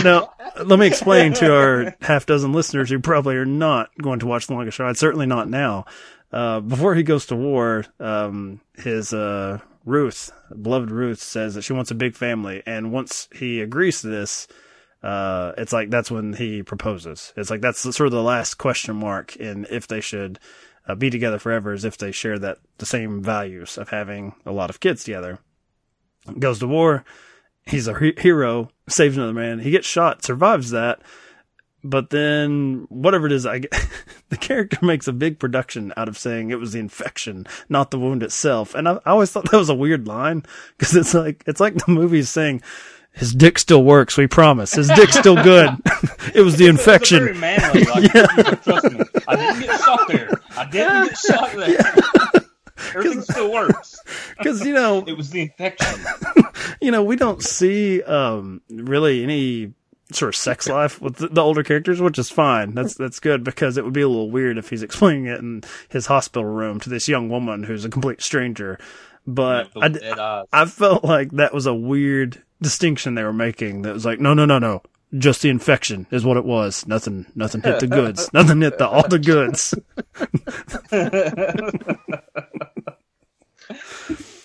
now, 0.04 0.34
let 0.62 0.78
me 0.78 0.88
explain 0.88 1.32
to 1.34 1.56
our 1.56 1.96
half 2.02 2.26
dozen 2.26 2.52
listeners 2.52 2.90
who 2.90 2.98
probably 2.98 3.36
are 3.36 3.46
not 3.46 3.88
going 4.02 4.18
to 4.18 4.26
watch 4.26 4.48
The 4.48 4.52
Longest 4.52 4.78
Ride, 4.78 4.98
certainly 4.98 5.26
not 5.26 5.48
now. 5.48 5.86
Uh, 6.32 6.60
before 6.60 6.94
he 6.94 7.02
goes 7.02 7.26
to 7.26 7.36
war, 7.36 7.84
um, 8.00 8.60
his, 8.76 9.12
uh, 9.12 9.58
Ruth, 9.84 10.30
beloved 10.60 10.90
Ruth 10.90 11.20
says 11.20 11.54
that 11.54 11.62
she 11.62 11.72
wants 11.72 11.90
a 11.90 11.96
big 11.96 12.14
family. 12.14 12.62
And 12.66 12.92
once 12.92 13.28
he 13.34 13.60
agrees 13.60 14.00
to 14.00 14.08
this, 14.08 14.46
uh, 15.02 15.52
it's 15.58 15.72
like 15.72 15.90
that's 15.90 16.10
when 16.10 16.34
he 16.34 16.62
proposes. 16.62 17.32
It's 17.36 17.50
like 17.50 17.60
that's 17.60 17.80
sort 17.80 18.06
of 18.06 18.12
the 18.12 18.22
last 18.22 18.54
question 18.54 18.96
mark 18.96 19.34
in 19.36 19.66
if 19.70 19.88
they 19.88 20.00
should 20.00 20.38
uh, 20.86 20.94
be 20.94 21.10
together 21.10 21.38
forever, 21.38 21.72
is 21.72 21.84
if 21.84 21.98
they 21.98 22.12
share 22.12 22.38
that 22.38 22.58
the 22.78 22.86
same 22.86 23.22
values 23.22 23.76
of 23.76 23.88
having 23.88 24.34
a 24.46 24.52
lot 24.52 24.70
of 24.70 24.80
kids 24.80 25.04
together. 25.04 25.38
Goes 26.38 26.60
to 26.60 26.68
war, 26.68 27.04
he's 27.66 27.88
a 27.88 28.12
hero, 28.18 28.70
saves 28.88 29.16
another 29.16 29.32
man. 29.32 29.58
He 29.58 29.72
gets 29.72 29.88
shot, 29.88 30.24
survives 30.24 30.70
that, 30.70 31.02
but 31.84 32.10
then 32.10 32.86
whatever 32.88 33.26
it 33.26 33.32
is, 33.32 33.44
I 33.46 33.58
get, 33.60 33.72
the 34.28 34.36
character 34.36 34.78
makes 34.84 35.08
a 35.08 35.12
big 35.12 35.38
production 35.38 35.92
out 35.96 36.08
of 36.08 36.16
saying 36.18 36.50
it 36.50 36.58
was 36.60 36.72
the 36.72 36.78
infection, 36.80 37.46
not 37.68 37.90
the 37.90 37.98
wound 37.98 38.22
itself. 38.22 38.74
And 38.74 38.88
I, 38.88 38.94
I 39.04 39.10
always 39.10 39.30
thought 39.30 39.50
that 39.50 39.56
was 39.56 39.68
a 39.68 39.74
weird 39.74 40.06
line 40.06 40.44
because 40.78 40.94
it's 40.96 41.14
like 41.14 41.42
it's 41.46 41.60
like 41.60 41.74
the 41.74 41.90
movie's 41.92 42.30
saying. 42.30 42.62
His 43.14 43.34
dick 43.34 43.58
still 43.58 43.84
works. 43.84 44.16
We 44.16 44.26
promise. 44.26 44.72
His 44.72 44.88
dick's 44.88 45.18
still 45.18 45.34
good. 45.34 45.68
it 46.34 46.40
was 46.40 46.56
the 46.56 46.66
infection. 46.66 47.18
very 47.24 47.36
manly. 47.36 47.84
Like, 47.84 48.10
trust 48.62 48.90
me, 48.90 49.04
I 49.28 49.36
didn't 49.36 49.60
get 49.60 49.80
shot 49.82 50.08
there. 50.08 50.30
I 50.56 50.64
didn't 50.70 51.08
get 51.08 51.18
shot 51.18 51.52
there. 51.52 51.94
Everything 52.94 53.20
still 53.20 53.52
works. 53.52 54.00
Because 54.38 54.64
you 54.64 54.72
know, 54.72 55.04
It 55.06 55.14
was 55.14 55.28
the 55.28 55.42
infection. 55.42 56.00
you 56.80 56.90
know, 56.90 57.02
we 57.04 57.16
don't 57.16 57.42
see 57.42 58.02
um 58.02 58.62
really 58.70 59.22
any 59.22 59.74
sort 60.14 60.30
of 60.30 60.36
sex 60.36 60.68
life 60.68 61.00
with 61.00 61.16
the, 61.16 61.28
the 61.28 61.42
older 61.42 61.62
characters, 61.62 62.00
which 62.00 62.18
is 62.18 62.30
fine. 62.30 62.74
That's 62.74 62.94
that's 62.94 63.20
good 63.20 63.44
because 63.44 63.76
it 63.76 63.84
would 63.84 63.92
be 63.92 64.02
a 64.02 64.08
little 64.08 64.30
weird 64.30 64.58
if 64.58 64.70
he's 64.70 64.82
explaining 64.82 65.26
it 65.26 65.40
in 65.40 65.62
his 65.88 66.06
hospital 66.06 66.44
room 66.44 66.80
to 66.80 66.90
this 66.90 67.08
young 67.08 67.28
woman 67.28 67.64
who's 67.64 67.84
a 67.84 67.90
complete 67.90 68.22
stranger. 68.22 68.78
But 69.26 69.70
I. 69.76 70.44
I 70.52 70.64
felt 70.64 71.04
like 71.04 71.30
that 71.32 71.54
was 71.54 71.66
a 71.66 71.74
weird 71.74 72.42
distinction 72.60 73.14
they 73.14 73.24
were 73.24 73.32
making. 73.32 73.82
That 73.82 73.94
was 73.94 74.04
like, 74.04 74.20
no, 74.20 74.34
no, 74.34 74.44
no, 74.44 74.58
no. 74.58 74.82
Just 75.18 75.42
the 75.42 75.50
infection 75.50 76.06
is 76.10 76.24
what 76.24 76.38
it 76.38 76.44
was. 76.44 76.86
Nothing, 76.86 77.26
nothing 77.34 77.60
hit 77.60 77.80
the 77.80 77.86
goods. 77.86 78.30
nothing 78.32 78.62
hit 78.62 78.78
the 78.78 78.88
all 78.88 79.06
the 79.06 79.18
goods. 79.18 79.74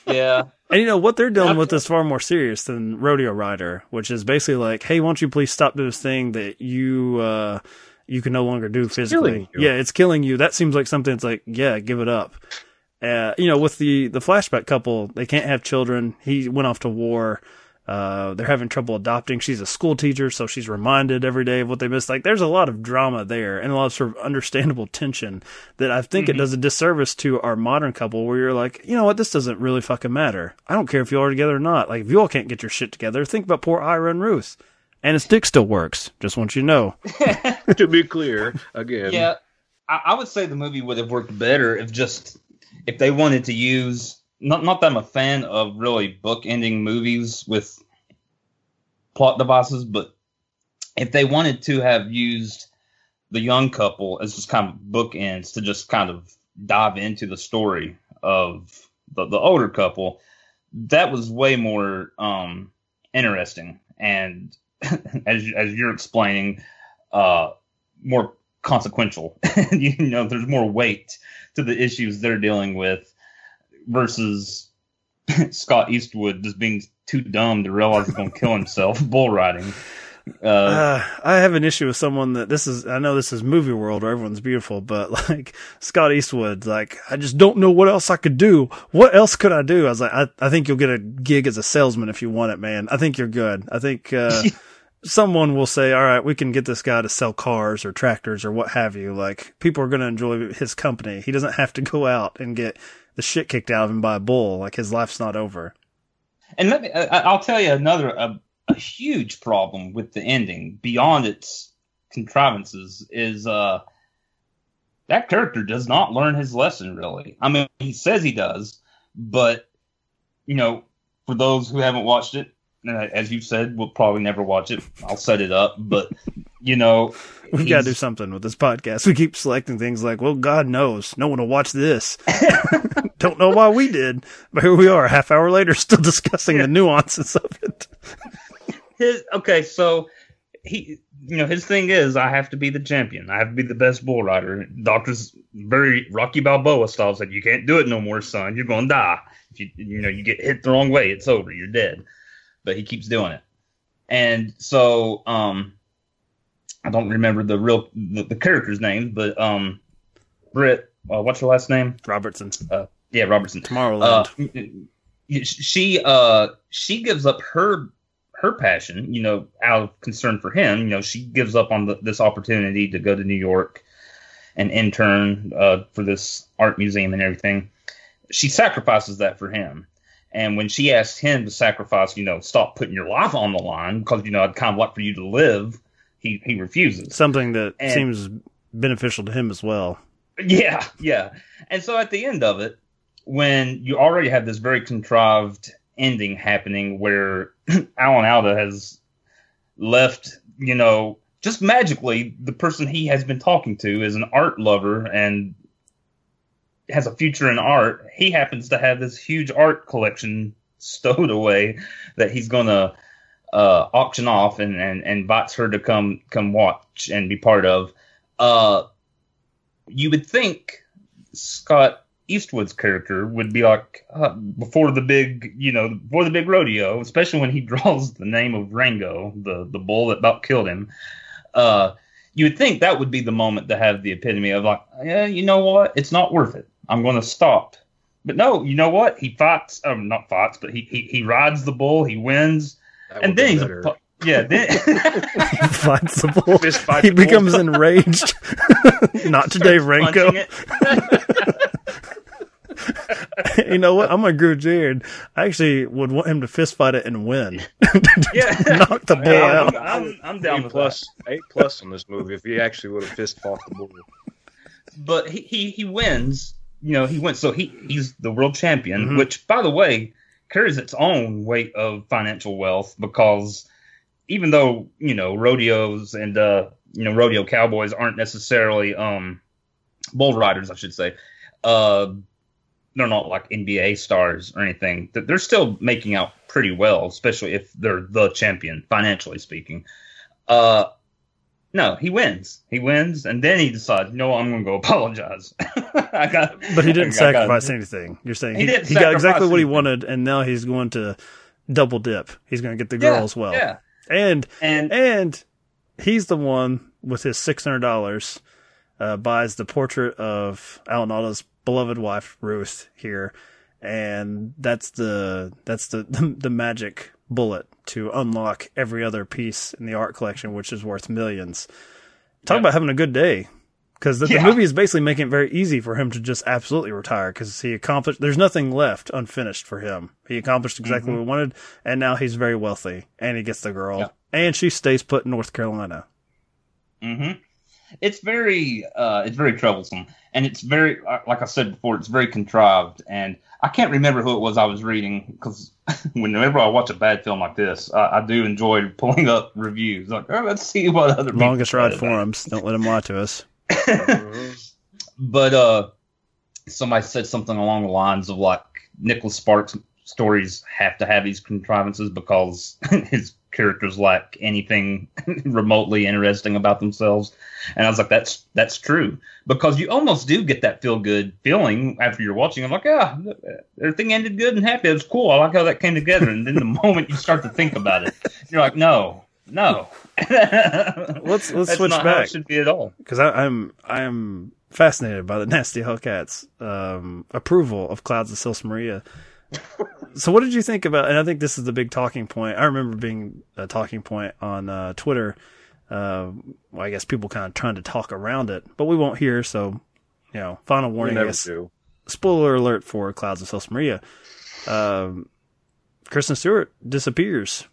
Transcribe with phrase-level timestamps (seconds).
[0.08, 0.44] yeah.
[0.70, 4.12] And you know what they're dealing with is far more serious than Rodeo Rider, which
[4.12, 7.60] is basically like, hey, won't you please stop doing this thing that you uh
[8.06, 9.48] you can no longer do physically?
[9.58, 10.36] Yeah, it's killing you.
[10.36, 12.36] That seems like something that's like, yeah, give it up.
[13.02, 16.16] Uh, you know, with the the flashback couple, they can't have children.
[16.20, 17.42] He went off to war.
[17.88, 19.40] Uh, they're having trouble adopting.
[19.40, 22.10] She's a school teacher, so she's reminded every day of what they missed.
[22.10, 25.42] Like, there's a lot of drama there and a lot of sort of understandable tension
[25.78, 28.96] that I think it does a disservice to our modern couple where you're like, you
[28.96, 30.54] know what, this doesn't really fucking matter.
[30.68, 31.88] I don't care if you all are together or not.
[31.88, 34.58] Like, if you all can't get your shit together, think about poor Ira and Ruth.
[35.02, 36.12] And his dick still works.
[36.20, 36.96] Just want you to know.
[37.78, 39.36] to be clear, again, Yeah,
[39.88, 42.38] I, I would say the movie would have worked better if just
[42.86, 46.84] if they wanted to use not not that I'm a fan of really book ending
[46.84, 47.82] movies with
[49.16, 50.16] plot devices, but
[50.96, 52.68] if they wanted to have used
[53.32, 56.32] the young couple as just kind of bookends to just kind of
[56.66, 60.20] dive into the story of the, the older couple,
[60.74, 62.72] that was way more um,
[63.14, 64.56] interesting and
[65.26, 66.62] as as you're explaining,
[67.12, 67.52] uh,
[68.04, 69.40] more consequential.
[69.72, 71.18] you know, there's more weight
[71.56, 73.12] to the issues they're dealing with
[73.88, 74.70] versus
[75.52, 79.74] Scott Eastwood just being too dumb to realize he's going to kill himself bull riding.
[80.44, 82.86] Uh, uh, I have an issue with someone that this is.
[82.86, 87.16] I know this is movie world where everyone's beautiful, but like Scott Eastwood, like I
[87.16, 88.66] just don't know what else I could do.
[88.92, 89.86] What else could I do?
[89.86, 92.30] I was like, I, I think you'll get a gig as a salesman if you
[92.30, 92.88] want it, man.
[92.92, 93.70] I think you're good.
[93.72, 94.44] I think uh,
[95.04, 98.44] someone will say, all right, we can get this guy to sell cars or tractors
[98.46, 99.14] or what have you.
[99.14, 101.22] Like people are going to enjoy his company.
[101.22, 102.78] He doesn't have to go out and get
[103.18, 104.60] the shit kicked out of him by a bull.
[104.60, 105.74] Like his life's not over.
[106.58, 108.40] And let me, I'll tell you another, a,
[108.70, 111.74] a huge problem with the ending beyond its
[112.14, 113.80] contrivances is, uh,
[115.08, 117.38] that character does not learn his lesson really.
[117.42, 118.80] I mean, he says he does,
[119.16, 119.70] but
[120.46, 120.84] you know,
[121.26, 122.54] for those who haven't watched it,
[122.90, 124.82] as you said, we'll probably never watch it.
[125.08, 126.12] I'll set it up, but
[126.62, 127.14] you know,
[127.52, 129.06] we got to do something with this podcast.
[129.06, 132.18] We keep selecting things like, well, God knows, no one will watch this.
[133.20, 136.58] Don't know why we did, but here we are, a half hour later, still discussing
[136.58, 136.64] yeah.
[136.64, 137.88] the nuances of it.
[138.98, 140.10] His okay, so
[140.64, 143.30] he, you know, his thing is, I have to be the champion.
[143.30, 144.66] I have to be the best bull rider.
[144.66, 148.56] Doctor's very Rocky Balboa style said, you can't do it no more, son.
[148.56, 149.20] You're gonna die.
[149.52, 151.52] If you, you know, you get hit the wrong way, it's over.
[151.52, 152.04] You're dead
[152.68, 153.42] but he keeps doing it.
[154.10, 155.74] And so um,
[156.84, 159.80] I don't remember the real the, the character's name, but um,
[160.54, 161.96] Britt, uh, what's her last name?
[162.06, 162.52] Robertson.
[162.70, 163.62] Uh, yeah, Robertson.
[163.62, 164.68] Tomorrowland.
[165.30, 167.88] Uh, she uh she gives up her
[168.34, 170.80] her passion, you know, out of concern for him.
[170.80, 173.84] You know, she gives up on the, this opportunity to go to New York
[174.58, 177.72] and intern uh, for this art museum and everything.
[178.30, 179.88] She sacrifices that for him.
[180.38, 183.58] And when she asked him to sacrifice, you know, stop putting your life on the
[183.58, 185.82] line because you know I'd kind of like for you to live,
[186.20, 187.16] he he refuses.
[187.16, 188.30] Something that and, seems
[188.72, 189.98] beneficial to him as well.
[190.40, 191.32] Yeah, yeah.
[191.72, 192.78] And so at the end of it,
[193.26, 197.54] when you already have this very contrived ending happening where
[197.98, 199.00] Alan Alda has
[199.80, 204.60] left, you know, just magically the person he has been talking to is an art
[204.60, 205.56] lover and
[206.90, 208.08] has a future in art.
[208.14, 211.80] He happens to have this huge art collection stowed away
[212.16, 212.94] that he's going to
[213.54, 217.66] uh, auction off and, and, and invites her to come come watch and be part
[217.66, 217.92] of.
[218.40, 218.84] Uh,
[219.88, 220.84] you would think
[221.34, 226.48] Scott Eastwood's character would be like uh, before the big, you know, before the big
[226.48, 230.68] rodeo, especially when he draws the name of Rango, the the bull that about killed
[230.68, 230.90] him.
[231.54, 231.94] Uh,
[232.34, 235.26] you would think that would be the moment to have the epitome of like, yeah,
[235.26, 236.70] you know what, it's not worth it.
[236.90, 237.76] I'm going to stop.
[238.26, 239.18] But no, you know what?
[239.20, 242.76] He fights, um, not fights, but he, he, he rides the bull, he wins,
[243.10, 246.58] and then he's a, yeah, then he fights the bull.
[247.02, 247.62] he becomes bull.
[247.62, 248.34] enraged.
[249.30, 250.32] not today, Rango.
[253.66, 254.12] you know what?
[254.12, 255.04] I'm gonna agree with Jared.
[255.36, 257.62] I actually would want him to fist fight it and win.
[258.34, 259.76] yeah, knock the bull yeah, out.
[259.76, 261.34] I'm, I'm, I'm down with plus that.
[261.34, 262.34] eight plus on this movie.
[262.34, 263.90] If he actually would have fist fought the bull,
[264.98, 266.56] but he, he, he wins.
[266.82, 269.18] You know, he went So he he's the world champion, mm-hmm.
[269.18, 270.14] which, by the way,
[270.50, 273.68] carries its own weight of financial wealth because
[274.28, 279.42] even though you know rodeos and uh, you know rodeo cowboys aren't necessarily um,
[280.14, 281.16] bull riders, I should say.
[281.64, 282.14] Uh,
[282.96, 285.10] they're not like NBA stars or anything.
[285.14, 289.86] They're still making out pretty well, especially if they're the champion financially speaking.
[290.48, 290.86] Uh,
[291.78, 292.62] no, he wins.
[292.70, 295.54] He wins, and then he decides, no, I'm going to go apologize.
[295.60, 298.18] I got, but he didn't sacrifice anything.
[298.24, 301.16] You're saying he, he, he got exactly what he wanted, and now he's going to
[301.72, 302.32] double dip.
[302.48, 303.54] He's going to get the girl yeah, as well.
[303.54, 303.78] Yeah.
[304.10, 305.44] And and and
[306.02, 308.42] he's the one with his six hundred dollars
[309.00, 313.34] uh, buys the portrait of Alan Alda's beloved wife Ruth here,
[313.82, 319.86] and that's the that's the the, the magic bullet to unlock every other piece in
[319.86, 321.68] the art collection, which is worth millions.
[322.46, 322.60] Talk yeah.
[322.60, 323.48] about having a good day.
[323.94, 324.44] Because the, yeah.
[324.44, 327.60] the, movie is basically making it very easy for him to just absolutely retire because
[327.62, 330.12] he accomplished, there's nothing left unfinished for him.
[330.28, 331.22] He accomplished exactly mm-hmm.
[331.22, 331.54] what he wanted,
[331.84, 334.08] and now he's very wealthy, and he gets the girl, yeah.
[334.32, 336.06] and she stays put in North Carolina.
[337.02, 337.40] Mm-hmm.
[338.02, 342.08] It's very, uh, it's very troublesome, and it's very, uh, like I said before, it's
[342.08, 345.72] very contrived, and I can't remember who it was I was reading because
[346.14, 350.10] whenever I watch a bad film like this, I, I do enjoy pulling up reviews.
[350.10, 352.44] Like, oh, let's see what other longest ride forums.
[352.46, 353.46] Don't let them lie to us.
[355.20, 355.90] but uh,
[356.68, 358.62] somebody said something along the lines of like
[359.00, 359.78] Nicholas Sparks
[360.08, 365.08] stories have to have these contrivances because his characters lack anything
[365.46, 367.36] remotely interesting about themselves.
[367.76, 371.34] And I was like, that's that's true because you almost do get that feel good
[371.44, 372.64] feeling after you're watching.
[372.64, 373.18] I'm like, yeah,
[373.82, 374.88] everything ended good and happy.
[374.90, 375.30] It was cool.
[375.30, 376.30] I like how that came together.
[376.30, 378.16] And then the moment you start to think about it,
[378.50, 379.90] you're like, no, no.
[380.30, 382.94] let's let's That's switch back it should be at all.
[382.98, 389.04] because I'm I'm fascinated by the Nasty Hellcats um, approval of Clouds of Sils Maria.
[390.16, 391.10] so what did you think about?
[391.10, 392.58] And I think this is the big talking point.
[392.58, 395.36] I remember being a talking point on uh, Twitter.
[395.90, 396.32] Uh,
[396.72, 399.44] well, I guess people kind of trying to talk around it, but we won't hear.
[399.44, 399.80] So,
[400.34, 401.18] you know, final We warning.
[401.18, 401.72] I never guess do.
[402.08, 404.02] spoiler alert for Clouds of Sils Maria.
[404.68, 405.30] Um,
[406.10, 407.66] Kristen Stewart disappears,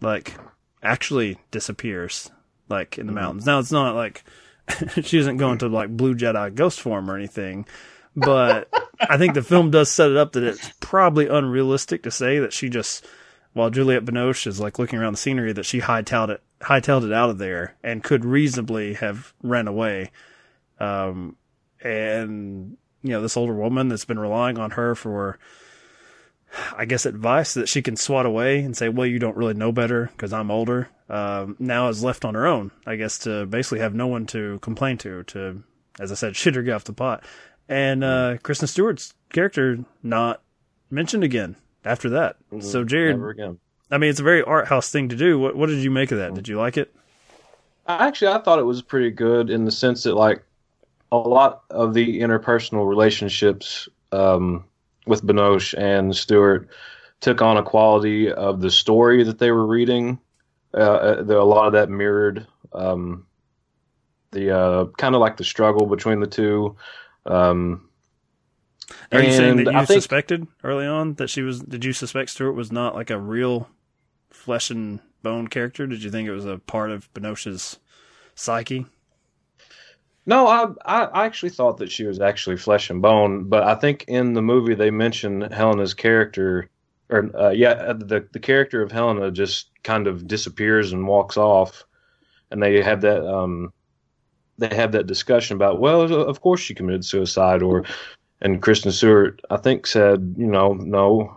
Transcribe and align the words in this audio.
like 0.00 0.34
actually 0.82 1.38
disappears, 1.50 2.30
like 2.68 2.98
in 2.98 3.06
the 3.06 3.12
mountains. 3.12 3.46
Now 3.46 3.58
it's 3.58 3.72
not 3.72 3.94
like 3.94 4.24
she 5.02 5.18
isn't 5.18 5.36
going 5.36 5.58
to 5.58 5.68
like 5.68 5.96
Blue 5.96 6.14
Jedi 6.14 6.54
ghost 6.54 6.80
form 6.80 7.10
or 7.10 7.16
anything, 7.16 7.66
but 8.16 8.68
I 9.00 9.16
think 9.16 9.34
the 9.34 9.42
film 9.42 9.70
does 9.70 9.90
set 9.90 10.10
it 10.10 10.16
up 10.16 10.32
that 10.32 10.44
it's 10.44 10.72
probably 10.80 11.26
unrealistic 11.26 12.02
to 12.02 12.10
say 12.10 12.38
that 12.38 12.52
she 12.52 12.68
just, 12.68 13.06
while 13.52 13.70
Juliette 13.70 14.04
Binoche 14.04 14.46
is 14.46 14.60
like 14.60 14.78
looking 14.78 14.98
around 14.98 15.12
the 15.12 15.18
scenery, 15.18 15.52
that 15.52 15.66
she 15.66 15.80
hightailed 15.80 16.30
it, 16.30 16.42
hightailed 16.60 17.04
it 17.04 17.12
out 17.12 17.30
of 17.30 17.38
there 17.38 17.76
and 17.82 18.04
could 18.04 18.24
reasonably 18.24 18.94
have 18.94 19.32
ran 19.42 19.68
away. 19.68 20.10
Um, 20.78 21.36
and 21.82 22.76
you 23.02 23.10
know, 23.10 23.22
this 23.22 23.36
older 23.36 23.54
woman 23.54 23.88
that's 23.88 24.04
been 24.04 24.18
relying 24.18 24.58
on 24.58 24.72
her 24.72 24.94
for, 24.94 25.38
I 26.76 26.84
guess, 26.84 27.06
advice 27.06 27.54
that 27.54 27.68
she 27.68 27.82
can 27.82 27.96
swat 27.96 28.26
away 28.26 28.60
and 28.60 28.76
say, 28.76 28.88
well, 28.88 29.06
you 29.06 29.18
don't 29.18 29.36
really 29.36 29.54
know 29.54 29.72
better 29.72 30.10
because 30.12 30.32
I'm 30.32 30.50
older. 30.50 30.88
Um, 31.08 31.56
now 31.58 31.88
is 31.88 32.04
left 32.04 32.24
on 32.24 32.34
her 32.34 32.46
own, 32.46 32.70
I 32.86 32.96
guess, 32.96 33.18
to 33.20 33.46
basically 33.46 33.80
have 33.80 33.94
no 33.94 34.06
one 34.06 34.26
to 34.26 34.58
complain 34.60 34.98
to, 34.98 35.22
to, 35.24 35.62
as 35.98 36.12
I 36.12 36.14
said, 36.14 36.36
shit 36.36 36.54
her 36.54 36.62
get 36.62 36.74
off 36.74 36.84
the 36.84 36.92
pot. 36.92 37.24
And, 37.70 38.02
uh, 38.04 38.36
Kristen 38.42 38.68
Stewart's 38.68 39.14
character 39.32 39.78
not 40.02 40.42
mentioned 40.90 41.24
again 41.24 41.56
after 41.84 42.10
that. 42.10 42.36
So, 42.60 42.84
Jared, 42.84 43.16
Never 43.16 43.30
again. 43.30 43.58
I 43.90 43.98
mean, 43.98 44.10
it's 44.10 44.20
a 44.20 44.24
very 44.24 44.42
art 44.42 44.66
house 44.66 44.90
thing 44.90 45.08
to 45.08 45.16
do. 45.16 45.38
What, 45.38 45.56
what 45.56 45.68
did 45.68 45.78
you 45.78 45.90
make 45.90 46.10
of 46.10 46.18
that? 46.18 46.34
Did 46.34 46.48
you 46.48 46.58
like 46.58 46.76
it? 46.76 46.94
Actually, 47.86 48.32
I 48.32 48.38
thought 48.38 48.58
it 48.58 48.64
was 48.64 48.82
pretty 48.82 49.10
good 49.10 49.50
in 49.50 49.64
the 49.64 49.70
sense 49.70 50.02
that, 50.02 50.14
like, 50.14 50.42
a 51.12 51.16
lot 51.16 51.62
of 51.70 51.94
the 51.94 52.20
interpersonal 52.20 52.88
relationships 52.88 53.88
um, 54.12 54.64
with 55.06 55.24
Binoche 55.24 55.74
and 55.78 56.14
Stewart 56.14 56.68
took 57.20 57.42
on 57.42 57.56
a 57.56 57.62
quality 57.62 58.32
of 58.32 58.60
the 58.60 58.70
story 58.70 59.24
that 59.24 59.38
they 59.38 59.50
were 59.50 59.66
reading. 59.66 60.18
Uh, 60.72 60.78
Uh, 60.78 61.22
there, 61.22 61.38
a 61.38 61.44
lot 61.44 61.66
of 61.66 61.72
that 61.72 61.88
mirrored 61.90 62.46
um, 62.72 63.26
the 64.30 64.56
uh, 64.56 64.84
kind 64.98 65.14
of 65.16 65.20
like 65.20 65.36
the 65.36 65.44
struggle 65.44 65.86
between 65.86 66.20
the 66.20 66.26
two. 66.26 66.76
Um, 67.26 67.88
Are 69.12 69.22
you 69.22 69.32
saying 69.32 69.56
that 69.64 69.72
you 69.72 69.86
think- 69.86 70.00
suspected 70.02 70.46
early 70.64 70.86
on 70.86 71.14
that 71.14 71.30
she 71.30 71.42
was? 71.42 71.60
Did 71.60 71.84
you 71.84 71.92
suspect 71.92 72.30
Stewart 72.30 72.54
was 72.54 72.72
not 72.72 72.94
like 72.94 73.10
a 73.10 73.18
real 73.18 73.68
flesh 74.30 74.70
and 74.70 75.00
bone 75.22 75.48
character? 75.48 75.86
Did 75.86 76.02
you 76.02 76.10
think 76.10 76.28
it 76.28 76.32
was 76.32 76.46
a 76.46 76.58
part 76.58 76.90
of 76.90 77.12
Binoche's 77.14 77.78
psyche? 78.34 78.86
No, 80.26 80.46
I, 80.46 80.66
I 81.04 81.24
actually 81.26 81.50
thought 81.50 81.78
that 81.78 81.90
she 81.90 82.04
was 82.04 82.20
actually 82.20 82.56
flesh 82.56 82.90
and 82.90 83.00
bone, 83.02 83.44
but 83.48 83.64
I 83.64 83.74
think 83.74 84.04
in 84.06 84.34
the 84.34 84.42
movie 84.42 84.74
they 84.74 84.90
mentioned 84.90 85.52
Helena's 85.52 85.94
character, 85.94 86.68
or 87.08 87.30
uh, 87.36 87.50
yeah, 87.50 87.92
the 87.94 88.26
the 88.32 88.38
character 88.38 88.82
of 88.82 88.92
Helena 88.92 89.30
just 89.30 89.70
kind 89.82 90.06
of 90.06 90.28
disappears 90.28 90.92
and 90.92 91.08
walks 91.08 91.36
off, 91.36 91.84
and 92.50 92.62
they 92.62 92.82
have 92.82 93.00
that 93.00 93.26
um, 93.26 93.72
they 94.60 94.74
have 94.74 94.92
that 94.92 95.06
discussion 95.06 95.56
about 95.56 95.80
well, 95.80 96.02
of 96.02 96.40
course 96.40 96.60
she 96.60 96.74
committed 96.74 97.04
suicide, 97.04 97.62
or 97.62 97.84
and 98.40 98.62
Kristen 98.62 98.92
Stewart 98.92 99.40
I 99.50 99.56
think 99.56 99.86
said 99.86 100.34
you 100.38 100.46
know 100.46 100.74
no, 100.74 101.36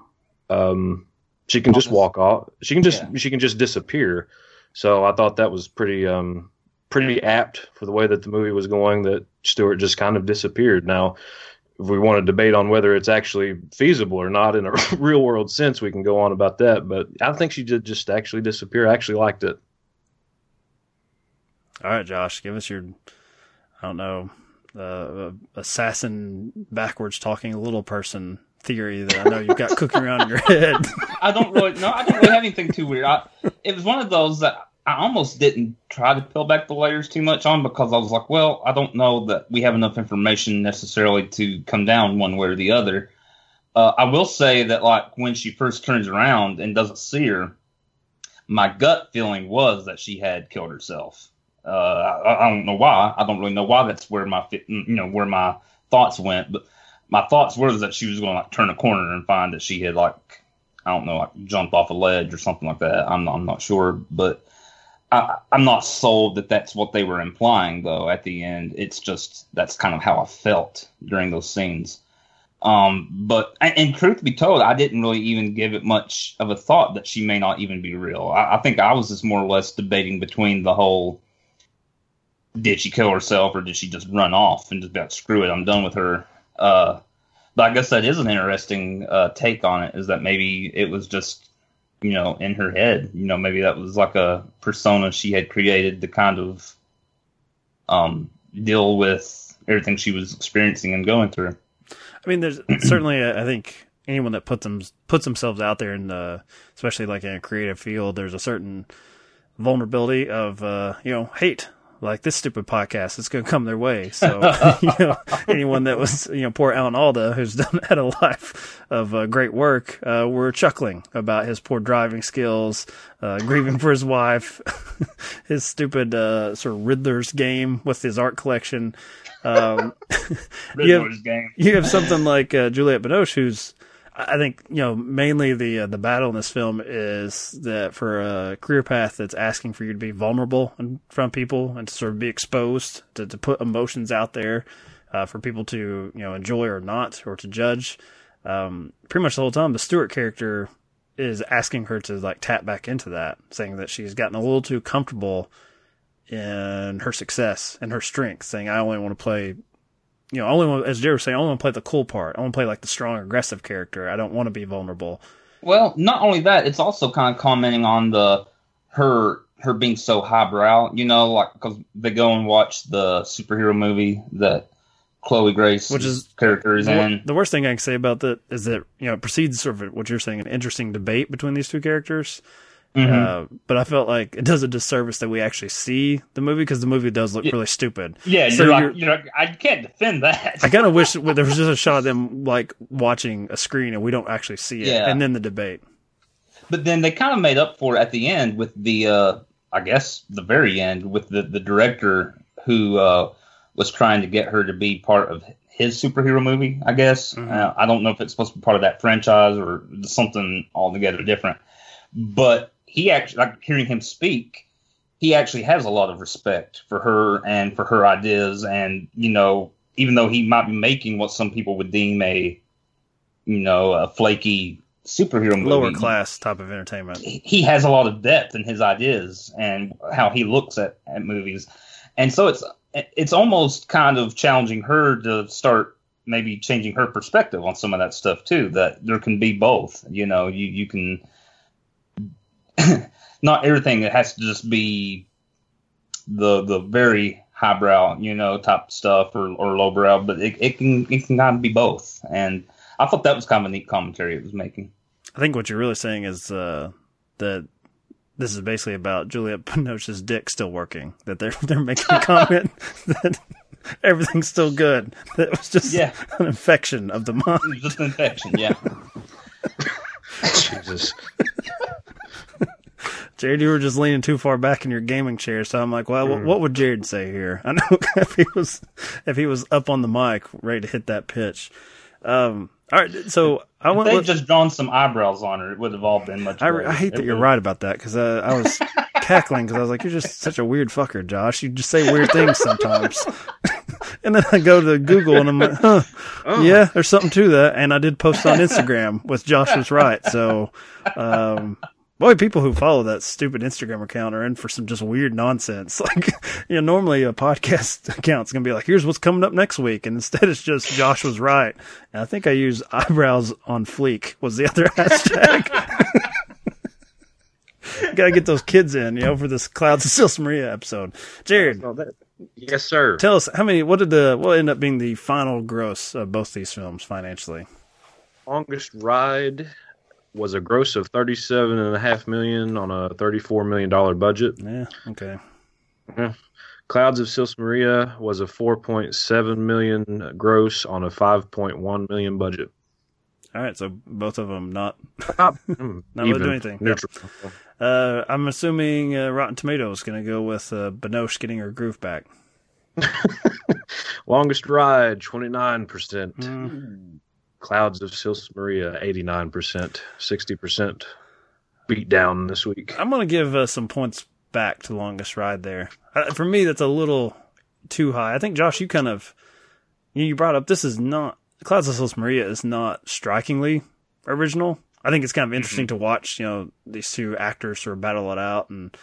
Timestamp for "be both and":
251.61-252.63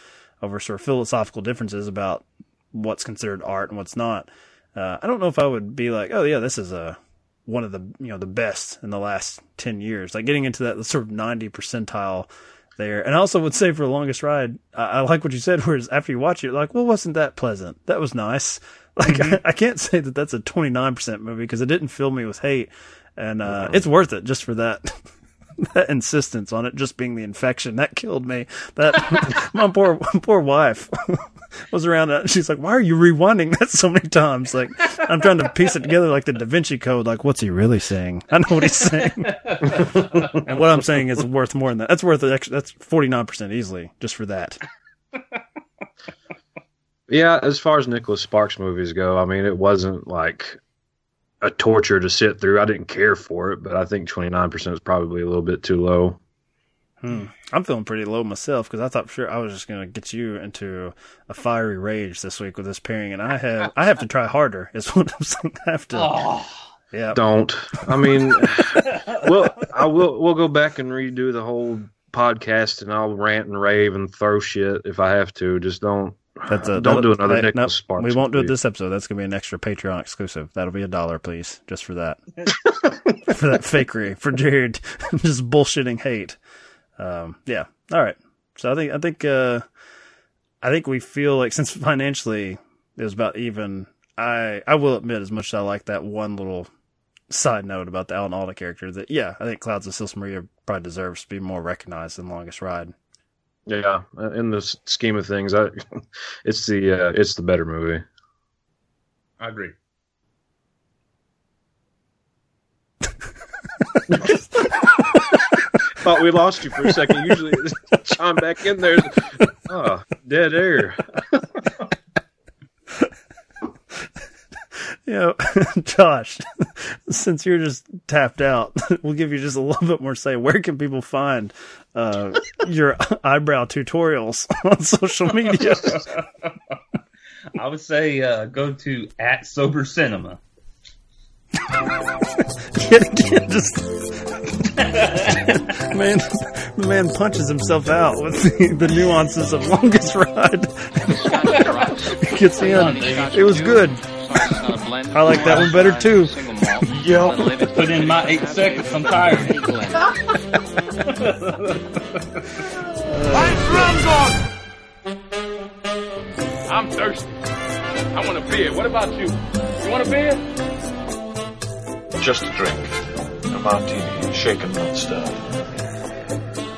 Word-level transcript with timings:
over 0.43 0.61
sort 0.61 0.81
of 0.81 0.85
philosophical 0.85 1.41
differences 1.41 1.89
about 1.89 2.27
what's 2.73 3.05
considered 3.05 3.43
art 3.43 3.71
and 3.71 3.79
what's 3.79 3.97
not. 3.97 4.31
Uh, 4.77 4.99
I 5.03 5.07
don't 5.07 5.19
know 5.19 5.29
if 5.29 5.39
I 5.39 5.47
would 5.47 5.75
be 5.75 5.91
like, 5.91 6.11
oh 6.13 6.25
yeah, 6.25 6.41
this 6.41 6.59
is 6.59 6.73
a 6.73 6.99
one 7.47 7.65
of 7.65 7.73
the 7.73 7.81
you 7.99 8.09
know 8.09 8.19
the 8.19 8.27
best 8.27 8.79
in 8.83 8.91
the 8.91 8.99
last 8.99 9.41
ten 9.57 9.81
years. 9.81 10.15
Like 10.15 10.27
getting 10.27 10.45
into 10.45 10.65
that 10.65 10.85
sort 10.85 11.05
of 11.05 11.11
ninety 11.11 11.49
percentile 11.49 12.29
there. 12.77 13.03
And 13.03 13.15
I 13.15 13.19
also 13.19 13.41
would 13.41 13.55
say 13.55 13.73
for 13.73 13.85
the 13.85 13.91
longest 13.91 14.23
ride, 14.23 14.59
I, 14.75 14.85
I 14.85 15.01
like 15.03 15.23
what 15.23 15.33
you 15.33 15.39
said. 15.39 15.61
Whereas 15.67 15.89
after 15.89 16.13
you 16.13 16.19
watch 16.19 16.43
it, 16.43 16.49
you're 16.49 16.55
like, 16.55 16.75
well, 16.75 16.87
wasn't 16.87 17.15
that 17.15 17.37
pleasant? 17.37 17.85
That 17.87 18.01
was 18.01 18.15
nice. 18.15 18.61
Like 18.97 19.21
I, 19.21 19.41
I 19.47 19.53
can't 19.53 19.79
say 19.79 20.01
that 20.01 20.17
that's 20.17 20.35
a 20.35 20.41
twenty 20.41 20.69
nine 20.69 20.97
percent 20.97 21.23
movie 21.23 21.45
because 21.45 21.61
it 21.61 21.67
didn't 21.67 21.89
fill 21.89 22.11
me 22.11 22.25
with 22.27 22.41
hate, 22.41 22.71
and 23.17 23.41
uh, 23.41 23.71
it's 23.73 23.87
worth 23.87 24.13
it 24.13 24.25
just 24.25 24.45
for 24.45 24.55
that. 24.55 24.93
That 25.75 25.91
insistence 25.91 26.53
on 26.53 26.65
it 26.67 26.75
just 26.75 26.97
being 26.97 27.15
the 27.17 27.23
infection 27.23 27.77
that 27.77 27.95
killed 27.95 28.27
me. 28.27 28.47
That 28.77 29.51
my 29.55 29.69
poor 29.69 29.97
poor 29.97 30.41
wife 30.41 30.89
was 31.73 31.85
around. 31.87 32.11
it. 32.11 32.31
She's 32.31 32.49
like, 32.49 32.59
"Why 32.59 32.71
are 32.71 32.81
you 32.81 32.97
rewinding 32.97 33.59
that 33.59 33.69
so 33.69 33.91
many 33.91 34.09
times?" 34.09 34.55
Like 34.55 34.71
I'm 34.99 35.21
trying 35.21 35.39
to 35.39 35.49
piece 35.51 35.77
it 35.77 35.83
together 35.83 36.09
like 36.09 36.25
the 36.25 36.33
Da 36.33 36.47
Vinci 36.47 36.79
Code. 36.79 37.07
Like, 37.07 37.25
what's 37.25 37.41
he 37.41 37.51
really 37.51 37.79
saying? 37.79 38.23
I 38.31 38.39
know 38.39 38.47
what 38.49 38.63
he's 38.63 38.75
saying, 38.77 39.13
and 39.17 40.59
what 40.59 40.71
I'm 40.71 40.83
saying 40.83 41.09
is 41.09 41.25
worth 41.25 41.55
more 41.55 41.69
than 41.69 41.79
that. 41.79 41.89
That's 41.89 42.03
worth 42.03 42.23
the 42.23 42.33
extra. 42.33 42.53
That's 42.53 42.71
49 42.73 43.27
percent 43.27 43.53
easily 43.53 43.91
just 44.01 44.15
for 44.15 44.27
that. 44.27 44.57
Yeah, 47.09 47.41
as 47.43 47.59
far 47.59 47.79
as 47.79 47.89
Nicholas 47.89 48.23
Sparks 48.23 48.59
movies 48.59 48.93
go, 48.93 49.19
I 49.19 49.25
mean, 49.25 49.45
it 49.45 49.59
wasn't 49.59 50.07
like 50.07 50.59
a 51.43 51.51
torture 51.51 52.01
to 52.01 52.11
sit 52.11 52.41
through. 52.41 52.61
I 52.61 52.65
didn't 52.65 52.89
care 52.89 53.17
for 53.17 53.53
it, 53.53 53.63
but 53.63 53.77
I 53.77 53.85
think 53.85 54.09
29% 54.09 54.73
is 54.73 54.81
probably 54.81 55.23
a 55.23 55.27
little 55.27 55.43
bit 55.43 55.63
too 55.63 55.81
low. 55.83 56.21
Hmm. 57.01 57.27
I'm 57.51 57.65
feeling 57.65 57.85
pretty 57.85 58.05
low 58.05 58.23
myself 58.23 58.69
because 58.69 58.81
I 58.81 58.89
thought 58.89 59.09
sure 59.09 59.31
I 59.31 59.39
was 59.39 59.55
just 59.55 59.67
going 59.67 59.81
to 59.81 59.87
get 59.87 60.13
you 60.13 60.37
into 60.37 60.93
a 61.31 61.35
fiery 61.35 61.79
rage 61.79 62.21
this 62.21 62.39
week 62.41 62.59
with 62.59 62.67
this 62.67 62.79
pairing, 62.79 63.15
and 63.15 63.23
I 63.23 63.39
have 63.39 63.73
I 63.75 63.87
have 63.87 64.01
to 64.01 64.07
try 64.07 64.27
harder. 64.27 64.71
Is 64.75 64.89
what 64.95 65.11
I'm 65.15 65.25
saying. 65.25 65.57
I 65.67 65.71
have 65.71 65.89
to. 65.89 65.97
Oh, 65.99 66.47
Yeah. 66.93 67.15
Don't. 67.15 67.55
I 67.89 67.97
mean, 67.97 68.35
well, 69.29 69.49
I 69.73 69.87
will. 69.87 70.21
We'll 70.21 70.35
go 70.35 70.49
back 70.49 70.79
and 70.79 70.91
redo 70.91 71.33
the 71.33 71.43
whole 71.43 71.81
podcast, 72.13 72.83
and 72.83 72.93
I'll 72.93 73.15
rant 73.15 73.47
and 73.47 73.59
rave 73.59 73.95
and 73.95 74.15
throw 74.15 74.39
shit 74.39 74.83
if 74.85 75.01
I 75.01 75.13
have 75.13 75.33
to. 75.35 75.59
Just 75.59 75.81
don't. 75.81 76.15
That's 76.49 76.69
a, 76.69 76.81
don't 76.81 77.03
do 77.03 77.13
another 77.13 77.37
hey, 77.37 77.43
Nicholas 77.43 77.55
nope, 77.55 77.71
Sparks. 77.71 78.05
We 78.05 78.15
won't 78.15 78.33
do 78.33 78.41
it 78.41 78.47
this 78.47 78.65
episode. 78.65 78.91
That's 78.91 79.07
gonna 79.07 79.19
be 79.19 79.25
an 79.25 79.35
extra 79.35 79.59
Patreon 79.59 80.01
exclusive. 80.01 80.51
That'll 80.55 80.73
be 80.73 80.83
a 80.83 80.89
dollar, 80.89 81.19
please, 81.19 81.61
just 81.67 81.85
for 81.85 81.95
that. 81.95 82.19
for 83.37 83.49
that 83.49 83.63
fakery, 83.63 84.17
for 84.19 84.33
Jared 84.33 84.81
just 85.17 85.49
bullshitting 85.49 86.01
hate. 86.01 86.37
Um, 86.99 87.37
yeah. 87.47 87.65
All 87.93 88.03
right. 88.03 88.17
So 88.57 88.71
I 88.71 88.75
think 88.75 88.93
I 88.93 88.99
think 88.99 89.25
uh, 89.25 89.61
I 90.63 90.71
think 90.71 90.87
we 90.87 91.01
feel 91.01 91.37
like 91.37 91.53
since 91.53 91.71
financially 91.71 92.59
it 92.97 93.03
was 93.03 93.13
about 93.15 93.37
even. 93.37 93.87
I 94.19 94.63
I 94.67 94.75
will 94.75 94.97
admit, 94.97 95.23
as 95.23 95.33
much 95.33 95.49
as 95.49 95.55
I 95.55 95.61
like 95.61 95.87
that 95.87 96.05
one 96.05 96.37
little 96.37 96.67
side 97.31 97.65
note 97.65 97.89
about 97.89 98.09
the 98.09 98.15
Alan 98.15 98.35
Alda 98.35 98.55
character, 98.55 98.93
that 98.93 99.11
yeah, 99.11 99.35
I 99.41 99.45
think 99.45 99.61
Clouds 99.61 99.87
of 99.87 99.95
Sils 99.95 100.17
Maria 100.17 100.45
probably 100.67 100.83
deserves 100.83 101.23
to 101.23 101.29
be 101.29 101.41
more 101.41 101.63
recognized 101.63 102.19
than 102.19 102.29
Longest 102.29 102.61
Ride. 102.61 102.93
Yeah, 103.67 104.03
in 104.35 104.51
the 104.51 104.61
scheme 104.87 105.17
of 105.17 105.27
things, 105.27 105.55
I, 105.55 105.69
it's 106.45 106.67
the 106.67 106.93
uh, 106.93 107.13
it's 107.15 107.35
the 107.35 107.43
better 107.43 107.65
movie. 107.65 108.03
I 109.39 109.49
agree. 109.49 109.71
Thought 116.01 116.23
we 116.23 116.31
lost 116.31 116.65
you 116.65 116.71
for 116.71 116.87
a 116.87 116.93
second. 116.93 117.27
Usually, 117.27 117.53
chime 118.05 118.37
back 118.37 118.65
in 118.65 118.81
there. 118.81 118.99
Oh, 119.69 120.03
dead 120.27 120.55
air. 120.55 120.97
You 125.11 125.17
know, 125.17 125.35
Josh, 125.83 126.39
since 127.11 127.45
you're 127.45 127.59
just 127.59 127.85
tapped 128.07 128.41
out, 128.41 128.77
we'll 129.03 129.15
give 129.15 129.33
you 129.33 129.39
just 129.39 129.57
a 129.57 129.61
little 129.61 129.89
bit 129.89 130.01
more 130.01 130.15
say. 130.15 130.37
Where 130.37 130.61
can 130.61 130.79
people 130.79 131.03
find 131.03 131.53
uh, 131.97 132.39
your 132.69 132.97
eyebrow 133.25 133.65
tutorials 133.65 134.47
on 134.65 134.81
social 134.83 135.35
media? 135.35 135.75
I 137.59 137.67
would 137.67 137.81
say 137.81 138.23
uh, 138.23 138.45
go 138.45 138.73
to 138.73 139.09
at 139.19 139.47
Sober 139.47 139.85
Cinema. 139.85 140.39
Yet 141.53 143.09
again, 143.09 143.51
just 143.51 143.83
man, 145.97 146.19
the 146.77 146.87
man 146.87 147.09
punches 147.09 147.49
himself 147.49 147.89
out 147.89 148.23
with 148.23 148.41
the, 148.45 148.77
the 148.77 148.87
nuances 148.95 149.53
of 149.53 149.67
longest 149.67 150.15
ride. 150.15 150.69
Gets 152.39 152.63
in. 152.63 152.97
It 153.37 153.43
was 153.43 153.61
good. 153.61 153.91
I 154.33 155.23
like 155.23 155.45
that 155.45 155.59
one 155.59 155.73
better 155.73 155.93
too. 155.99 156.27
Yep. 157.05 157.75
Put 157.75 157.91
in 157.91 158.07
my 158.07 158.27
eight 158.27 158.47
seconds. 158.47 158.93
I'm 158.93 159.03
tired. 159.03 159.39
I'm 166.71 166.91
thirsty. 166.91 167.29
I 167.31 168.27
want 168.27 168.39
a 168.39 168.51
beer. 168.51 168.73
What 168.75 168.87
about 168.87 169.13
you? 169.15 169.27
You 169.27 169.91
want 169.91 170.07
a 170.07 170.11
beer? 170.11 170.33
Just 172.23 172.43
a 172.45 172.51
drink. 172.51 172.79
A 173.45 173.59
martini, 173.59 174.33
shaken, 174.35 174.73
not 174.73 174.97
stirred. 174.97 176.70